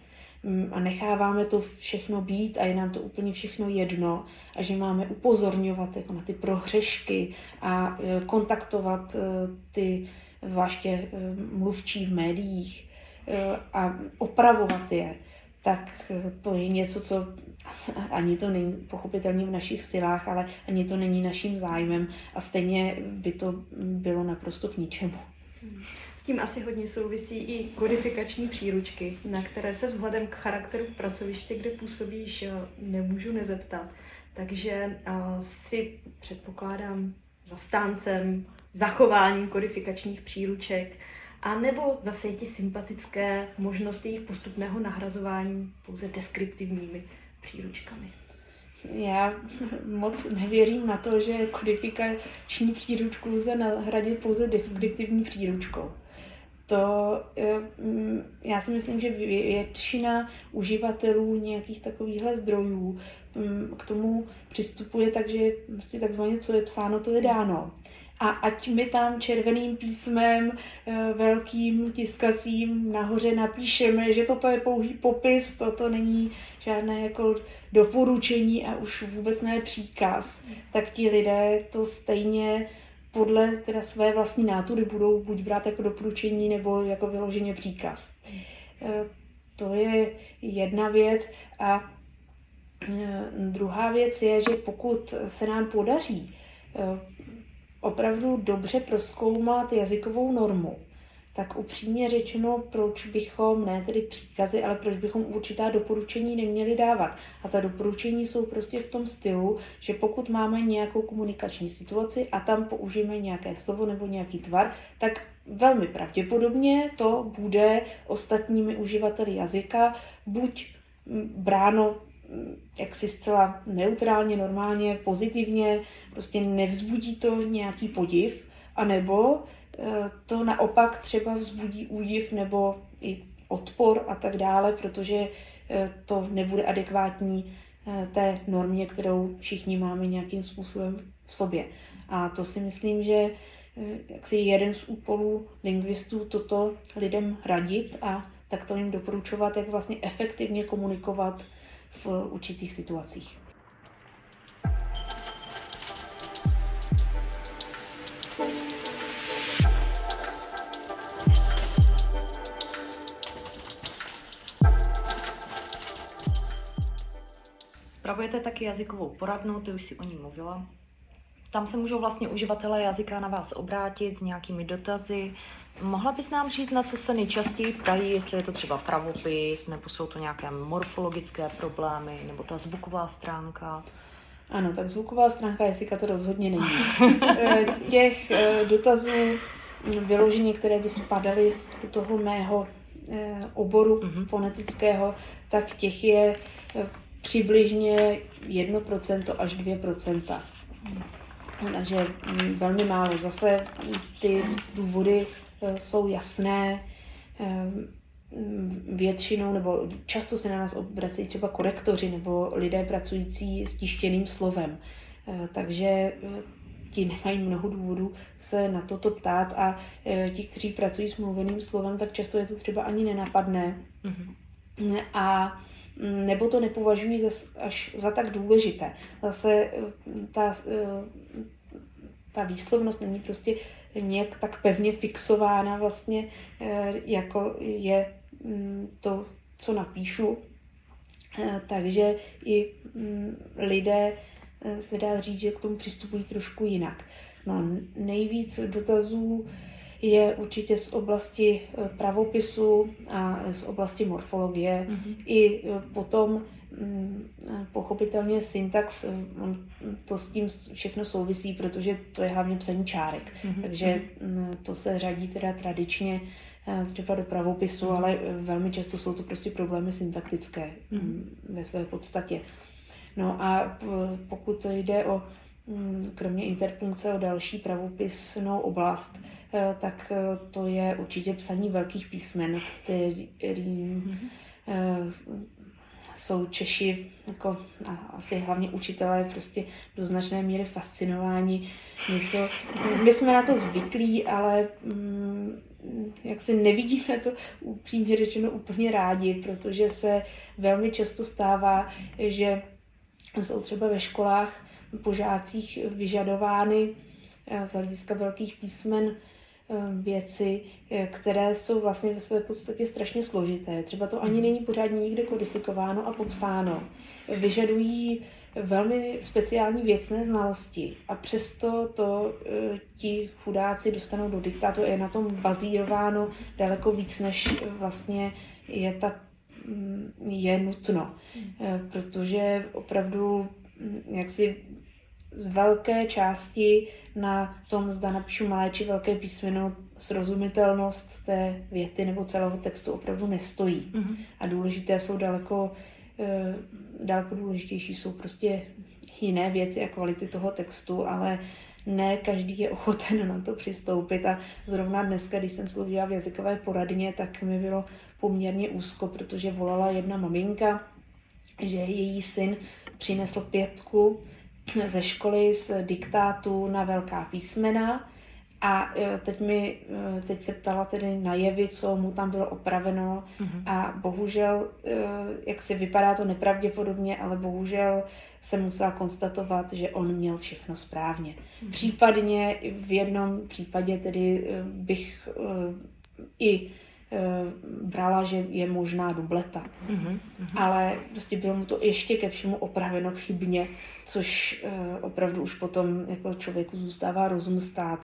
Mm, 0.43 0.69
a 0.71 0.79
necháváme 0.79 1.45
to 1.45 1.61
všechno 1.61 2.21
být 2.21 2.57
a 2.57 2.65
je 2.65 2.75
nám 2.75 2.89
to 2.89 2.99
úplně 2.99 3.31
všechno 3.31 3.69
jedno 3.69 4.25
a 4.55 4.61
že 4.61 4.75
máme 4.75 5.07
upozorňovat 5.07 5.97
jako 5.97 6.13
na 6.13 6.21
ty 6.21 6.33
prohřešky 6.33 7.33
a 7.61 7.97
kontaktovat 8.25 9.15
ty 9.71 10.07
zvláště 10.41 11.09
mluvčí 11.51 12.05
v 12.05 12.13
médiích 12.13 12.89
a 13.73 13.99
opravovat 14.17 14.91
je, 14.91 15.15
tak 15.67 16.11
to 16.41 16.55
je 16.55 16.67
něco, 16.67 17.01
co 17.01 17.27
ani 18.11 18.37
to 18.37 18.49
není 18.49 18.73
pochopitelně 18.73 19.45
v 19.45 19.51
našich 19.51 19.81
silách, 19.81 20.27
ale 20.27 20.45
ani 20.67 20.85
to 20.85 20.97
není 20.97 21.21
naším 21.21 21.57
zájmem 21.57 22.07
a 22.35 22.41
stejně 22.41 22.97
by 23.01 23.31
to 23.31 23.63
bylo 23.77 24.23
naprosto 24.23 24.67
k 24.67 24.77
ničemu. 24.77 25.17
Hmm 25.61 25.83
tím 26.27 26.39
asi 26.39 26.61
hodně 26.61 26.87
souvisí 26.87 27.37
i 27.37 27.63
kodifikační 27.75 28.47
příručky, 28.47 29.17
na 29.25 29.43
které 29.43 29.73
se 29.73 29.87
vzhledem 29.87 30.27
k 30.27 30.35
charakteru 30.35 30.85
pracoviště, 30.97 31.57
kde 31.57 31.69
působíš, 31.69 32.43
eh, 32.43 32.51
nemůžu 32.77 33.33
nezeptat. 33.33 33.91
Takže 34.33 34.71
eh, 34.71 35.13
si 35.41 35.99
předpokládám 36.19 37.13
zastáncem 37.45 38.45
zachování 38.73 39.47
kodifikačních 39.47 40.21
příruček, 40.21 40.95
a 41.41 41.59
nebo 41.59 41.97
zase 42.01 42.27
je 42.27 42.33
ti 42.33 42.45
sympatické 42.45 43.47
možnosti 43.57 44.09
jejich 44.09 44.27
postupného 44.27 44.79
nahrazování 44.79 45.73
pouze 45.85 46.07
deskriptivními 46.07 47.03
příručkami. 47.41 48.11
Já 48.93 49.33
moc 49.85 50.27
nevěřím 50.29 50.87
na 50.87 50.97
to, 50.97 51.19
že 51.19 51.45
kodifikační 51.45 52.71
příručku 52.73 53.29
lze 53.29 53.55
nahradit 53.55 54.19
pouze 54.19 54.47
deskriptivní 54.47 55.23
příručkou 55.23 55.91
to 56.67 57.23
mm, 57.77 58.23
já 58.43 58.61
si 58.61 58.71
myslím, 58.71 58.99
že 58.99 59.09
většina 59.09 60.29
uživatelů 60.51 61.35
nějakých 61.35 61.81
takovýchhle 61.81 62.37
zdrojů 62.37 62.99
mm, 63.35 63.75
k 63.77 63.85
tomu 63.85 64.27
přistupuje 64.49 65.11
tak, 65.11 65.29
že 65.29 65.51
prostě 65.73 65.99
takzvaně 65.99 66.37
co 66.37 66.53
je 66.53 66.61
psáno, 66.61 66.99
to 66.99 67.11
je 67.11 67.21
dáno. 67.21 67.71
A 68.19 68.29
ať 68.29 68.67
mi 68.67 68.85
tam 68.85 69.21
červeným 69.21 69.77
písmem 69.77 70.51
eh, 70.51 71.13
velkým 71.13 71.91
tiskacím 71.91 72.91
nahoře 72.91 73.35
napíšeme, 73.35 74.13
že 74.13 74.23
toto 74.23 74.47
je 74.47 74.59
pouhý 74.59 74.93
popis, 74.93 75.57
toto 75.57 75.89
není 75.89 76.31
žádné 76.59 77.01
jako 77.01 77.35
doporučení 77.73 78.65
a 78.65 78.75
už 78.75 79.03
vůbec 79.03 79.41
ne 79.41 79.61
příkaz, 79.61 80.43
tak 80.73 80.91
ti 80.91 81.09
lidé 81.09 81.57
to 81.71 81.85
stejně 81.85 82.69
podle 83.11 83.57
teda 83.57 83.81
své 83.81 84.13
vlastní 84.13 84.45
nátury 84.45 84.85
budou 84.85 85.23
buď 85.23 85.41
brát 85.41 85.65
jako 85.65 85.81
doporučení 85.81 86.49
nebo 86.49 86.81
jako 86.81 87.07
vyloženě 87.07 87.53
příkaz. 87.53 88.15
E, 88.81 89.05
to 89.55 89.73
je 89.73 90.11
jedna 90.41 90.89
věc. 90.89 91.31
A 91.59 91.91
e, 92.89 93.29
druhá 93.37 93.91
věc 93.91 94.21
je, 94.21 94.41
že 94.41 94.55
pokud 94.65 95.13
se 95.27 95.47
nám 95.47 95.65
podaří 95.65 96.35
opravdu 97.87 98.37
dobře 98.37 98.79
proskoumat 98.79 99.73
jazykovou 99.73 100.31
normu, 100.31 100.77
tak 101.33 101.57
upřímně 101.57 102.09
řečeno, 102.09 102.63
proč 102.71 103.05
bychom, 103.05 103.65
ne 103.65 103.83
tedy 103.85 104.01
příkazy, 104.01 104.63
ale 104.63 104.75
proč 104.75 104.97
bychom 104.97 105.25
určitá 105.25 105.69
doporučení 105.69 106.35
neměli 106.35 106.75
dávat. 106.75 107.15
A 107.43 107.47
ta 107.47 107.59
doporučení 107.59 108.27
jsou 108.27 108.45
prostě 108.45 108.79
v 108.79 108.87
tom 108.87 109.07
stylu, 109.07 109.57
že 109.79 109.93
pokud 109.93 110.29
máme 110.29 110.61
nějakou 110.61 111.01
komunikační 111.01 111.69
situaci 111.69 112.27
a 112.31 112.39
tam 112.39 112.65
použijeme 112.65 113.19
nějaké 113.19 113.55
slovo 113.55 113.85
nebo 113.85 114.07
nějaký 114.07 114.39
tvar, 114.39 114.73
tak 114.99 115.21
velmi 115.45 115.87
pravděpodobně 115.87 116.91
to 116.97 117.31
bude 117.39 117.81
ostatními 118.07 118.75
uživateli 118.75 119.35
jazyka 119.35 119.95
buď 120.25 120.67
bráno 121.35 121.95
jaksi 122.77 123.07
zcela 123.07 123.61
neutrálně, 123.65 124.37
normálně, 124.37 124.99
pozitivně, 125.03 125.79
prostě 126.13 126.41
nevzbudí 126.41 127.15
to 127.15 127.41
nějaký 127.41 127.87
podiv, 127.87 128.47
anebo 128.75 129.43
to 130.25 130.43
naopak 130.43 130.97
třeba 130.97 131.33
vzbudí 131.33 131.87
údiv 131.87 132.31
nebo 132.31 132.75
i 133.01 133.23
odpor 133.47 134.03
a 134.07 134.15
tak 134.15 134.37
dále, 134.37 134.71
protože 134.71 135.27
to 136.05 136.27
nebude 136.31 136.63
adekvátní 136.63 137.57
té 138.13 138.39
normě, 138.47 138.85
kterou 138.85 139.35
všichni 139.39 139.77
máme 139.77 140.07
nějakým 140.07 140.43
způsobem 140.43 140.97
v 141.25 141.33
sobě. 141.33 141.65
A 142.09 142.29
to 142.29 142.45
si 142.45 142.59
myslím, 142.59 143.03
že 143.03 143.29
jak 144.09 144.27
si 144.27 144.35
jeden 144.35 144.73
z 144.73 144.83
úkolů 144.89 145.47
lingvistů 145.63 146.25
toto 146.25 146.73
lidem 146.95 147.37
radit 147.45 147.97
a 148.01 148.25
tak 148.47 148.65
to 148.65 148.75
jim 148.75 148.91
doporučovat, 148.91 149.57
jak 149.57 149.69
vlastně 149.69 149.97
efektivně 150.01 150.63
komunikovat 150.63 151.43
v 151.89 152.05
určitých 152.07 152.71
situacích. 152.71 153.39
Spravujete 167.89 168.39
taky 168.39 168.65
jazykovou 168.65 169.09
poradnu, 169.09 169.61
ty 169.61 169.73
už 169.73 169.83
si 169.83 169.95
o 169.95 170.03
ní 170.03 170.15
mluvila. 170.15 170.65
Tam 171.51 171.67
se 171.67 171.77
můžou 171.77 171.99
vlastně 171.99 172.27
uživatelé 172.27 172.81
jazyka 172.81 173.19
na 173.19 173.27
vás 173.27 173.51
obrátit 173.51 174.17
s 174.17 174.21
nějakými 174.21 174.65
dotazy. 174.65 175.33
Mohla 175.81 176.11
bys 176.11 176.29
nám 176.29 176.49
říct, 176.49 176.71
na 176.71 176.83
co 176.83 176.97
se 176.97 177.13
nejčastěji 177.13 177.73
ptají, 177.73 178.11
jestli 178.11 178.37
je 178.37 178.43
to 178.43 178.51
třeba 178.51 178.77
pravopis, 178.77 179.67
nebo 179.67 179.89
jsou 179.89 180.07
to 180.07 180.19
nějaké 180.19 180.51
morfologické 180.51 181.49
problémy, 181.57 182.19
nebo 182.27 182.43
ta 182.43 182.57
zvuková 182.57 183.07
stránka? 183.07 183.83
Ano, 184.49 184.73
tak 184.73 184.89
zvuková 184.89 185.29
stránka 185.29 185.65
jazyka 185.65 185.97
to 185.97 186.05
rozhodně 186.05 186.49
není. 186.49 186.65
Eh, 187.39 187.65
těch 187.89 188.31
eh, 188.31 188.65
dotazů 188.65 189.11
vyloženě, 189.99 190.53
které 190.53 190.79
by 190.79 190.89
spadaly 190.89 191.53
do 191.81 191.89
toho 191.89 192.17
mého 192.17 192.67
eh, 193.11 193.49
oboru 193.53 193.99
mm-hmm. 193.99 194.25
fonetického, 194.25 195.15
tak 195.49 195.75
těch 195.75 196.03
je 196.03 196.33
přibližně 197.21 198.19
1% 198.47 199.35
až 199.37 199.57
2%. 199.57 200.41
Takže 201.73 202.07
mm, 202.31 202.53
velmi 202.53 202.83
málo. 202.83 203.17
Zase 203.17 203.67
ty 204.21 204.43
důvody 204.75 205.27
jsou 205.77 206.07
jasné, 206.07 206.83
e, 207.39 207.71
většinou 208.89 209.53
nebo 209.53 209.87
často 210.05 210.37
se 210.37 210.49
na 210.49 210.57
nás 210.57 210.75
obracejí 210.75 211.27
třeba 211.27 211.47
korektoři 211.47 212.11
nebo 212.11 212.51
lidé 212.55 212.83
pracující 212.83 213.65
s 213.65 213.75
tištěným 213.75 214.27
slovem. 214.27 214.77
E, 215.27 215.47
takže 215.53 216.13
ti 216.91 217.05
nemají 217.05 217.37
mnoho 217.37 217.69
důvodů 217.69 218.13
se 218.39 218.71
na 218.71 218.81
toto 218.81 219.11
ptát 219.11 219.53
a 219.53 219.77
ti, 220.33 220.43
kteří 220.43 220.73
pracují 220.73 221.09
s 221.09 221.17
mluveným 221.17 221.61
slovem, 221.61 221.97
tak 221.97 222.13
často 222.13 222.37
je 222.37 222.47
to 222.47 222.55
třeba 222.55 222.83
ani 222.83 223.03
nenapadné. 223.03 223.77
Mm-hmm. 224.03 225.03
A 225.13 225.57
Mm, 225.99 226.25
nebo 226.25 226.47
to 226.47 226.59
nepovažují 226.59 227.19
za, 227.19 227.29
až 227.59 227.95
za 227.97 228.11
tak 228.11 228.31
důležité. 228.31 228.93
Zase 229.21 229.53
eh, 229.53 229.71
ta, 230.31 230.55
eh, 230.67 231.03
ta 232.31 232.43
výslovnost 232.43 233.01
není 233.01 233.19
prostě 233.19 233.55
nějak 234.01 234.39
tak 234.39 234.61
pevně 234.61 234.91
fixována 234.91 235.77
vlastně, 235.77 236.27
eh, 236.61 236.93
jako 237.05 237.55
je 237.59 238.13
mm, 238.43 238.89
to, 238.99 239.25
co 239.57 239.73
napíšu. 239.73 240.37
Takže 241.67 242.15
i 242.45 242.71
mm, 242.93 243.37
lidé 243.57 244.13
se 244.79 244.97
dá 244.97 245.19
říct, 245.19 245.39
že 245.39 245.51
k 245.51 245.59
tomu 245.59 245.75
přistupují 245.75 246.23
trošku 246.23 246.65
jinak. 246.65 247.03
No, 247.45 247.63
nejvíc 247.95 248.59
dotazů 248.59 249.45
je 250.01 250.35
určitě 250.35 250.77
z 250.77 250.93
oblasti 250.93 251.61
eh, 251.61 251.89
pravopisu 251.97 252.93
a 253.07 253.43
z 253.51 253.63
oblasti 253.63 254.05
morfologie. 254.05 254.87
Mm-hmm. 254.89 255.15
I 255.25 255.61
eh, 255.63 255.81
potom 255.93 256.45
pochopitelně 257.71 258.41
syntax, 258.41 259.03
eh, 259.03 259.13
to 260.07 260.17
s 260.17 260.31
tím 260.31 260.47
všechno 260.73 261.05
souvisí, 261.05 261.53
protože 261.53 261.97
to 262.11 262.23
je 262.23 262.29
hlavně 262.29 262.55
psaní 262.55 262.85
čárek. 262.85 263.33
Mm-hmm. 263.43 263.61
Takže 263.61 264.01
mhm. 264.21 264.57
to 264.63 264.75
se 264.75 264.99
řadí 264.99 265.27
teda 265.27 265.53
tradičně 265.53 266.21
třeba 266.85 267.15
do 267.15 267.23
pravopisu, 267.23 267.85
mm-hmm. 267.85 267.95
ale 267.95 268.17
velmi 268.39 268.71
často 268.71 268.97
jsou 268.97 269.13
to 269.13 269.23
prostě 269.23 269.51
problémy 269.51 269.91
syntaktické 269.91 270.71
mm-hmm. 270.91 271.23
ve 271.49 271.63
své 271.63 271.85
podstatě. 271.85 272.41
No 273.17 273.41
a 273.41 273.77
pokud 274.29 274.65
jde 274.65 275.05
o 275.05 275.23
mm, 275.67 276.11
kromě 276.15 276.45
interpunkce 276.45 277.13
o 277.13 277.17
další 277.17 277.57
pravopisnou 277.57 278.59
oblast, 278.59 279.19
Eh, 279.53 279.75
tak 279.79 280.11
eh, 280.11 280.37
to 280.51 280.67
je 280.67 280.95
určitě 280.95 281.33
psaní 281.33 281.69
velkých 281.69 282.07
písmen, 282.07 282.59
který, 282.83 283.29
mm-hmm. 283.39 284.17
Jsou 286.17 286.45
Češi 286.45 287.11
jako 287.27 287.57
asi 288.09 288.39
hlavně 288.39 288.69
učitelé 288.69 289.29
prostě 289.31 289.63
do 289.95 290.05
značné 290.05 290.43
míry 290.43 290.65
fascinováni. 290.65 291.69
My, 292.13 292.19
to, 292.31 292.37
my 293.03 293.13
jsme 293.13 293.33
na 293.33 293.43
to 293.43 293.57
zvyklí, 293.57 294.25
ale 294.25 294.67
mm, 294.83 295.61
jak 296.23 296.41
si 296.41 296.55
nevidíme 296.55 297.19
to 297.19 297.31
upřímně 297.61 298.17
řečeno 298.17 298.51
úplně 298.51 298.91
rádi, 298.91 299.33
protože 299.33 299.89
se 299.89 300.21
velmi 300.57 300.91
často 300.91 301.23
stává, 301.23 301.89
že 302.19 302.61
jsou 303.41 303.61
třeba 303.61 303.87
ve 303.87 303.99
školách 303.99 304.65
po 305.03 305.13
žácích 305.13 305.79
vyžadovány 305.85 306.89
z 307.65 307.73
hlediska 307.73 308.13
velkých 308.13 308.55
písmen 308.55 309.15
Eh, 309.15 309.26
věci, 310.01 310.61
eh, 310.91 311.07
které 311.07 311.55
jsou 311.55 311.81
vlastně 311.81 312.13
ve 312.13 312.19
své 312.19 312.39
podstatě 312.39 312.85
strašně 312.85 313.23
složité. 313.23 313.83
Třeba 313.83 314.07
to 314.07 314.23
ani 314.23 314.33
mhm. 314.33 314.41
není 314.41 314.59
pořádně 314.59 314.99
nikde 314.99 315.23
kodifikováno 315.23 316.07
a 316.07 316.13
popsáno. 316.13 316.83
Vyžadují 317.37 318.25
velmi 318.63 319.17
speciální 319.21 319.81
věcné 319.81 320.25
znalosti 320.25 320.97
a 321.07 321.15
přesto 321.15 321.87
to 321.87 322.33
e, 322.45 322.79
ti 322.95 323.29
chudáci 323.43 323.91
dostanou 323.91 324.29
do 324.29 324.41
diktátu. 324.41 324.81
Je 324.81 324.97
na 324.97 325.09
tom 325.09 325.35
bazírováno 325.35 326.29
daleko 326.57 326.91
víc, 326.91 327.19
než 327.19 327.55
vlastně 327.69 328.33
je, 328.67 328.93
ta, 328.93 329.15
mm, 329.65 330.13
je 330.29 330.59
nutno. 330.59 331.15
E, 331.61 331.79
protože 331.91 332.65
opravdu 332.73 333.47
mm, 333.79 334.01
jak 334.07 334.29
si 334.29 334.55
z 335.37 335.45
velké 335.45 336.05
části 336.05 336.87
na 337.15 337.57
tom, 337.69 337.91
zda 337.91 338.11
napíšu 338.11 338.47
malé 338.47 338.69
či 338.69 338.85
velké 338.85 339.15
písmeno, 339.15 339.75
srozumitelnost 339.97 341.25
té 341.25 341.63
věty 341.71 342.05
nebo 342.05 342.25
celého 342.25 342.57
textu 342.57 342.91
opravdu 342.91 343.27
nestojí. 343.27 343.91
Mm-hmm. 343.93 344.15
A 344.39 344.47
důležité 344.47 344.99
jsou 344.99 345.17
daleko, 345.17 345.71
e, 346.19 346.55
daleko 347.03 347.35
důležitější 347.35 347.95
jsou 347.95 348.11
prostě 348.11 348.61
jiné 349.21 349.49
věci 349.49 349.83
a 349.83 349.87
kvality 349.87 350.27
toho 350.27 350.51
textu, 350.51 351.07
ale 351.07 351.39
ne 351.85 352.17
každý 352.17 352.59
je 352.59 352.69
ochoten 352.69 353.27
na 353.27 353.41
to 353.41 353.55
přistoupit 353.55 354.25
a 354.25 354.39
zrovna 354.65 355.03
dneska, 355.03 355.39
když 355.39 355.51
jsem 355.51 355.67
sloužila 355.67 356.05
v 356.05 356.11
jazykové 356.11 356.55
poradně, 356.55 357.13
tak 357.17 357.41
mi 357.41 357.59
bylo 357.59 357.85
poměrně 358.19 358.69
úzko, 358.69 359.07
protože 359.07 359.51
volala 359.51 359.91
jedna 359.91 360.17
maminka, 360.17 360.87
že 361.61 361.77
její 361.77 362.21
syn 362.21 362.55
přinesl 362.97 363.41
pětku 363.41 364.19
ze 364.85 365.03
školy 365.03 365.53
z 365.53 365.71
diktátu 365.85 366.67
na 366.67 366.83
velká 366.83 367.27
písmena 367.31 368.09
a 368.61 368.93
e, 368.95 369.17
teď, 369.17 369.39
mi, 369.39 369.77
e, 370.17 370.21
teď 370.21 370.41
se 370.41 370.53
ptala 370.53 370.85
tedy 370.85 371.17
na 371.17 371.33
jevy, 371.33 371.67
co 371.67 371.95
mu 371.95 372.11
tam 372.11 372.31
bylo 372.31 372.49
opraveno 372.49 373.23
mm-hmm. 373.39 373.63
a 373.65 373.93
bohužel, 373.97 374.67
e, 374.85 374.91
jak 375.49 375.61
si 375.61 375.75
vypadá 375.75 376.15
to 376.15 376.25
nepravděpodobně, 376.25 377.17
ale 377.17 377.37
bohužel 377.37 378.03
se 378.41 378.57
musela 378.57 378.91
konstatovat, 378.91 379.73
že 379.73 379.89
on 379.89 380.13
měl 380.13 380.37
všechno 380.37 380.75
správně. 380.75 381.31
Mm-hmm. 381.31 381.71
Případně 381.71 382.55
v 382.81 382.91
jednom 382.91 383.47
případě 383.47 383.97
tedy 383.97 384.47
bych 384.63 385.29
i 386.39 386.71
brala, 387.81 388.23
že 388.23 388.37
je 388.37 388.69
možná 388.69 389.11
dubleta. 389.11 389.65
Mm-hmm. 389.89 390.19
Ale 390.55 390.99
prostě 391.11 391.37
bylo 391.37 391.55
mu 391.55 391.65
to 391.65 391.79
ještě 391.81 392.17
ke 392.17 392.29
všemu 392.29 392.55
opraveno 392.55 393.11
chybně, 393.11 393.67
což 394.05 394.63
opravdu 395.01 395.41
už 395.41 395.53
potom 395.53 396.05
jako 396.07 396.33
člověku 396.33 396.77
zůstává 396.77 397.27
rozum 397.27 397.59
stát 397.59 397.99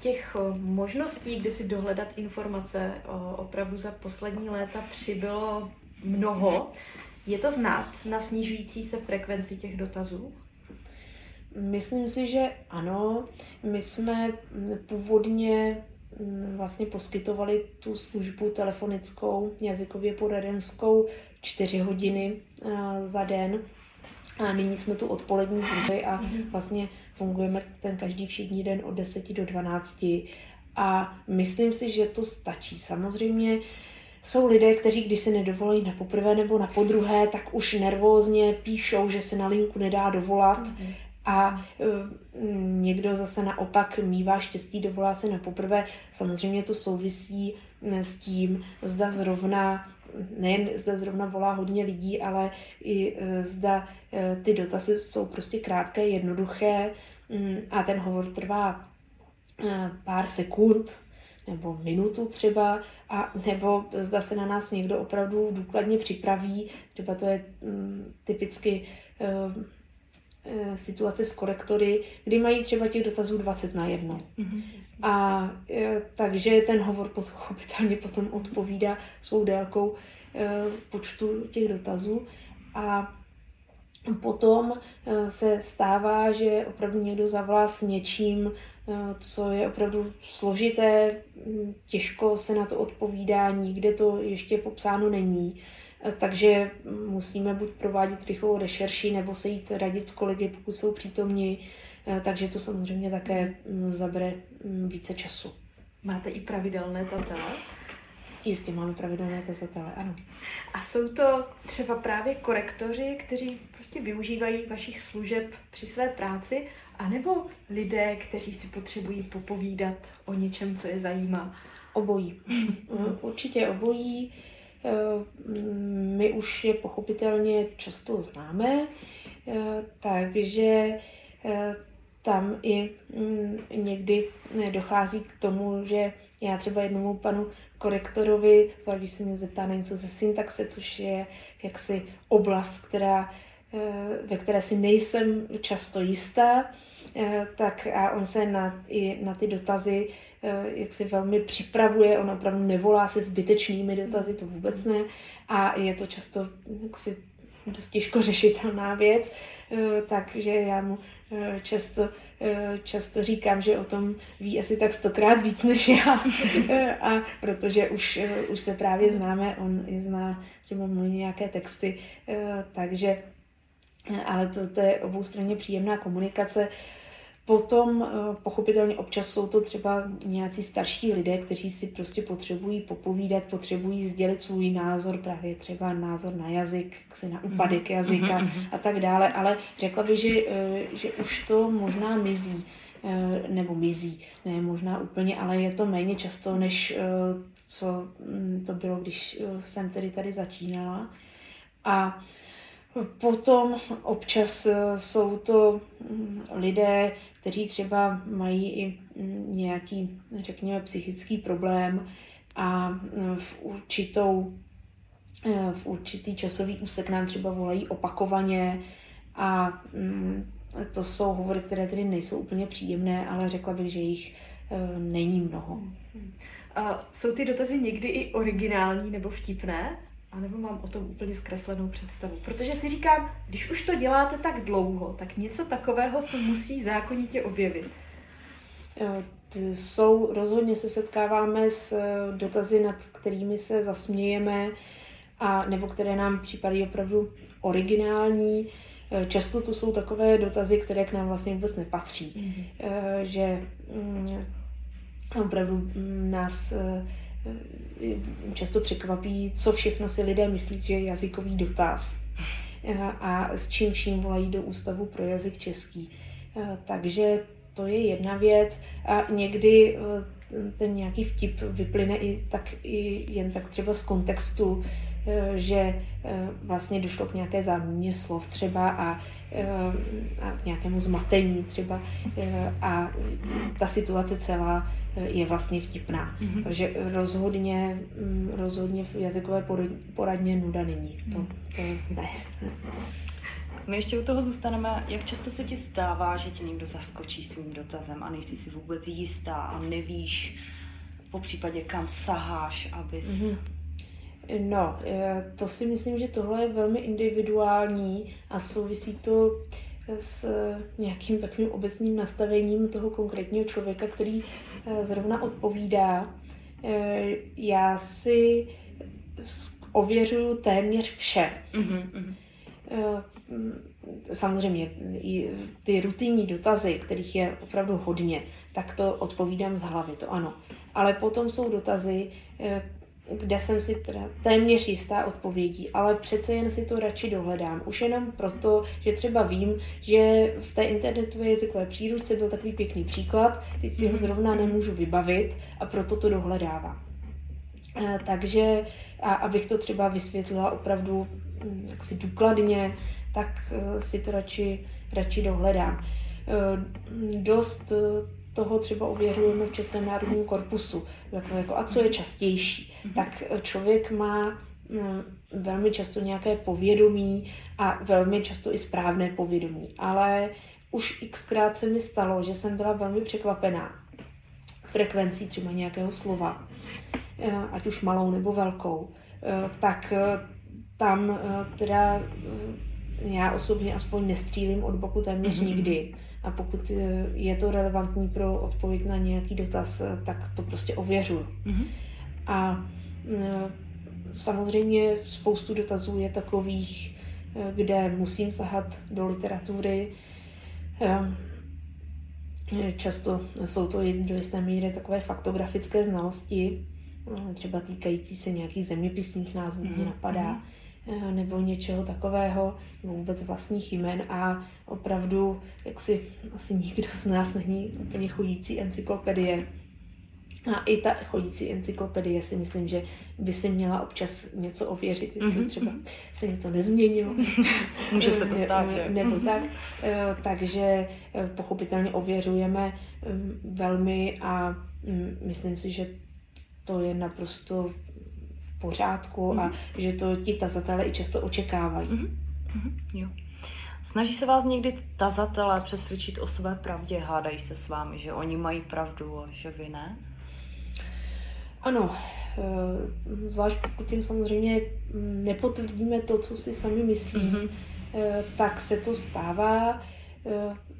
těch 0.00 0.36
eh, 0.36 0.58
možností, 0.58 1.36
kdy 1.36 1.50
si 1.50 1.68
dohledat 1.68 2.08
informace 2.16 2.94
eh, 2.94 3.08
opravdu 3.36 3.78
za 3.78 3.90
poslední 3.90 4.50
léta 4.50 4.84
přibylo 4.90 5.72
mnoho. 6.04 6.72
Je 7.26 7.38
to 7.38 7.50
znát 7.50 7.94
na 8.04 8.20
snižující 8.20 8.82
se 8.82 8.96
frekvenci 8.96 9.56
těch 9.56 9.76
dotazů? 9.76 10.32
Myslím 11.60 12.08
si, 12.08 12.26
že 12.26 12.50
ano. 12.70 13.28
My 13.62 13.82
jsme 13.82 14.32
původně 14.86 15.84
vlastně 16.56 16.86
poskytovali 16.86 17.64
tu 17.78 17.96
službu 17.96 18.50
telefonickou, 18.50 19.52
jazykově 19.60 20.14
poradenskou 20.14 21.06
čtyři 21.40 21.78
hodiny 21.78 22.36
za 23.02 23.24
den. 23.24 23.60
A 24.38 24.52
nyní 24.52 24.76
jsme 24.76 24.94
tu 24.94 25.06
odpolední 25.06 25.62
služby 25.62 26.04
a 26.04 26.20
vlastně 26.50 26.88
fungujeme 27.14 27.62
ten 27.80 27.96
každý 27.96 28.26
všední 28.26 28.62
den 28.62 28.80
od 28.84 28.94
10 28.94 29.32
do 29.32 29.46
12. 29.46 30.04
A 30.76 31.18
myslím 31.28 31.72
si, 31.72 31.90
že 31.90 32.06
to 32.06 32.24
stačí. 32.24 32.78
Samozřejmě 32.78 33.58
jsou 34.22 34.46
lidé, 34.46 34.74
kteří 34.74 35.02
když 35.02 35.20
se 35.20 35.30
nedovolí 35.30 35.82
na 35.82 35.92
poprvé 35.92 36.34
nebo 36.34 36.58
na 36.58 36.66
podruhé, 36.66 37.28
tak 37.28 37.54
už 37.54 37.72
nervózně 37.72 38.52
píšou, 38.52 39.08
že 39.08 39.20
se 39.20 39.36
na 39.36 39.46
linku 39.46 39.78
nedá 39.78 40.10
dovolat. 40.10 40.66
Mm-hmm. 40.66 40.94
A 41.30 41.64
e, 41.80 41.84
někdo 42.80 43.16
zase 43.16 43.42
naopak 43.42 43.98
mývá 43.98 44.40
štěstí, 44.40 44.80
dovolá 44.80 45.14
se 45.14 45.30
na 45.30 45.38
poprvé. 45.38 45.84
Samozřejmě 46.10 46.62
to 46.62 46.74
souvisí 46.74 47.54
s 47.82 48.16
tím, 48.16 48.64
zda 48.82 49.10
zrovna 49.10 49.88
nejen 50.38 50.70
zda 50.74 50.96
zrovna 50.98 51.26
volá 51.26 51.52
hodně 51.52 51.84
lidí, 51.84 52.22
ale 52.22 52.50
i 52.84 53.16
e, 53.18 53.42
zda 53.42 53.88
e, 54.12 54.36
ty 54.36 54.54
dotazy 54.54 54.98
jsou 54.98 55.26
prostě 55.26 55.58
krátké, 55.58 56.08
jednoduché 56.08 56.90
mm, 57.28 57.58
a 57.70 57.82
ten 57.82 57.98
hovor 57.98 58.26
trvá 58.26 58.88
pár 60.04 60.26
sekund, 60.26 60.92
nebo 61.48 61.80
minutu 61.82 62.26
třeba, 62.26 62.80
a 63.08 63.32
nebo 63.46 63.84
zda 63.92 64.20
se 64.20 64.36
na 64.36 64.46
nás 64.46 64.70
někdo 64.70 64.98
opravdu 64.98 65.48
důkladně 65.52 65.98
připraví, 65.98 66.70
třeba 66.92 67.14
to 67.14 67.26
je 67.26 67.44
mm, 67.62 68.14
typicky 68.24 68.86
situace 70.74 71.24
s 71.24 71.32
korektory, 71.32 72.02
kdy 72.24 72.38
mají 72.38 72.64
třeba 72.64 72.88
těch 72.88 73.04
dotazů 73.04 73.38
20 73.38 73.74
na 73.74 73.86
jedno. 73.86 74.20
Mm-hmm, 74.38 74.62
a 75.02 75.42
uh, 75.42 75.78
takže 76.14 76.60
ten 76.66 76.80
hovor 76.80 77.08
pochopitelně 77.08 77.96
potom 77.96 78.28
odpovídá 78.30 78.98
svou 79.20 79.44
délkou 79.44 79.88
uh, 79.88 79.96
počtu 80.90 81.46
těch 81.50 81.68
dotazů 81.68 82.26
a 82.74 83.14
Potom 84.22 84.72
se 85.28 85.62
stává, 85.62 86.32
že 86.32 86.66
opravdu 86.68 87.02
někdo 87.02 87.28
zavolá 87.28 87.68
s 87.68 87.82
něčím, 87.82 88.52
Eh, 88.90 89.14
co 89.20 89.50
je 89.50 89.68
opravdu 89.68 90.12
složité, 90.28 91.16
hm, 91.46 91.74
těžko 91.86 92.36
se 92.36 92.54
na 92.54 92.66
to 92.66 92.78
odpovídá, 92.78 93.50
nikde 93.50 93.92
to 93.92 94.18
ještě 94.22 94.58
popsáno 94.58 95.10
není. 95.10 95.60
Takže 96.18 96.70
musíme 97.06 97.54
buď 97.54 97.70
provádět 97.70 98.26
rychlou 98.26 98.58
rešerši, 98.58 99.12
nebo 99.12 99.34
se 99.34 99.48
jít 99.48 99.70
radit 99.70 100.08
s 100.08 100.12
kolegy, 100.12 100.48
pokud 100.48 100.72
jsou 100.72 100.92
přítomni. 100.92 101.58
Eh, 102.06 102.20
takže 102.24 102.48
to 102.48 102.60
samozřejmě 102.60 103.10
také 103.10 103.54
hm, 103.70 103.94
zabere 103.94 104.32
hm, 104.64 104.88
více 104.88 105.14
času. 105.14 105.52
Máte 106.02 106.30
i 106.30 106.40
pravidelné 106.40 107.04
tatele? 107.04 107.52
Jistě 108.44 108.72
máme 108.72 108.94
pravidelné 108.94 109.42
tazatele, 109.46 109.92
ano. 109.96 110.14
A 110.74 110.82
jsou 110.82 111.08
to 111.08 111.48
třeba 111.66 111.94
právě 111.94 112.34
korektoři, 112.34 113.18
kteří 113.26 113.60
prostě 113.74 114.00
využívají 114.00 114.66
vašich 114.66 115.00
služeb 115.00 115.54
při 115.70 115.86
své 115.86 116.08
práci 116.08 116.66
anebo 116.98 117.46
lidé, 117.70 118.16
kteří 118.16 118.52
si 118.52 118.66
potřebují 118.66 119.22
popovídat 119.22 119.96
o 120.24 120.34
něčem, 120.34 120.76
co 120.76 120.88
je 120.88 121.00
zajímá? 121.00 121.56
Obojí. 121.92 122.40
Určitě 123.20 123.68
obojí. 123.68 124.32
Eh, 124.84 125.24
my 126.16 126.32
už 126.32 126.64
je 126.64 126.74
pochopitelně 126.74 127.66
často 127.76 128.22
známe, 128.22 128.86
eh, 129.48 129.54
takže 130.00 130.98
eh, 131.44 131.76
tam 132.22 132.58
i 132.62 132.90
mm, 133.16 133.58
někdy 133.74 134.28
dochází 134.70 135.20
k 135.20 135.38
tomu, 135.38 135.84
že 135.84 136.12
já 136.40 136.58
třeba 136.58 136.82
jednomu 136.82 137.14
panu 137.14 137.46
korektorovi, 137.78 138.70
zvlášť 138.82 138.98
když 138.98 139.10
se 139.10 139.22
mě 139.22 139.36
zeptá 139.36 139.66
na 139.66 139.74
něco 139.74 139.96
ze 139.96 140.08
syntaxe, 140.08 140.66
což 140.66 140.98
je 140.98 141.26
jaksi 141.62 142.02
oblast, 142.28 142.86
která, 142.86 143.34
ve 144.24 144.36
které 144.36 144.62
si 144.62 144.76
nejsem 144.76 145.48
často 145.60 146.00
jistá, 146.00 146.64
Eh, 147.14 147.46
tak 147.56 147.86
a 147.94 148.10
on 148.10 148.26
se 148.26 148.46
na, 148.46 148.84
i 148.88 149.18
na 149.24 149.34
ty 149.34 149.46
dotazy 149.46 150.08
eh, 150.42 150.64
jak 150.74 150.92
si 150.92 151.04
velmi 151.04 151.40
připravuje, 151.40 152.18
on 152.18 152.30
opravdu 152.30 152.66
nevolá 152.66 153.08
se 153.08 153.22
zbytečnými 153.22 153.96
dotazy, 153.96 154.34
to 154.34 154.46
vůbec 154.46 154.84
ne, 154.84 155.04
a 155.48 155.78
je 155.78 155.94
to 155.94 156.06
často 156.06 156.48
jaksi 156.82 157.16
dost 157.66 157.88
těžko 157.88 158.22
řešitelná 158.22 158.94
věc, 158.94 159.32
eh, 159.72 160.02
takže 160.08 160.50
já 160.50 160.80
mu 160.82 160.98
často, 161.62 162.08
často 162.82 163.24
říkám, 163.24 163.62
že 163.62 163.78
o 163.78 163.84
tom 163.84 164.14
ví 164.40 164.60
asi 164.60 164.76
tak 164.76 164.92
stokrát 164.92 165.42
víc 165.42 165.62
než 165.62 165.88
já, 165.88 166.24
a 167.00 167.22
protože 167.40 167.88
už, 167.88 168.20
už 168.48 168.60
se 168.60 168.74
právě 168.74 169.10
známe, 169.10 169.56
on 169.58 169.86
zná 170.00 170.44
třeba 170.64 170.86
můj 170.86 171.10
nějaké 171.10 171.48
texty, 171.48 171.98
takže 172.72 173.18
ale 174.24 174.46
to, 174.46 174.68
to 174.68 174.80
je 174.80 175.00
oboustranně 175.00 175.56
příjemná 175.56 175.98
komunikace. 175.98 176.68
Potom 177.44 178.02
eh, 178.02 178.36
pochopitelně 178.42 178.96
občas 178.96 179.28
jsou 179.28 179.46
to 179.46 179.60
třeba 179.60 180.02
nějací 180.24 180.62
starší 180.62 181.12
lidé, 181.12 181.38
kteří 181.38 181.70
si 181.70 181.86
prostě 181.86 182.22
potřebují 182.22 182.80
popovídat, 182.80 183.42
potřebují 183.42 184.08
sdělit 184.08 184.42
svůj 184.42 184.70
názor, 184.70 185.18
právě 185.18 185.54
třeba 185.54 185.92
názor 185.92 186.34
na 186.34 186.48
jazyk, 186.48 186.96
se 187.14 187.28
na 187.28 187.44
úpadek 187.44 187.88
mm-hmm. 187.88 187.94
jazyka 187.94 188.38
mm-hmm. 188.38 188.68
a 188.72 188.78
tak 188.78 189.00
dále, 189.00 189.32
ale 189.32 189.58
řekla 189.78 190.02
bych, 190.02 190.20
že, 190.20 190.40
eh, 190.48 190.82
že 190.92 191.12
už 191.12 191.46
to 191.46 191.70
možná 191.70 192.16
mizí, 192.16 192.64
eh, 193.04 193.42
nebo 193.48 193.74
mizí, 193.74 194.20
ne 194.44 194.60
možná 194.60 195.00
úplně, 195.00 195.36
ale 195.36 195.56
je 195.56 195.72
to 195.72 195.86
méně 195.86 196.14
často, 196.14 196.56
než 196.56 196.98
co 197.68 198.08
mm, 198.26 198.64
to 198.66 198.72
bylo, 198.72 198.96
když 198.96 199.42
jsem 199.60 199.90
tedy 199.90 200.10
tady 200.10 200.32
začínala. 200.32 201.10
A 201.84 202.22
Potom 203.18 203.74
občas 204.02 204.66
jsou 204.96 205.36
to 205.36 205.80
mm, 206.10 206.42
lidé, 206.52 207.12
kteří 207.40 207.68
třeba 207.68 208.22
mají 208.26 208.70
i 208.70 208.98
mm, 209.16 209.46
nějaký, 209.48 210.20
řekněme, 210.36 210.80
psychický 210.80 211.38
problém 211.38 212.06
a 212.56 212.88
mm, 212.88 213.36
v 213.38 213.56
určitou 213.62 214.54
e, 215.46 215.72
v 215.72 215.86
určitý 215.86 216.36
časový 216.36 216.78
úsek 216.78 217.10
nám 217.10 217.26
třeba 217.26 217.52
volají 217.52 217.88
opakovaně 217.88 218.80
a 219.34 219.82
mm, 219.92 220.52
to 220.94 221.04
jsou 221.04 221.32
hovory, 221.32 221.60
které 221.60 221.86
tedy 221.86 222.04
nejsou 222.04 222.38
úplně 222.38 222.66
příjemné, 222.66 223.28
ale 223.28 223.50
řekla 223.50 223.72
bych, 223.72 223.92
že 223.92 224.00
jich 224.00 224.34
není 224.98 225.40
mnoho. 225.40 225.82
A 226.76 227.08
jsou 227.12 227.34
ty 227.34 227.44
dotazy 227.44 227.78
někdy 227.78 228.08
i 228.08 228.32
originální 228.32 229.10
nebo 229.10 229.30
vtipné? 229.30 229.96
A 230.32 230.40
nebo 230.40 230.58
mám 230.58 230.80
o 230.82 230.88
tom 230.88 231.02
úplně 231.02 231.34
zkreslenou 231.34 231.88
představu. 231.88 232.36
Protože 232.44 232.72
si 232.72 232.88
říkám, 232.88 233.30
když 233.48 233.70
už 233.70 233.86
to 233.86 233.94
děláte 233.94 234.38
tak 234.38 234.64
dlouho, 234.64 235.16
tak 235.18 235.36
něco 235.36 235.64
takového 235.64 236.22
se 236.22 236.36
musí 236.36 236.82
zákonitě 236.82 237.42
objevit. 237.42 237.90
Jsou, 239.74 240.34
rozhodně 240.34 240.76
se 240.76 240.88
setkáváme 240.88 241.70
s 241.70 241.92
eh, 241.92 242.36
dotazy, 242.36 242.82
nad 242.82 242.96
kterými 242.96 243.58
se 243.58 243.84
zasmějeme, 243.84 244.68
a, 245.38 245.66
nebo 245.66 245.86
které 245.86 246.16
nám 246.16 246.40
připadají 246.40 246.82
opravdu 246.82 247.32
originální. 247.60 248.66
Eh, 249.10 249.26
často 249.26 249.60
to 249.60 249.74
jsou 249.74 249.92
takové 249.92 250.38
dotazy, 250.38 250.78
které 250.78 251.04
k 251.04 251.12
nám 251.12 251.28
vlastně 251.28 251.54
vůbec 251.54 251.76
nepatří. 251.76 252.32
Mm-hmm. 252.36 253.22
Že 253.22 253.62
mm, 253.94 254.46
opravdu 255.44 255.76
mm, 255.76 256.30
nás 256.30 256.72
často 258.54 258.80
překvapí, 258.80 259.52
co 259.56 259.72
všechno 259.72 260.08
si 260.08 260.22
lidé 260.22 260.48
myslí, 260.48 260.82
že 260.82 260.94
je 260.94 261.04
jazykový 261.04 261.56
dotaz 261.56 262.18
eh, 262.84 262.94
a 263.20 263.50
s 263.54 263.68
čím 263.68 263.92
vším 263.92 264.20
volají 264.20 264.50
do 264.50 264.62
Ústavu 264.62 265.06
pro 265.06 265.24
jazyk 265.24 265.58
český. 265.58 266.10
Eh, 266.56 266.78
takže 266.84 267.40
to 267.74 267.86
je 267.86 268.06
jedna 268.06 268.36
věc 268.36 268.80
a 269.04 269.32
někdy 269.32 269.98
ten 270.78 270.94
nějaký 270.94 271.24
vtip 271.24 271.60
vyplyne 271.62 272.16
i 272.16 272.44
tak 272.48 272.74
i 272.82 273.26
jen 273.32 273.50
tak 273.50 273.68
třeba 273.68 273.94
z 273.94 274.02
kontextu, 274.02 274.84
že 275.54 275.94
vlastně 276.62 277.00
došlo 277.00 277.26
k 277.26 277.34
nějaké 277.34 277.62
záměně 277.62 278.14
slov 278.14 278.46
třeba 278.46 278.90
a, 278.90 279.20
a 280.42 280.52
k 280.62 280.64
nějakému 280.64 281.00
zmatení 281.00 281.64
třeba 281.64 282.00
a 282.82 283.10
ta 283.78 283.86
situace 283.86 284.36
celá 284.36 284.90
je 285.16 285.46
vlastně 285.46 285.80
vtipná. 285.80 286.36
Mm-hmm. 286.40 286.62
Takže 286.62 286.92
rozhodně, 287.12 287.98
mm, 288.20 288.50
rozhodně 288.56 289.04
v 289.04 289.14
jazykové 289.14 289.66
poradně 290.14 290.56
nuda 290.56 290.82
není. 290.82 291.18
To, 291.32 291.38
mhm. 291.38 291.48
to 291.76 291.82
ne. 292.14 292.28
My 293.86 293.96
ještě 293.96 294.18
u 294.18 294.24
toho 294.24 294.42
zůstaneme. 294.42 295.04
Jak 295.08 295.24
často 295.24 295.50
se 295.50 295.64
ti 295.64 295.76
stává, 295.76 296.36
že 296.36 296.50
ti 296.50 296.64
někdo 296.64 296.86
zaskočí 296.86 297.44
svým 297.44 297.72
dotazem 297.72 298.22
a 298.22 298.30
nejsi 298.30 298.56
si 298.56 298.70
vůbec 298.70 299.06
jistá 299.06 299.54
a 299.54 299.78
nevíš 299.78 300.56
po 301.30 301.40
případě 301.40 301.80
kam 301.80 302.08
saháš, 302.08 302.88
abys... 302.92 303.26
Mm-hmm. 303.26 303.56
No, 304.58 304.98
to 305.56 305.68
si 305.68 305.86
myslím, 305.86 306.18
že 306.18 306.28
tohle 306.28 306.62
je 306.62 306.72
velmi 306.72 306.98
individuální 306.98 308.34
a 308.50 308.60
souvisí 308.60 309.14
to 309.14 309.50
s 310.18 310.48
nějakým 310.98 311.38
takovým 311.38 311.70
obecným 311.70 312.16
nastavením 312.16 312.88
toho 312.88 313.10
konkrétního 313.10 313.64
člověka, 313.64 314.06
který 314.06 314.42
zrovna 315.02 315.42
odpovídá. 315.42 316.34
Já 317.56 317.98
si 317.98 318.68
ověřuju 319.92 320.56
téměř 320.56 321.14
vše. 321.14 321.50
Mm-hmm. 321.72 322.34
Samozřejmě 324.32 324.90
i 325.22 325.50
ty 325.84 326.00
rutinní 326.00 326.46
dotazy, 326.46 326.94
kterých 326.94 327.36
je 327.36 327.56
opravdu 327.62 327.96
hodně, 328.04 328.42
tak 328.72 328.96
to 328.96 329.14
odpovídám 329.14 329.76
z 329.76 329.82
hlavy, 329.82 330.16
to 330.16 330.32
ano. 330.32 330.54
Ale 330.94 331.12
potom 331.12 331.50
jsou 331.50 331.70
dotazy, 331.70 332.30
eh, 332.60 332.82
kde 333.40 333.58
jsem 333.58 333.80
si 333.80 333.94
teda 333.94 334.20
téměř 334.42 334.88
jistá 334.88 335.24
odpovědí, 335.24 335.90
ale 335.90 336.14
přece 336.14 336.54
jen 336.54 336.70
si 336.70 336.84
to 336.84 336.98
radši 336.98 337.30
dohledám. 337.30 337.82
Už 337.84 338.00
jenom 338.00 338.32
proto, 338.32 338.84
že 339.00 339.12
třeba 339.12 339.42
vím, 339.42 339.74
že 340.00 340.52
v 340.60 340.74
té 340.74 340.82
internetové 340.82 341.50
jazykové 341.50 341.86
příručce 341.86 342.36
byl 342.36 342.50
takový 342.50 342.72
pěkný 342.72 343.04
příklad, 343.04 343.62
teď 343.80 343.92
si 343.92 344.06
ho 344.06 344.12
mhm. 344.12 344.20
zrovna 344.20 344.54
nemůžu 344.54 344.92
vybavit 344.92 345.56
a 345.80 345.86
proto 345.86 346.16
to 346.16 346.28
dohledávám. 346.28 347.02
Eh, 347.96 348.18
takže, 348.26 348.84
a 349.20 349.32
abych 349.32 349.66
to 349.66 349.78
třeba 349.78 350.08
vysvětlila 350.08 350.70
opravdu 350.70 351.26
hm, 351.64 351.86
jaksi 351.90 352.14
důkladně, 352.14 352.96
tak 353.34 353.48
eh, 353.70 354.00
si 354.00 354.18
to 354.18 354.30
radši, 354.30 354.80
radši 355.12 355.42
dohledám. 355.42 356.04
Dost 357.36 357.92
toho 358.52 358.78
třeba 358.78 359.06
ověřujeme 359.06 359.66
v 359.66 359.72
Českém 359.72 360.06
národním 360.06 360.44
korpusu. 360.44 361.04
Takové 361.30 361.58
jako, 361.58 361.76
a 361.76 361.84
co 361.84 362.02
je 362.02 362.08
častější? 362.08 362.92
Mm-hmm. 363.04 363.14
Tak 363.14 363.42
člověk 363.62 364.10
má 364.10 364.58
mm, 364.88 365.22
velmi 365.52 365.90
často 365.90 366.20
nějaké 366.20 366.56
povědomí 366.56 367.52
a 367.78 367.98
velmi 368.04 368.42
často 368.42 368.74
i 368.74 368.78
správné 368.78 369.30
povědomí. 369.30 369.88
Ale 369.98 370.50
už 370.90 371.24
xkrát 371.30 371.76
se 371.76 371.86
mi 371.86 372.00
stalo, 372.00 372.42
že 372.42 372.54
jsem 372.54 372.76
byla 372.76 372.92
velmi 372.92 373.20
překvapená 373.20 374.00
frekvencí 374.84 375.46
třeba 375.46 375.72
nějakého 375.72 376.12
slova, 376.12 376.68
eh, 377.38 377.52
ať 377.72 377.86
už 377.86 378.02
malou 378.02 378.30
nebo 378.30 378.52
velkou, 378.52 379.08
eh, 379.42 379.70
tak 379.80 380.12
eh, 380.12 380.40
tam 380.96 381.38
teda 381.78 382.22
já 383.22 383.52
osobně 383.52 383.94
aspoň 383.94 384.26
nestřílím 384.26 384.84
od 384.84 384.94
boku 384.94 385.22
téměř 385.22 385.60
mm-hmm. 385.60 385.66
nikdy 385.66 386.14
a 386.42 386.50
pokud 386.50 386.90
eh, 386.90 387.26
je 387.34 387.56
to 387.56 387.70
relevantní 387.70 388.28
pro 388.28 388.60
odpověď 388.60 389.06
na 389.06 389.16
nějaký 389.16 389.54
dotaz, 389.54 390.00
eh, 390.00 390.18
tak 390.24 390.52
to 390.56 390.62
prostě 390.62 390.94
ověřuju. 390.94 391.46
Mm-hmm. 391.66 391.84
A 392.46 392.86
eh, 393.36 393.70
samozřejmě 394.32 395.16
spoustu 395.24 395.74
dotazů 395.74 396.18
je 396.18 396.30
takových, 396.30 397.16
kde 397.74 398.14
musím 398.16 398.52
sahat 398.52 399.00
do 399.10 399.28
literatury. 399.28 400.08
Často 402.96 403.40
jsou 403.64 403.86
to 403.86 403.98
do 403.98 404.34
jisté 404.34 404.60
míry 404.60 404.92
takové 404.92 405.20
faktografické 405.20 406.04
znalosti, 406.04 406.86
třeba 407.54 407.80
týkající 407.80 408.36
se 408.36 408.50
nějakých 408.50 408.86
zeměpisných 408.86 409.54
názvů, 409.54 409.84
mm-hmm. 409.84 409.96
mě 409.96 410.04
napadá. 410.04 410.54
Mm-hmm 410.54 410.60
Eh, 410.60 410.79
nebo 411.30 411.60
něčeho 411.60 412.04
takového, 412.04 412.76
nebo 413.02 413.14
vůbec 413.14 413.42
vlastních 413.42 413.92
jmen 413.92 414.22
a 414.28 414.64
opravdu, 414.86 415.60
jak 415.84 416.00
si 416.00 416.20
asi 416.54 416.74
nikdo 416.74 417.08
z 417.14 417.26
nás 417.26 417.54
není 417.54 417.88
úplně 417.88 418.28
chodící 418.28 418.80
encyklopedie. 418.80 419.66
A 420.74 420.80
i 420.84 420.96
ta 420.96 421.14
chodící 421.14 421.72
encyklopedie 421.72 422.42
si 422.42 422.56
myslím, 422.56 422.88
že 422.88 423.02
by 423.38 423.52
si 423.52 423.68
měla 423.68 424.02
občas 424.02 424.46
něco 424.54 424.86
ověřit, 424.86 425.36
jestli 425.36 425.52
mm-hmm. 425.52 425.66
třeba 425.66 425.92
se 426.34 426.48
něco 426.48 426.70
nezměnilo. 426.70 427.34
Může 428.12 428.32
se 428.32 428.46
to 428.46 428.56
stát, 428.58 428.90
že? 428.90 429.08
Nebo 429.08 429.40
tak. 429.40 429.62
Eh, 430.02 430.36
takže 430.42 431.08
eh, 431.34 431.50
pochopitelně 431.54 432.10
ověřujeme 432.10 432.92
velmi 433.64 434.38
a 434.40 434.70
mm, 435.04 435.38
myslím 435.46 435.76
si, 435.76 435.90
že 435.90 436.06
to 436.84 437.00
je 437.00 437.14
naprosto 437.14 437.92
pořádku 438.80 439.52
mm. 439.52 439.60
a 439.60 439.66
mhm. 439.66 439.74
že 439.98 440.12
to 440.12 440.36
ti 440.36 440.54
tazatelé 440.54 441.06
i 441.06 441.12
často 441.12 441.40
očekávají. 441.40 442.08
Mm. 442.08 442.38
Mm. 442.74 442.98
Jo. 443.14 443.28
Snaží 444.04 444.34
se 444.34 444.46
vás 444.46 444.64
někdy 444.64 444.98
tazatelé 445.16 445.80
přesvědčit 445.80 446.38
o 446.38 446.46
své 446.46 446.74
pravdě? 446.74 447.18
Hádají 447.18 447.58
se 447.58 447.76
s 447.76 447.88
vámi, 447.88 448.18
že 448.18 448.32
oni 448.32 448.56
mají 448.56 448.80
pravdu 448.80 449.38
a 449.38 449.48
že 449.50 449.70
vy 449.70 449.88
ne? 449.88 450.16
Ano, 451.82 452.16
eh, 452.58 453.48
zvlášť 453.48 453.76
pokud 453.76 454.06
tím 454.06 454.22
samozřejmě 454.22 454.80
nepotvrdíme 455.14 456.20
to, 456.20 456.38
co 456.38 456.56
si 456.56 456.74
sami 456.74 457.02
myslí, 457.02 457.40
mm-hmm. 457.40 457.68
tak 458.56 458.80
se 458.80 458.96
to 458.96 459.14
stává. 459.14 460.02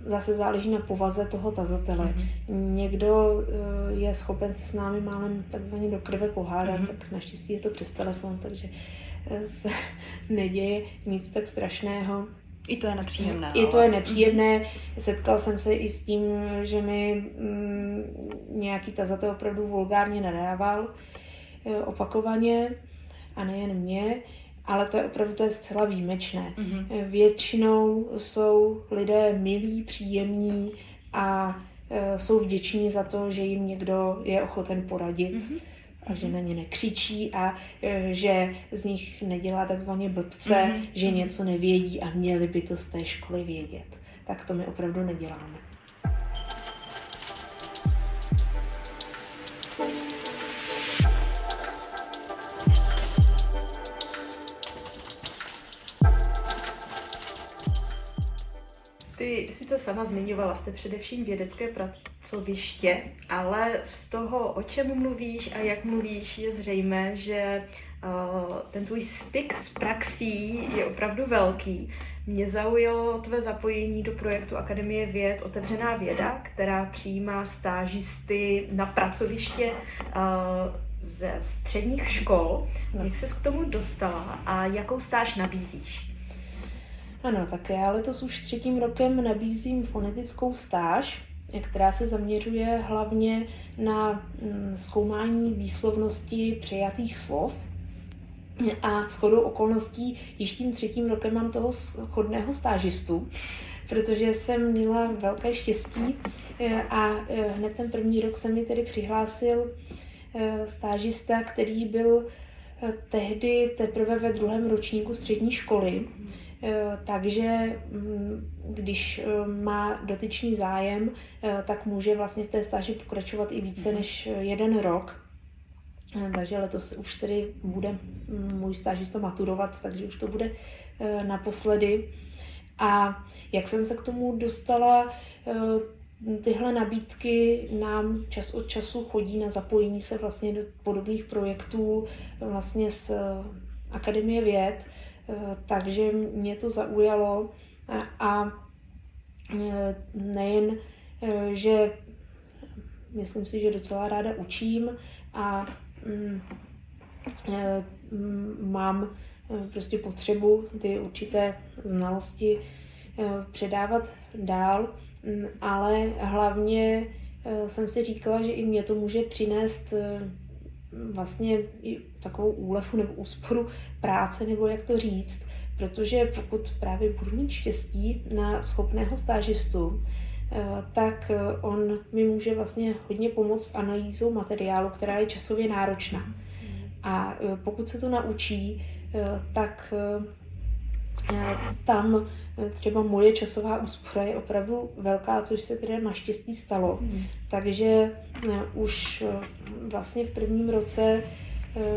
Eh, 0.07 0.11
zase 0.11 0.35
záleží 0.35 0.71
na 0.71 0.79
povaze 0.79 1.27
toho 1.27 1.53
tazatele. 1.53 2.07
Mm-hmm. 2.07 2.55
Někdo 2.75 3.43
eh, 3.43 3.93
je 3.93 4.15
schopen 4.15 4.55
se 4.55 4.63
s 4.63 4.73
námi 4.73 5.01
málem 5.01 5.45
takzvaně 5.51 5.91
do 5.91 5.99
krve 5.99 6.29
pohádat, 6.29 6.81
mm-hmm. 6.81 6.87
tak 6.99 7.13
naštěstí 7.13 7.53
je 7.53 7.59
to 7.61 7.71
přes 7.71 7.91
telefon, 7.91 8.39
takže 8.43 8.69
eh, 9.31 9.49
se 9.49 9.69
neděje 10.29 10.83
nic 11.07 11.29
tak 11.29 11.47
strašného. 11.47 12.27
I 12.69 12.77
to 12.77 12.87
je 12.87 12.95
nepříjemné. 12.95 13.53
I 13.55 13.67
to 13.67 13.81
je 13.81 13.91
nepříjemné. 13.91 14.63
Setkal 14.99 15.39
jsem 15.39 15.59
se 15.59 15.75
i 15.75 15.89
s 15.89 16.03
tím, 16.03 16.23
že 16.63 16.83
mi 16.83 17.25
mm, 17.39 18.31
nějaký 18.49 18.93
tazatel 18.93 19.31
opravdu 19.31 19.67
vulgárně 19.67 20.21
nadával 20.21 20.89
opakovaně 21.85 22.71
a 23.37 23.45
nejen 23.45 23.75
mě 23.75 24.23
ale 24.71 24.87
to 24.87 24.97
je 24.97 25.05
opravdu 25.05 25.35
to 25.35 25.43
je 25.43 25.51
zcela 25.51 25.85
výjimečné. 25.85 26.55
Mm-hmm. 26.57 27.05
Většinou 27.05 28.09
jsou 28.17 28.83
lidé 28.91 29.39
milí, 29.39 29.83
příjemní 29.83 30.73
a 31.13 31.61
e, 31.91 32.19
jsou 32.19 32.41
vděční 32.41 32.91
za 32.91 33.03
to, 33.03 33.31
že 33.31 33.43
jim 33.43 33.67
někdo 33.67 34.21
je 34.25 34.43
ochoten 34.43 34.83
poradit. 34.89 35.35
Mm-hmm 35.35 35.61
a 36.07 36.15
že 36.15 36.29
na 36.29 36.41
ně 36.41 36.55
nekřičí 36.55 37.31
a 37.33 37.55
e, 37.83 38.15
že 38.15 38.55
z 38.73 38.85
nich 38.85 39.23
nedělá 39.23 39.67
takzvaně 39.67 40.09
blbce, 40.09 40.55
mm-hmm. 40.55 40.89
že 40.95 41.11
něco 41.11 41.45
nevědí 41.45 42.01
a 42.01 42.11
měli 42.11 42.49
by 42.49 42.63
to 42.63 42.77
z 42.77 42.87
té 42.87 43.05
školy 43.05 43.45
vědět. 43.45 43.99
Tak 44.27 44.45
to 44.45 44.55
my 44.55 44.67
opravdu 44.67 45.05
neděláme. 45.05 45.70
Ty 59.21 59.49
si 59.51 59.65
to 59.65 59.79
sama 59.79 60.05
zmiňovala, 60.05 60.55
jste 60.55 60.73
především 60.73 61.25
vědecké 61.25 61.69
pracoviště, 61.69 63.03
ale 63.29 63.81
z 63.83 64.07
toho, 64.07 64.53
o 64.53 64.63
čem 64.63 64.99
mluvíš 64.99 65.53
a 65.55 65.59
jak 65.59 65.85
mluvíš, 65.85 66.39
je 66.39 66.53
zřejmé, 66.53 67.17
že 67.17 67.63
uh, 68.05 68.57
ten 68.71 68.85
tvůj 68.85 69.01
styk 69.01 69.57
s 69.57 69.69
praxí 69.69 70.61
je 70.77 70.85
opravdu 70.85 71.27
velký. 71.27 71.93
Mě 72.27 72.49
zaujalo 72.49 73.19
tvé 73.19 73.43
zapojení 73.43 74.03
do 74.03 74.13
projektu 74.13 74.57
Akademie 74.57 75.07
věd 75.07 75.43
Otevřená 75.43 75.97
věda, 75.97 76.41
která 76.43 76.85
přijímá 76.85 77.45
stážisty 77.45 78.69
na 78.73 78.87
pracoviště 78.87 79.71
uh, 79.71 80.13
ze 81.01 81.37
středních 81.39 82.11
škol. 82.11 82.69
Jak 83.05 83.17
se 83.17 83.27
k 83.27 83.41
tomu 83.41 83.65
dostala 83.65 84.43
a 84.47 84.67
jakou 84.67 85.01
stáž 85.01 85.35
nabízíš? 85.35 86.10
Ano, 87.23 87.47
tak 87.51 87.71
já 87.71 87.91
letos 87.91 88.23
už 88.23 88.43
třetím 88.43 88.79
rokem 88.79 89.25
nabízím 89.25 89.83
fonetickou 89.83 90.55
stáž, 90.55 91.23
která 91.63 91.93
se 91.93 92.07
zaměřuje 92.07 92.85
hlavně 92.89 93.47
na 93.79 94.13
mm, 94.43 94.75
zkoumání 94.77 95.53
výslovnosti 95.53 96.59
přejatých 96.61 97.17
slov. 97.17 97.55
A 98.83 99.09
s 99.09 99.17
chodou 99.17 99.41
okolností 99.41 100.19
již 100.39 100.53
tím 100.53 100.73
třetím 100.73 101.11
rokem 101.11 101.35
mám 101.35 101.53
toho 101.53 101.71
chodného 102.11 102.53
stážistu, 102.53 103.29
protože 103.89 104.35
jsem 104.35 104.73
měla 104.73 105.13
velké 105.13 105.55
štěstí 105.55 106.17
e, 106.59 106.83
a 106.83 107.11
e, 107.29 107.49
hned 107.49 107.77
ten 107.77 107.91
první 107.91 108.21
rok 108.21 108.39
se 108.39 108.49
mi 108.49 108.65
tedy 108.65 108.83
přihlásil 108.83 109.71
e, 110.35 110.67
stážista, 110.67 111.43
který 111.43 111.85
byl 111.85 112.27
tehdy 113.09 113.75
teprve 113.79 114.19
ve 114.19 114.33
druhém 114.33 114.71
ročníku 114.71 115.15
střední 115.15 115.53
školy 115.53 116.05
takže 117.05 117.79
mm, 117.91 118.51
když 118.69 119.19
eh, 119.19 119.47
má 119.47 120.01
dotyčný 120.05 120.55
zájem, 120.55 121.11
eh, 121.43 121.65
tak 121.67 121.87
může 121.87 122.17
vlastně 122.17 122.45
v 122.45 122.51
té 122.51 122.63
stáži 122.63 122.93
pokračovat 122.93 123.53
i 123.53 123.61
více 123.61 123.89
mhm. 123.89 123.99
než 123.99 124.29
jeden 124.39 124.79
rok. 124.79 125.27
Takže 126.35 126.59
letos 126.59 126.93
už 126.93 127.15
tedy 127.15 127.55
bude 127.63 127.89
mm, 127.89 128.59
můj 128.59 128.75
stážista 128.75 129.19
maturovat, 129.19 129.83
takže 129.83 130.05
už 130.05 130.17
to 130.17 130.29
bude 130.29 130.53
naposledy. 131.23 132.09
A 132.79 133.23
jak 133.53 133.69
jsem 133.69 133.85
se 133.85 133.97
k 133.97 134.03
tomu 134.03 134.37
dostala, 134.37 135.15
tyhle 136.45 136.73
nabídky 136.73 137.69
nám 137.81 138.25
čas 138.29 138.55
od 138.55 138.69
času 138.69 139.05
chodí 139.05 139.39
na 139.39 139.51
zapojení 139.51 140.01
se 140.01 140.19
vlastně 140.19 140.53
do 140.53 140.61
podobných 140.83 141.25
projektů 141.25 142.07
vlastně 142.41 142.91
z 142.91 143.11
Akademie 143.91 144.45
věd, 144.45 144.85
Eh, 144.85 145.00
takže 145.67 146.13
mě 146.13 146.57
to 146.57 146.71
zaujalo. 146.71 147.51
A 148.21 148.53
nejen, 150.15 150.79
že 151.53 151.93
myslím 153.13 153.47
si, 153.47 153.61
že 153.61 153.73
docela 153.73 154.09
ráda 154.09 154.31
učím 154.37 154.91
a 155.35 155.67
mm, 156.07 156.41
mám 158.61 159.17
prostě 159.73 159.99
potřebu 159.99 160.65
ty 160.81 161.01
určité 161.01 161.55
znalosti 161.85 162.61
předávat 163.53 164.09
dál, 164.35 164.95
mm, 165.23 165.47
ale 165.61 166.07
hlavně 166.09 167.07
jsem 167.67 167.89
si 167.89 168.05
říkala, 168.05 168.43
že 168.43 168.53
i 168.53 168.65
mě 168.65 168.83
to 168.83 168.95
může 168.95 169.23
přinést 169.23 169.95
vlastně 171.13 171.59
i 171.83 171.99
takovou 172.21 172.51
úlevu 172.51 172.97
nebo 172.97 173.13
úsporu 173.13 173.67
práce, 174.01 174.47
nebo 174.47 174.67
jak 174.67 174.83
to 174.83 174.99
říct, 174.99 175.45
protože 175.79 176.33
pokud 176.35 176.73
právě 176.81 177.13
budu 177.13 177.37
mít 177.37 177.51
štěstí 177.51 178.23
na 178.35 178.63
schopného 178.63 179.17
stážistu, 179.17 180.03
eh, 180.53 180.65
tak 180.93 181.31
eh, 181.31 181.39
on 181.61 181.99
mi 182.13 182.25
může 182.25 182.55
vlastně 182.55 182.95
hodně 183.09 183.29
pomoct 183.29 183.77
analýzou 183.77 184.33
materiálu, 184.33 184.89
která 184.89 185.19
je 185.19 185.27
časově 185.27 185.69
náročná. 185.69 186.35
A 187.03 187.35
eh, 187.41 187.57
pokud 187.65 187.89
se 187.89 187.99
to 187.99 188.09
naučí, 188.09 188.87
tak 189.53 189.95
tam 191.85 192.27
třeba 192.75 193.03
moje 193.03 193.33
časová 193.33 193.83
úspora 193.83 194.23
je 194.23 194.37
opravdu 194.37 194.91
velká, 194.97 195.43
což 195.43 195.61
se 195.61 195.77
teda 195.77 195.99
naštěstí 195.99 196.55
stalo. 196.55 196.99
Hmm. 197.01 197.23
Takže 197.51 198.13
už 198.75 199.25
vlastně 199.89 200.25
v 200.25 200.35
prvním 200.35 200.69
roce 200.69 201.23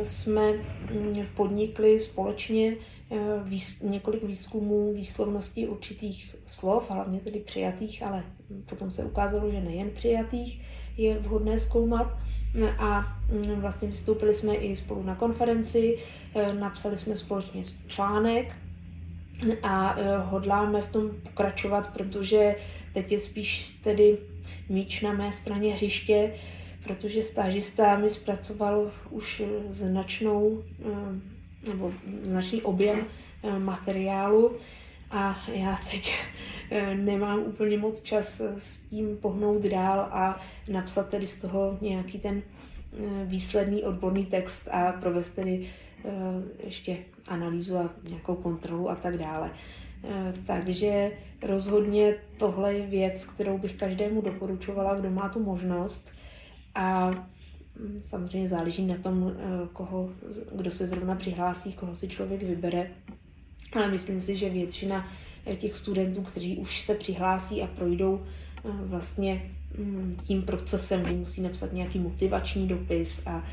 jsme 0.03 0.51
mm, 0.51 1.25
podnikli 1.35 1.99
společně 1.99 2.75
výz, 3.43 3.81
několik 3.81 4.23
výzkumů 4.23 4.93
výslovnosti 4.93 5.67
určitých 5.67 6.35
slov, 6.45 6.91
hlavně 6.91 7.19
tedy 7.19 7.39
přijatých, 7.39 8.03
ale 8.03 8.23
potom 8.65 8.91
se 8.91 9.05
ukázalo, 9.05 9.51
že 9.51 9.61
nejen 9.61 9.89
přijatých 9.89 10.61
je 10.97 11.19
vhodné 11.19 11.59
zkoumat. 11.59 12.17
A 12.79 13.17
mm, 13.31 13.61
vlastně 13.61 13.87
vystoupili 13.87 14.33
jsme 14.33 14.55
i 14.55 14.75
spolu 14.75 15.03
na 15.03 15.15
konferenci, 15.15 15.97
napsali 16.59 16.97
jsme 16.97 17.17
společně 17.17 17.63
článek 17.87 18.55
a 19.63 19.95
e, 19.97 20.17
hodláme 20.17 20.81
v 20.81 20.91
tom 20.91 21.09
pokračovat, 21.23 21.93
protože 21.93 22.55
teď 22.93 23.11
je 23.11 23.19
spíš 23.19 23.69
tedy 23.83 24.17
míč 24.69 25.01
na 25.01 25.13
mé 25.13 25.31
straně 25.31 25.73
hřiště, 25.73 26.33
protože 26.83 27.23
stážista 27.23 27.97
mi 27.97 28.09
zpracoval 28.09 28.91
už 29.09 29.43
značnou 29.69 30.63
e, 31.65 31.69
nebo 31.69 31.91
značný 32.23 32.61
objem 32.61 33.05
e, 33.43 33.59
materiálu. 33.59 34.51
A 35.11 35.43
já 35.53 35.79
teď 35.91 36.15
nemám 36.93 37.39
úplně 37.39 37.77
moc 37.77 38.01
čas 38.01 38.41
s 38.57 38.79
tím 38.79 39.17
pohnout 39.17 39.61
dál 39.61 39.99
a 39.99 40.41
napsat 40.67 41.09
tedy 41.09 41.27
z 41.27 41.41
toho 41.41 41.77
nějaký 41.81 42.19
ten 42.19 42.41
výsledný 43.25 43.83
odborný 43.83 44.25
text 44.25 44.67
a 44.71 44.91
provést 44.91 45.29
tedy 45.29 45.69
ještě 46.63 46.97
analýzu 47.27 47.77
a 47.77 47.89
nějakou 48.09 48.35
kontrolu 48.35 48.89
a 48.89 48.95
tak 48.95 49.17
dále. 49.17 49.51
Eh, 50.03 50.33
takže 50.45 51.11
rozhodně 51.41 52.15
tohle 52.37 52.73
je 52.73 52.87
věc, 52.87 53.25
kterou 53.25 53.57
bych 53.57 53.73
každému 53.73 54.21
doporučovala, 54.21 54.95
kdo 54.95 55.11
má 55.11 55.29
tu 55.29 55.43
možnost. 55.43 56.09
A 56.75 57.09
mm, 57.09 57.99
samozřejmě 58.01 58.49
záleží 58.49 58.85
na 58.85 58.95
tom, 58.95 59.31
eh, 59.35 59.67
koho, 59.73 60.09
kdo 60.55 60.71
se 60.71 60.87
zrovna 60.87 61.15
přihlásí, 61.15 61.73
koho 61.73 61.95
si 61.95 62.07
člověk 62.07 62.43
vybere. 62.43 62.91
Ale 63.73 63.91
myslím 63.91 64.21
si, 64.21 64.37
že 64.37 64.49
většina 64.49 65.07
eh, 65.45 65.55
těch 65.55 65.75
studentů, 65.75 66.21
kteří 66.21 66.57
už 66.57 66.81
se 66.81 66.95
přihlásí 66.95 67.61
a 67.61 67.67
projdou 67.67 68.23
vlastně 68.63 69.51
mm, 69.77 70.17
tím 70.23 70.41
procesem, 70.41 71.01
kdy 71.01 71.13
musí 71.13 71.41
napsat 71.41 71.73
nějaký 71.73 71.99
motivační 71.99 72.67
dopis 72.67 73.27
a 73.27 73.43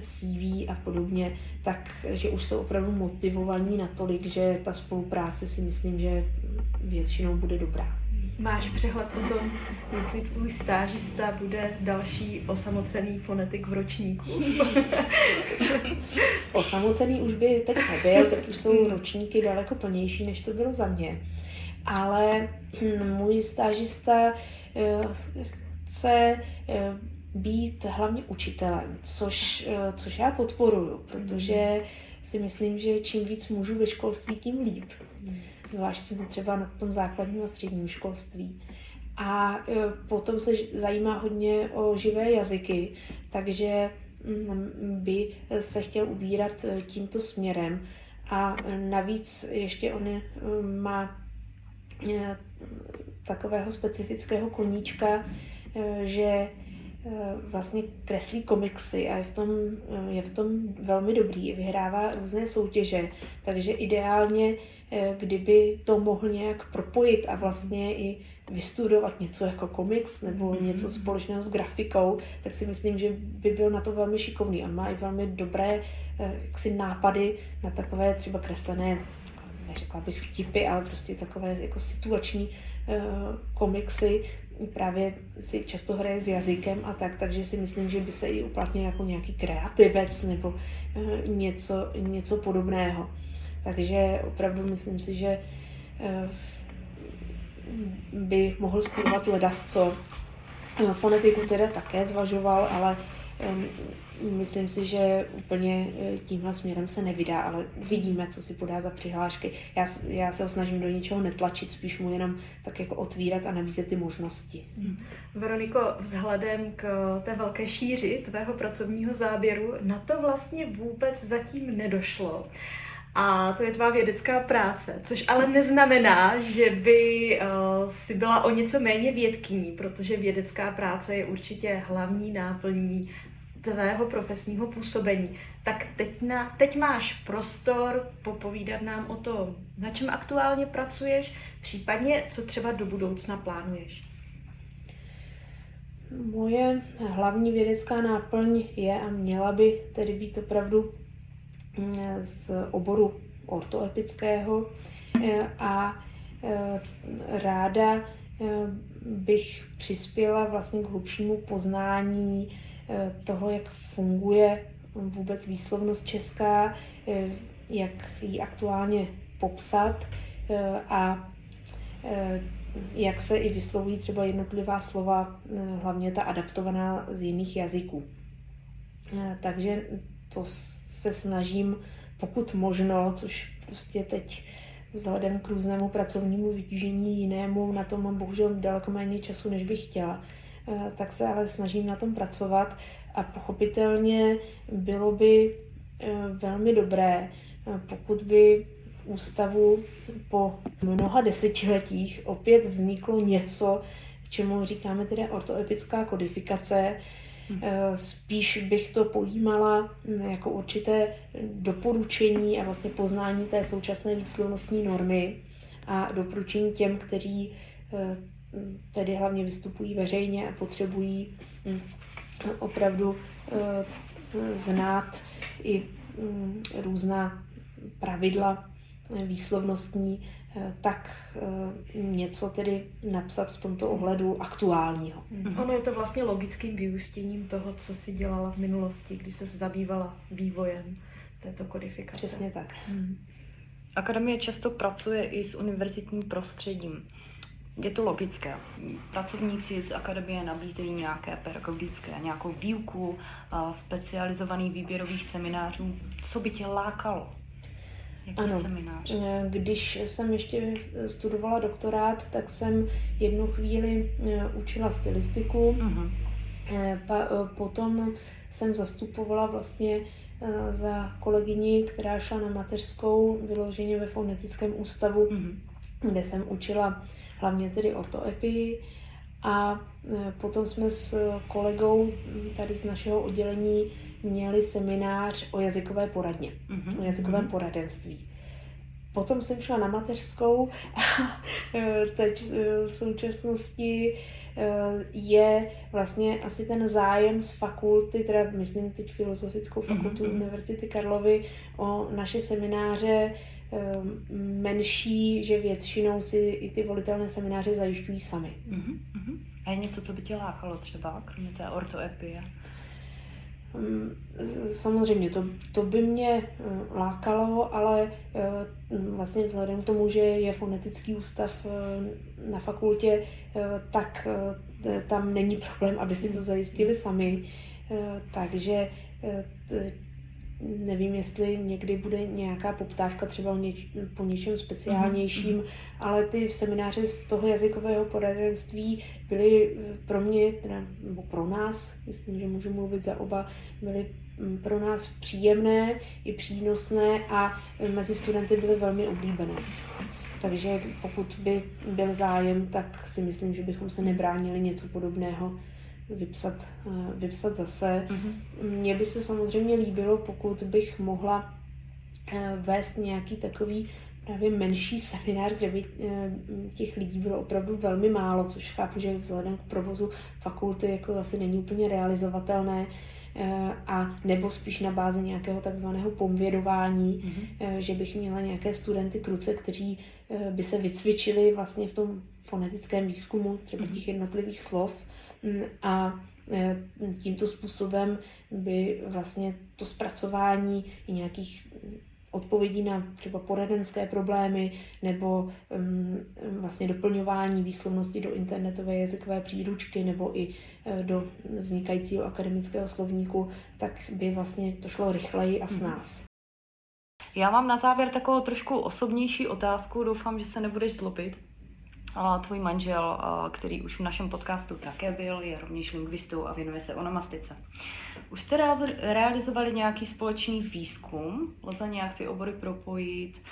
CV 0.00 0.68
a 0.68 0.76
podobně, 0.84 1.32
tak 1.62 1.90
že 2.10 2.30
už 2.30 2.44
jsou 2.44 2.58
opravdu 2.58 2.92
motivovaní 2.92 3.76
natolik, 3.76 4.26
že 4.26 4.60
ta 4.64 4.72
spolupráce 4.72 5.46
si 5.46 5.60
myslím, 5.60 6.00
že 6.00 6.24
většinou 6.84 7.36
bude 7.36 7.58
dobrá. 7.58 7.98
Máš 8.38 8.68
přehled 8.68 9.06
o 9.16 9.28
tom, 9.28 9.52
jestli 9.96 10.20
tvůj 10.20 10.50
stážista 10.50 11.32
bude 11.32 11.70
další 11.80 12.42
osamocený 12.46 13.18
fonetik 13.18 13.66
v 13.66 13.72
ročníku? 13.72 14.30
osamocený 16.52 17.20
už 17.20 17.34
by 17.34 17.62
teď 17.66 17.76
nebyl, 17.76 18.30
teď 18.30 18.48
už 18.48 18.56
jsou 18.56 18.88
ročníky 18.88 19.42
daleko 19.42 19.74
plnější, 19.74 20.26
než 20.26 20.40
to 20.40 20.52
bylo 20.52 20.72
za 20.72 20.86
mě. 20.86 21.20
Ale 21.86 22.48
hm, 22.80 23.16
můj 23.16 23.42
stážista 23.42 24.32
eh, 24.76 25.08
chce 25.86 26.36
eh, 26.68 26.96
být 27.34 27.84
hlavně 27.84 28.22
učitelem, 28.26 28.98
což, 29.02 29.66
eh, 29.68 29.92
což 29.92 30.18
já 30.18 30.30
podporuju, 30.30 30.98
protože 30.98 31.82
si 32.22 32.38
myslím, 32.38 32.78
že 32.78 33.00
čím 33.00 33.24
víc 33.24 33.48
můžu 33.48 33.78
ve 33.78 33.86
školství, 33.86 34.36
tím 34.36 34.60
líp. 34.60 34.84
Zvláště 35.72 36.14
třeba 36.14 36.56
na 36.56 36.72
tom 36.78 36.92
základním 36.92 37.42
a 37.42 37.46
středním 37.46 37.88
školství. 37.88 38.60
A 39.16 39.58
eh, 39.68 39.74
potom 40.08 40.40
se 40.40 40.52
zajímá 40.74 41.18
hodně 41.18 41.68
o 41.74 41.96
živé 41.96 42.30
jazyky, 42.30 42.92
takže 43.30 43.90
mm, 44.24 45.00
by 45.04 45.28
se 45.60 45.82
chtěl 45.82 46.08
ubírat 46.08 46.64
eh, 46.64 46.82
tímto 46.82 47.20
směrem. 47.20 47.86
A 48.30 48.56
navíc 48.78 49.44
ještě 49.50 49.94
on 49.94 50.22
má 50.62 51.20
takového 53.26 53.72
specifického 53.72 54.50
koníčka, 54.50 55.24
že 56.04 56.48
vlastně 57.50 57.82
kreslí 58.04 58.42
komiksy 58.42 59.08
a 59.08 59.16
je 59.16 59.24
v 59.24 59.30
tom, 59.30 59.48
eh, 59.88 60.12
je 60.12 60.22
v 60.22 60.30
tom 60.30 60.48
velmi 60.82 61.14
dobrý, 61.14 61.52
vyhrává 61.52 62.14
různé 62.14 62.46
soutěže, 62.46 63.08
takže 63.44 63.72
ideálně, 63.72 64.54
eh, 64.90 65.16
kdyby 65.18 65.78
to 65.84 66.00
mohl 66.00 66.28
nějak 66.28 66.72
propojit 66.72 67.26
a 67.28 67.34
vlastně 67.34 67.94
i 67.94 68.18
vystudovat 68.50 69.20
něco 69.20 69.44
jako 69.44 69.66
komiks 69.66 70.22
nebo 70.22 70.50
mm-hmm. 70.50 70.62
něco 70.62 70.90
společného 70.90 71.42
s 71.42 71.50
grafikou, 71.50 72.18
tak 72.44 72.54
si 72.54 72.66
myslím, 72.66 72.98
že 72.98 73.08
by 73.18 73.50
byl 73.50 73.70
na 73.70 73.80
to 73.80 73.92
velmi 73.92 74.18
šikovný. 74.18 74.64
On 74.64 74.74
má 74.74 74.88
i 74.88 74.94
velmi 74.94 75.26
dobré 75.26 75.82
jaksi 76.46 76.74
nápady 76.74 77.38
na 77.64 77.70
takové 77.70 78.14
třeba 78.14 78.38
kreslené, 78.38 78.98
neřekla 79.68 80.00
bych 80.00 80.20
vtipy, 80.20 80.66
ale 80.66 80.84
prostě 80.84 81.14
takové 81.14 81.56
jako 81.60 81.80
situační 81.80 82.48
komiksy, 83.54 84.24
právě 84.66 85.14
si 85.40 85.64
často 85.64 85.96
hraje 85.96 86.20
s 86.20 86.28
jazykem 86.28 86.80
a 86.84 86.92
tak, 86.92 87.16
takže 87.16 87.44
si 87.44 87.56
myslím, 87.56 87.90
že 87.90 88.00
by 88.00 88.12
se 88.12 88.28
i 88.28 88.42
uplatnil 88.42 88.84
jako 88.84 89.04
nějaký 89.04 89.34
kreativec 89.34 90.22
nebo 90.22 90.54
eh, 90.96 91.28
něco, 91.28 91.74
něco 91.98 92.36
podobného. 92.36 93.10
Takže 93.64 94.20
opravdu 94.26 94.62
myslím 94.62 94.98
si, 94.98 95.14
že 95.14 95.38
eh, 96.00 96.28
by 98.12 98.56
mohl 98.58 98.82
studovat 98.82 99.26
ledasco. 99.26 99.92
Eh, 100.84 100.94
fonetiku 100.94 101.46
teda 101.46 101.66
také 101.66 102.06
zvažoval, 102.06 102.68
ale 102.70 102.96
myslím 104.20 104.68
si, 104.68 104.86
že 104.86 105.26
úplně 105.34 105.88
e, 106.00 106.18
tímhle 106.18 106.52
směrem 106.52 106.88
se 106.88 107.02
nevydá, 107.02 107.40
ale 107.40 107.66
uvidíme, 107.76 108.26
co 108.30 108.42
si 108.42 108.54
podá 108.54 108.80
za 108.80 108.90
přihlášky. 108.90 109.52
Já, 109.76 109.86
já 110.08 110.32
se 110.32 110.42
ho 110.42 110.48
snažím 110.48 110.80
do 110.80 110.88
ničeho 110.88 111.20
netlačit, 111.20 111.72
spíš 111.72 111.98
mu 111.98 112.12
jenom 112.12 112.36
tak 112.64 112.80
jako 112.80 112.94
otvírat 112.94 113.46
a 113.46 113.52
nabízet 113.52 113.86
ty 113.86 113.96
možnosti. 113.96 114.64
Hmm. 114.78 114.96
Veroniko, 115.34 115.80
vzhledem 116.00 116.72
k 116.76 116.82
té 117.24 117.34
velké 117.34 117.68
šíři 117.68 118.22
tvého 118.24 118.52
pracovního 118.52 119.14
záběru, 119.14 119.74
na 119.80 119.98
to 119.98 120.20
vlastně 120.20 120.66
vůbec 120.66 121.24
zatím 121.24 121.76
nedošlo. 121.76 122.48
A 123.14 123.52
to 123.52 123.62
je 123.62 123.70
tvá 123.70 123.90
vědecká 123.90 124.40
práce, 124.40 125.00
což 125.04 125.24
ale 125.28 125.48
neznamená, 125.48 126.40
že 126.40 126.70
by 126.70 127.40
uh, 127.40 127.90
si 127.90 128.14
byla 128.14 128.44
o 128.44 128.50
něco 128.50 128.80
méně 128.80 129.12
vědkyní, 129.12 129.72
protože 129.72 130.16
vědecká 130.16 130.70
práce 130.70 131.14
je 131.14 131.24
určitě 131.24 131.82
hlavní 131.86 132.32
náplní 132.32 133.10
tvého 133.62 134.06
profesního 134.06 134.66
působení. 134.66 135.38
Tak 135.62 135.86
teď, 135.96 136.22
na, 136.22 136.54
teď 136.58 136.76
máš 136.76 137.12
prostor 137.12 138.08
popovídat 138.22 138.82
nám 138.82 139.10
o 139.10 139.16
tom, 139.16 139.56
na 139.78 139.90
čem 139.90 140.10
aktuálně 140.10 140.66
pracuješ, 140.66 141.34
případně 141.62 142.24
co 142.30 142.42
třeba 142.42 142.72
do 142.72 142.86
budoucna 142.86 143.36
plánuješ. 143.36 144.04
Moje 146.32 146.82
hlavní 147.08 147.52
vědecká 147.52 148.02
náplň 148.02 148.64
je 148.76 149.00
a 149.00 149.08
měla 149.08 149.52
by 149.52 149.80
tedy 149.92 150.12
být 150.12 150.38
opravdu 150.38 150.94
mm, 151.78 152.18
z 152.20 152.50
oboru 152.70 153.20
ortoepického 153.46 154.70
e, 155.24 155.50
a 155.58 156.04
e, 156.42 156.80
ráda 157.38 157.94
e, 157.94 158.02
bych 159.06 159.64
přispěla 159.78 160.44
vlastně 160.44 160.82
k 160.82 160.90
hlubšímu 160.90 161.36
poznání 161.36 162.58
toho, 163.24 163.50
jak 163.50 163.70
funguje 163.70 164.64
vůbec 164.94 165.46
výslovnost 165.46 166.06
česká, 166.06 166.74
eh, 167.08 167.30
jak 167.70 168.22
ji 168.22 168.40
aktuálně 168.40 169.06
popsat 169.40 170.06
eh, 170.50 170.80
a 170.88 171.28
jak 172.94 173.20
se 173.20 173.36
i 173.36 173.54
vyslovují 173.54 173.98
třeba 173.98 174.24
jednotlivá 174.24 174.80
slova, 174.80 175.40
hlavně 175.82 176.12
ta 176.12 176.22
adaptovaná 176.22 177.06
z 177.10 177.22
jiných 177.22 177.56
jazyků. 177.56 178.02
Takže 179.40 179.82
to 180.34 180.44
se 180.44 181.12
snažím, 181.12 181.76
pokud 182.20 182.54
možno, 182.54 183.12
což 183.16 183.52
prostě 183.66 184.02
teď 184.02 184.44
vzhledem 184.92 185.38
k 185.38 185.48
různému 185.48 185.88
pracovnímu 185.88 186.52
vytížení 186.52 187.20
jinému, 187.20 187.72
na 187.72 187.84
to 187.84 187.96
mám 187.96 188.18
bohužel 188.18 188.54
daleko 188.54 188.90
méně 188.90 189.18
času, 189.18 189.50
než 189.50 189.64
bych 189.64 189.84
chtěla, 189.84 190.22
tak 190.96 191.12
se 191.12 191.26
ale 191.26 191.48
snažím 191.48 191.86
na 191.86 191.96
tom 191.96 192.14
pracovat 192.14 192.76
a 193.14 193.22
pochopitelně 193.22 194.36
bylo 194.72 195.12
by 195.12 195.54
velmi 196.32 196.74
dobré, 196.74 197.28
pokud 197.88 198.22
by 198.22 198.66
v 199.04 199.06
ústavu 199.06 199.78
po 200.28 200.54
mnoha 200.82 201.20
desetiletích 201.20 202.20
opět 202.24 202.64
vzniklo 202.64 203.20
něco, 203.20 203.82
čemu 204.30 204.64
říkáme 204.64 205.06
teda 205.06 205.22
ortoepická 205.30 206.04
kodifikace. 206.04 206.96
Eh, 207.62 207.96
spíš 207.96 208.66
bych 208.68 208.90
to 208.90 209.04
pojímala 209.04 209.94
hm, 210.04 210.30
jako 210.30 210.50
určité 210.50 211.14
doporučení 211.52 212.60
a 212.60 212.64
vlastně 212.64 212.90
poznání 212.90 213.44
té 213.44 213.64
současné 213.64 214.14
výslovnostní 214.14 214.82
normy 214.82 215.36
a 215.86 216.12
doporučení 216.12 216.72
těm, 216.72 216.98
kteří 216.98 217.52
eh, 217.92 218.16
tedy 218.94 219.14
hlavně 219.14 219.44
vystupují 219.44 219.94
veřejně 219.94 220.48
a 220.48 220.52
potřebují 220.52 221.38
hm, 221.66 221.80
opravdu 222.58 223.16
eh, 223.52 223.84
znát 224.58 225.20
i 225.62 225.82
hm, 226.18 226.62
různá 226.82 227.44
pravidla 228.00 228.70
výslovnostní, 229.24 230.28
eh, 230.56 230.74
tak 230.80 231.10
eh, 231.36 231.98
něco 232.02 232.48
tedy 232.50 232.84
napsat 233.10 233.52
v 233.52 233.60
tomto 233.60 233.90
ohledu 233.90 234.42
aktuálního. 234.42 235.24
Mhm. 235.30 235.58
Ono 235.58 235.72
je 235.72 235.80
to 235.80 235.94
vlastně 235.94 236.22
logickým 236.22 236.76
vyústěním 236.76 237.48
toho, 237.48 237.74
co 237.74 237.94
si 237.94 238.12
dělala 238.12 238.50
v 238.52 238.56
minulosti, 238.56 239.16
kdy 239.16 239.30
se 239.30 239.44
zabývala 239.44 240.16
vývojem 240.30 240.96
této 241.40 241.64
kodifikace. 241.64 242.26
Přesně 242.26 242.50
tak. 242.50 242.74
Hmm. 242.88 243.16
Akademie 243.96 244.38
často 244.38 244.70
pracuje 244.70 245.24
i 245.24 245.44
s 245.44 245.54
univerzitním 245.54 246.22
prostředím. 246.22 247.08
Je 247.76 247.90
to 247.90 248.04
logické. 248.04 248.54
Pracovníci 249.10 249.82
z 249.82 249.92
akademie 249.92 250.44
nabízejí 250.44 250.90
nějaké 250.90 251.36
pedagogické, 251.36 252.12
nějakou 252.22 252.52
výuku, 252.52 253.18
specializovaných 253.72 254.72
výběrových 254.72 255.24
seminářů. 255.24 255.94
Co 256.30 256.40
by 256.40 256.50
tě 256.50 256.66
lákalo 256.66 257.30
Jaký 258.26 258.38
ano. 258.38 258.60
seminář? 258.60 259.10
Eh, 259.10 259.46
když 259.48 259.96
jsem 259.96 260.32
ještě 260.32 260.74
studovala 261.06 261.58
doktorát, 261.58 262.30
tak 262.30 262.50
jsem 262.50 262.88
jednu 263.20 263.46
chvíli 263.46 264.12
eh, 264.26 264.46
učila 264.54 264.90
stylistiku. 264.90 265.76
Uh-huh. 265.78 266.10
Potom 267.56 268.12
jsem 268.50 268.74
zastupovala 268.74 269.46
vlastně 269.46 270.00
za 270.70 271.16
kolegyni, 271.20 271.82
která 271.82 272.18
šla 272.18 272.40
na 272.40 272.48
mateřskou 272.48 273.46
vyloženě 273.46 273.98
ve 273.98 274.06
fonetickém 274.06 274.72
ústavu, 274.76 275.26
uh-huh. 275.26 275.54
kde 276.00 276.24
jsem 276.24 276.44
učila 276.48 277.02
hlavně 277.42 277.70
tedy 277.70 277.94
ortoepii. 277.94 278.80
A 279.42 279.80
potom 280.40 280.66
jsme 280.66 280.90
s 280.90 281.38
kolegou 281.48 282.12
tady 282.56 282.76
z 282.76 282.84
našeho 282.84 283.20
oddělení 283.20 283.92
měli 284.22 284.62
seminář 284.62 285.46
o 285.50 285.60
jazykové 285.60 286.06
poradně, 286.06 286.52
mm-hmm. 286.70 287.00
o 287.00 287.04
jazykovém 287.04 287.42
mhm. 287.42 287.50
poradenství. 287.50 288.28
Potom 289.12 289.42
jsem 289.42 289.60
šla 289.60 289.76
na 289.76 289.88
mateřskou 289.88 290.68
a 290.94 291.02
e, 291.74 292.06
teď 292.06 292.42
e, 292.42 292.86
v 292.86 292.94
současnosti 292.94 294.14
e, 294.14 294.16
je 295.12 295.70
vlastně 295.92 296.40
asi 296.40 296.66
ten 296.66 296.88
zájem 296.88 297.42
z 297.42 297.52
fakulty, 297.52 298.24
teda 298.24 298.50
myslím 298.50 298.90
teď 298.90 299.12
Filozofickou 299.12 299.80
fakultu 299.80 300.24
mm-hmm. 300.24 300.34
Univerzity 300.34 300.86
Karlovy, 300.86 301.44
o 301.76 302.08
naše 302.16 302.40
semináře 302.40 303.34
menší, 304.62 305.44
že 305.44 305.60
většinou 305.60 306.20
si 306.20 306.38
i 306.38 306.70
ty 306.70 306.82
volitelné 306.82 307.28
semináře 307.28 307.74
zajišťují 307.74 308.20
sami. 308.20 308.52
Mm-hmm. 308.68 309.38
A 309.66 309.70
je 309.70 309.76
něco, 309.76 310.02
co 310.02 310.12
by 310.12 310.22
tě 310.22 310.36
lákalo 310.36 310.76
třeba, 310.76 311.22
kromě 311.26 311.50
té 311.50 311.70
ortoepie? 311.70 312.42
Mm, 313.74 314.16
samozřejmě, 314.72 315.30
to, 315.30 315.44
to 315.72 315.82
by 315.82 316.02
mě 316.02 316.42
eh, 316.44 316.98
lákalo, 316.98 317.74
ale 317.74 318.12
eh, 318.34 318.66
vlastně 318.90 319.44
vzhledem 319.44 319.82
k 319.82 319.84
tomu, 319.84 320.08
že 320.08 320.20
je 320.20 320.52
fonetický 320.52 321.16
ústav 321.16 321.66
eh, 321.66 322.50
na 322.50 322.58
fakultě, 322.58 323.22
tak 323.90 324.28
tam 325.08 325.34
není 325.34 325.56
problém, 325.56 325.98
aby 325.98 326.16
si 326.16 326.32
to 326.32 326.42
zajistili 326.42 326.94
sami. 326.94 327.44
Takže 328.34 328.88
nevím, 330.62 331.14
jestli 331.14 331.58
někdy 331.62 331.96
bude 331.96 332.26
nějaká 332.26 332.72
poptávka 332.72 333.26
třeba 333.26 333.58
něč, 333.58 333.86
po 334.14 334.24
něčem 334.24 334.58
speciálnějším, 334.58 335.60
mm-hmm. 335.60 335.66
ale 336.00 336.26
ty 336.26 336.50
semináře 336.50 337.06
z 337.06 337.18
toho 337.18 337.48
jazykového 337.48 338.04
poradenství 338.04 339.04
byly 339.28 339.76
pro 340.06 340.20
mě, 340.20 340.52
teda, 340.52 340.82
nebo 341.02 341.22
pro 341.22 341.46
nás, 341.46 341.96
myslím, 342.06 342.40
že 342.40 342.48
můžu 342.48 342.72
mluvit 342.72 343.04
za 343.04 343.20
oba, 343.20 343.46
byly 343.82 344.06
mm, 344.38 344.58
pro 344.58 344.80
nás 344.80 345.08
příjemné 345.20 346.00
i 346.24 346.32
přínosné 346.32 347.20
a 347.28 347.60
mezi 347.94 348.14
studenty 348.14 348.56
byly 348.56 348.76
velmi 348.76 349.08
oblíbené. 349.08 349.54
Takže 350.42 350.80
pokud 351.02 351.36
by 351.38 351.62
byl 351.86 352.14
zájem, 352.14 352.66
tak 352.66 353.08
si 353.08 353.22
myslím, 353.22 353.54
že 353.54 353.62
bychom 353.62 353.90
se 353.90 354.02
nebránili 354.02 354.60
něco 354.60 354.88
podobného 354.88 355.60
vypsat, 356.16 356.68
eh, 356.86 356.90
vypsat 357.14 357.56
zase. 357.56 358.06
Mm-hmm. 358.08 358.32
Mně 358.70 358.94
by 358.94 359.06
se 359.06 359.22
samozřejmě 359.22 359.74
líbilo, 359.74 360.18
pokud 360.18 360.62
bych 360.62 360.98
mohla 360.98 361.54
eh, 362.32 362.56
vést 362.60 362.96
nějaký 362.96 363.36
takový 363.36 363.88
právě 364.26 364.50
menší 364.50 365.00
seminář, 365.00 365.52
kde 365.52 365.70
by 365.70 365.84
eh, 366.00 366.32
těch 366.74 366.96
lidí 366.96 367.18
bylo 367.18 367.40
opravdu 367.40 367.76
velmi 367.76 368.10
málo, 368.10 368.44
což 368.44 368.70
chápu, 368.70 369.00
že 369.00 369.18
vzhledem 369.18 369.56
k 369.56 369.60
provozu 369.60 370.10
fakulty 370.40 370.90
jako 370.90 371.16
asi 371.16 371.38
není 371.38 371.58
úplně 371.58 371.88
realizovatelné, 371.88 372.86
a 373.86 374.16
nebo 374.24 374.50
spíš 374.50 374.80
na 374.80 374.90
bázi 374.90 375.22
nějakého 375.22 375.60
takzvaného 375.60 376.10
pomvědování, 376.10 377.22
mm-hmm. 377.24 377.78
že 377.78 377.94
bych 377.94 378.16
měla 378.16 378.40
nějaké 378.40 378.72
studenty 378.72 379.20
kruce, 379.20 379.54
kteří 379.54 379.98
by 380.50 380.62
se 380.62 380.78
vycvičili 380.78 381.52
vlastně 381.54 381.88
v 381.88 381.92
tom 381.92 382.22
fonetickém 382.42 383.06
výzkumu 383.06 383.58
třeba 383.64 383.84
mm-hmm. 383.84 383.94
těch 383.94 384.08
jednotlivých 384.08 384.60
slov 384.60 384.94
a 385.82 386.20
e, 386.50 386.76
tímto 387.18 387.46
způsobem 387.46 388.18
by 388.50 389.02
vlastně 389.06 389.54
to 389.76 389.84
zpracování 389.84 390.84
i 391.06 391.12
nějakých 391.12 391.72
odpovědí 392.32 392.82
na 392.82 393.06
třeba 393.16 393.38
poradenské 393.38 394.06
problémy 394.06 394.72
nebo 395.02 395.52
um, 395.68 396.20
vlastně 396.60 396.88
doplňování 396.88 397.62
výslovnosti 397.62 398.20
do 398.20 398.34
internetové 398.34 398.98
jazykové 398.98 399.40
příručky 399.40 400.04
nebo 400.04 400.38
i 400.38 400.48
uh, 400.48 401.02
do 401.02 401.24
vznikajícího 401.60 402.24
akademického 402.24 402.88
slovníku, 402.88 403.50
tak 403.78 403.92
by 404.12 404.30
vlastně 404.30 404.72
to 404.72 404.88
šlo 404.88 405.12
rychleji 405.12 405.60
a 405.60 405.66
s 405.66 405.80
mhm. 405.80 405.90
nás. 405.90 406.24
Já 407.34 407.50
mám 407.50 407.68
na 407.68 407.76
závěr 407.76 408.08
takovou 408.08 408.40
trošku 408.40 408.78
osobnější 408.78 409.46
otázku, 409.48 410.04
doufám, 410.04 410.38
že 410.38 410.44
se 410.44 410.60
nebudeš 410.60 410.94
zlobit. 410.94 411.36
Tvůj 412.40 412.58
manžel, 412.58 413.18
který 413.52 413.82
už 413.82 413.96
v 413.96 414.02
našem 414.02 414.30
podcastu 414.30 414.76
také 414.76 415.12
byl, 415.12 415.40
je 415.40 415.58
rovněž 415.60 415.92
lingvistou 415.92 416.46
a 416.46 416.52
věnuje 416.52 416.80
se 416.80 416.94
onomastice. 416.94 417.56
Už 418.30 418.40
jste 418.40 418.56
realizovali 419.00 419.72
nějaký 419.72 420.06
společný 420.06 420.62
výzkum? 420.62 421.54
Lze 421.62 421.88
nějak 421.88 422.14
ty 422.14 422.28
obory 422.28 422.52
propojit? 422.52 423.42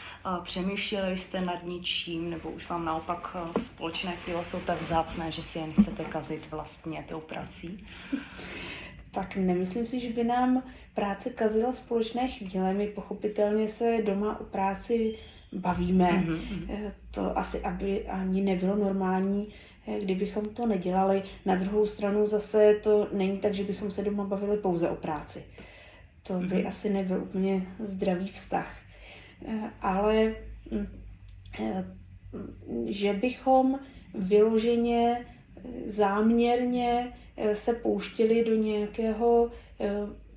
Přemýšleli 0.42 1.18
jste 1.18 1.40
nad 1.40 1.64
ničím? 1.64 2.30
Nebo 2.30 2.50
už 2.50 2.68
vám 2.68 2.84
naopak 2.84 3.36
společné 3.58 4.16
chvíle 4.16 4.44
jsou 4.44 4.60
tak 4.60 4.80
vzácné, 4.80 5.32
že 5.32 5.42
si 5.42 5.58
jen 5.58 5.72
chcete 5.72 6.04
kazit 6.04 6.50
vlastně 6.50 7.04
tou 7.08 7.20
prací? 7.20 7.86
Tak 9.12 9.36
nemyslím 9.36 9.84
si, 9.84 10.00
že 10.00 10.08
by 10.08 10.24
nám 10.24 10.62
práce 10.94 11.30
kazila 11.30 11.72
společné 11.72 12.28
chvíle. 12.28 12.74
My 12.74 12.86
pochopitelně 12.86 13.68
se 13.68 13.98
doma 14.04 14.40
o 14.40 14.44
práci 14.44 15.18
bavíme. 15.52 16.10
Mm-hmm. 16.10 16.92
To 17.10 17.38
asi 17.38 17.60
aby 17.60 18.06
ani 18.06 18.42
nebylo 18.42 18.76
normální, 18.76 19.48
eh, 19.86 19.98
kdybychom 20.00 20.44
to 20.44 20.66
nedělali. 20.66 21.22
Na 21.46 21.54
druhou 21.54 21.86
stranu 21.86 22.26
zase 22.26 22.74
to 22.82 23.08
není 23.12 23.38
tak, 23.38 23.54
že 23.54 23.64
bychom 23.64 23.90
se 23.90 24.02
doma 24.02 24.24
bavili 24.24 24.56
pouze 24.56 24.88
o 24.88 24.96
práci. 24.96 25.44
To 26.22 26.34
by 26.34 26.46
mm-hmm. 26.46 26.68
asi 26.68 26.90
nebyl 26.90 27.22
úplně 27.22 27.66
zdravý 27.78 28.28
vztah. 28.28 28.76
Eh, 29.46 29.70
ale 29.80 30.34
hm, 30.70 30.86
že 32.86 33.12
bychom 33.12 33.78
vyloženě 34.14 35.26
záměrně 35.86 37.12
se 37.52 37.72
pouštili 37.72 38.44
do 38.44 38.54
nějakého 38.54 39.50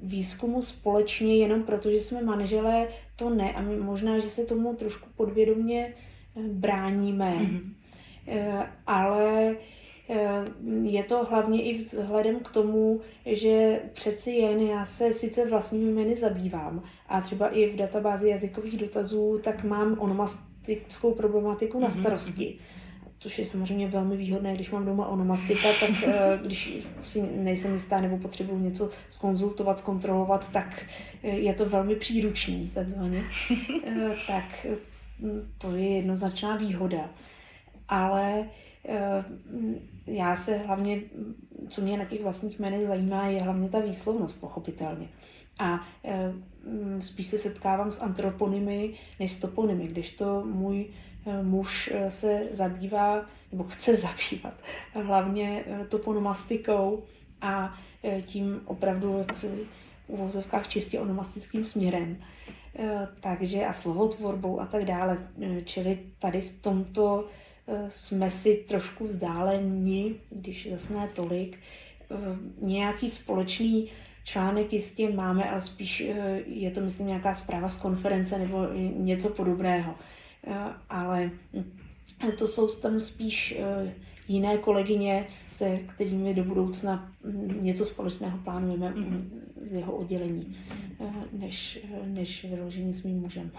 výzkumu 0.03 0.61
společně 0.61 1.37
jenom 1.37 1.63
proto, 1.63 1.91
že 1.91 1.97
jsme 1.97 2.21
manželé, 2.21 2.87
to 3.15 3.29
ne. 3.29 3.53
A 3.53 3.61
my 3.61 3.77
možná, 3.77 4.19
že 4.19 4.29
se 4.29 4.45
tomu 4.45 4.75
trošku 4.75 5.09
podvědomě 5.15 5.93
eh, 6.35 6.41
bráníme. 6.41 7.35
Mm-hmm. 7.35 8.67
ale 8.87 9.55
je 10.83 11.03
to 11.03 11.23
hlavně 11.23 11.63
i 11.63 11.73
vzhledem 11.73 12.39
k 12.39 12.49
tomu, 12.49 13.01
že 13.25 13.81
přeci 13.93 14.31
jen 14.31 14.59
já 14.59 14.85
se 14.85 15.13
sice 15.13 15.49
vlastními 15.49 15.91
jmény 15.91 16.15
zabývám 16.15 16.83
a 17.09 17.21
třeba 17.21 17.47
i 17.47 17.69
v 17.69 17.75
databázi 17.75 18.29
jazykových 18.29 18.77
dotazů, 18.77 19.39
tak 19.43 19.63
mám 19.63 19.99
onomastickou 19.99 21.13
problematiku 21.13 21.79
na 21.79 21.87
mhm, 21.87 21.99
starosti. 21.99 22.59
Což 23.23 23.39
je 23.39 23.45
samozřejmě 23.45 23.87
velmi 23.87 24.17
výhodné, 24.17 24.55
když 24.55 24.71
mám 24.71 24.85
doma 24.85 25.07
onomastika, 25.07 25.67
tak 25.79 26.03
eh, 26.07 26.39
když 26.45 26.73
si 27.03 27.21
nejsem 27.21 27.73
jistá 27.73 28.01
nebo 28.01 28.17
potřebuji 28.17 28.57
něco 28.59 28.89
skonzultovat, 29.09 29.79
zkontrolovat, 29.79 30.51
tak 30.51 30.85
eh, 31.23 31.29
je 31.29 31.53
to 31.53 31.69
velmi 31.69 31.95
příručný, 31.95 32.71
takzvaně. 32.73 33.23
Eh, 33.85 34.15
tak 34.27 34.67
to 35.57 35.75
je 35.75 35.89
jednoznačná 35.89 36.55
výhoda. 36.55 37.09
Ale 37.89 38.49
já 40.07 40.35
se 40.35 40.57
hlavně, 40.57 41.01
co 41.69 41.81
mě 41.81 41.97
na 41.97 42.05
těch 42.05 42.23
vlastních 42.23 42.59
jménech 42.59 42.87
zajímá, 42.87 43.27
je 43.27 43.41
hlavně 43.41 43.69
ta 43.69 43.79
výslovnost, 43.79 44.39
pochopitelně. 44.41 45.07
A 45.59 45.87
e, 46.03 46.33
spíš 46.99 47.25
se 47.25 47.37
setkávám 47.37 47.91
s 47.91 48.01
antroponymy 48.01 48.93
než 49.19 49.31
s 49.31 49.35
toponymy, 49.35 49.87
když 49.87 50.09
to 50.09 50.43
můj 50.45 50.85
muž 51.41 51.91
e, 51.93 52.11
se 52.11 52.47
zabývá, 52.51 53.25
nebo 53.51 53.63
chce 53.63 53.95
zabývat 54.07 54.53
hlavně 54.93 55.63
toponomastikou 55.89 57.03
a 57.41 57.77
tím 58.21 58.61
opravdu 58.65 59.25
se 59.33 59.47
v 59.47 59.55
uvozovkách 60.07 60.67
čistě 60.67 60.99
onomastickým 60.99 61.65
směrem. 61.65 62.17
Takže 63.21 63.65
a 63.65 63.73
slovotvorbou 63.73 64.59
a 64.59 64.65
tak 64.65 64.85
dále. 64.85 65.17
Čili 65.65 65.99
tady 66.19 66.41
v 66.41 66.61
tomto 66.61 67.27
jsme 67.87 68.31
si 68.31 68.65
trošku 68.67 69.07
vzdáleni, 69.07 70.15
když 70.29 70.67
zase 70.71 70.93
ne 70.93 71.09
tolik. 71.13 71.59
Eh, 72.11 72.15
nějaký 72.61 73.09
společný 73.09 73.89
článek 74.23 74.73
jistě 74.73 75.09
máme, 75.09 75.49
ale 75.49 75.61
spíš 75.61 76.01
eh, 76.01 76.41
je 76.45 76.71
to, 76.71 76.81
myslím, 76.81 77.07
nějaká 77.07 77.33
zpráva 77.33 77.69
z 77.69 77.77
konference 77.77 78.39
nebo 78.39 78.67
něco 78.95 79.29
podobného. 79.29 79.95
Eh, 80.47 80.73
ale 80.89 81.31
to 82.37 82.47
jsou 82.47 82.67
tam 82.67 82.99
spíš 82.99 83.57
jiné 84.27 84.57
kolegyně, 84.57 85.27
se 85.47 85.77
kterými 85.77 86.33
do 86.33 86.43
budoucna 86.43 87.11
hm, 87.23 87.57
něco 87.61 87.85
společného 87.85 88.37
plánujeme 88.37 88.91
mm-hmm. 88.91 89.29
z 89.61 89.73
jeho 89.73 89.93
oddělení, 89.93 90.57
než, 91.31 91.79
než 92.05 92.45
vyložení 92.45 92.93
s 92.93 93.03
mým 93.03 93.19
mužem. 93.19 93.51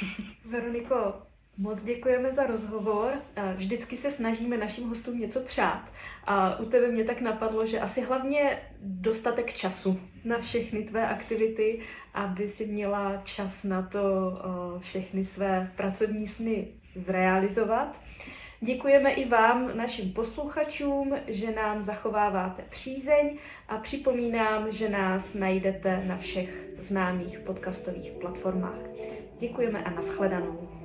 Veroniko, 0.50 1.14
Moc 1.58 1.82
děkujeme 1.82 2.32
za 2.32 2.46
rozhovor. 2.46 3.12
Vždycky 3.54 3.96
se 3.96 4.10
snažíme 4.10 4.56
našim 4.56 4.88
hostům 4.88 5.18
něco 5.18 5.40
přát. 5.40 5.82
A 6.24 6.58
u 6.58 6.64
tebe 6.64 6.88
mě 6.88 7.04
tak 7.04 7.20
napadlo, 7.20 7.66
že 7.66 7.80
asi 7.80 8.00
hlavně 8.00 8.58
dostatek 8.80 9.52
času 9.52 10.00
na 10.24 10.38
všechny 10.38 10.82
tvé 10.82 11.08
aktivity, 11.08 11.80
aby 12.14 12.48
si 12.48 12.66
měla 12.66 13.22
čas 13.24 13.64
na 13.64 13.82
to 13.82 14.00
všechny 14.78 15.24
své 15.24 15.72
pracovní 15.76 16.26
sny 16.26 16.68
zrealizovat. 16.94 18.00
Děkujeme 18.60 19.12
i 19.12 19.28
vám, 19.28 19.76
našim 19.76 20.12
posluchačům, 20.12 21.16
že 21.26 21.50
nám 21.50 21.82
zachováváte 21.82 22.62
přízeň 22.70 23.38
a 23.68 23.78
připomínám, 23.78 24.72
že 24.72 24.88
nás 24.88 25.34
najdete 25.34 26.04
na 26.04 26.16
všech 26.16 26.66
známých 26.78 27.38
podcastových 27.38 28.12
platformách. 28.12 28.78
Děkujeme 29.38 29.84
a 29.84 29.90
nashledanou. 29.90 30.81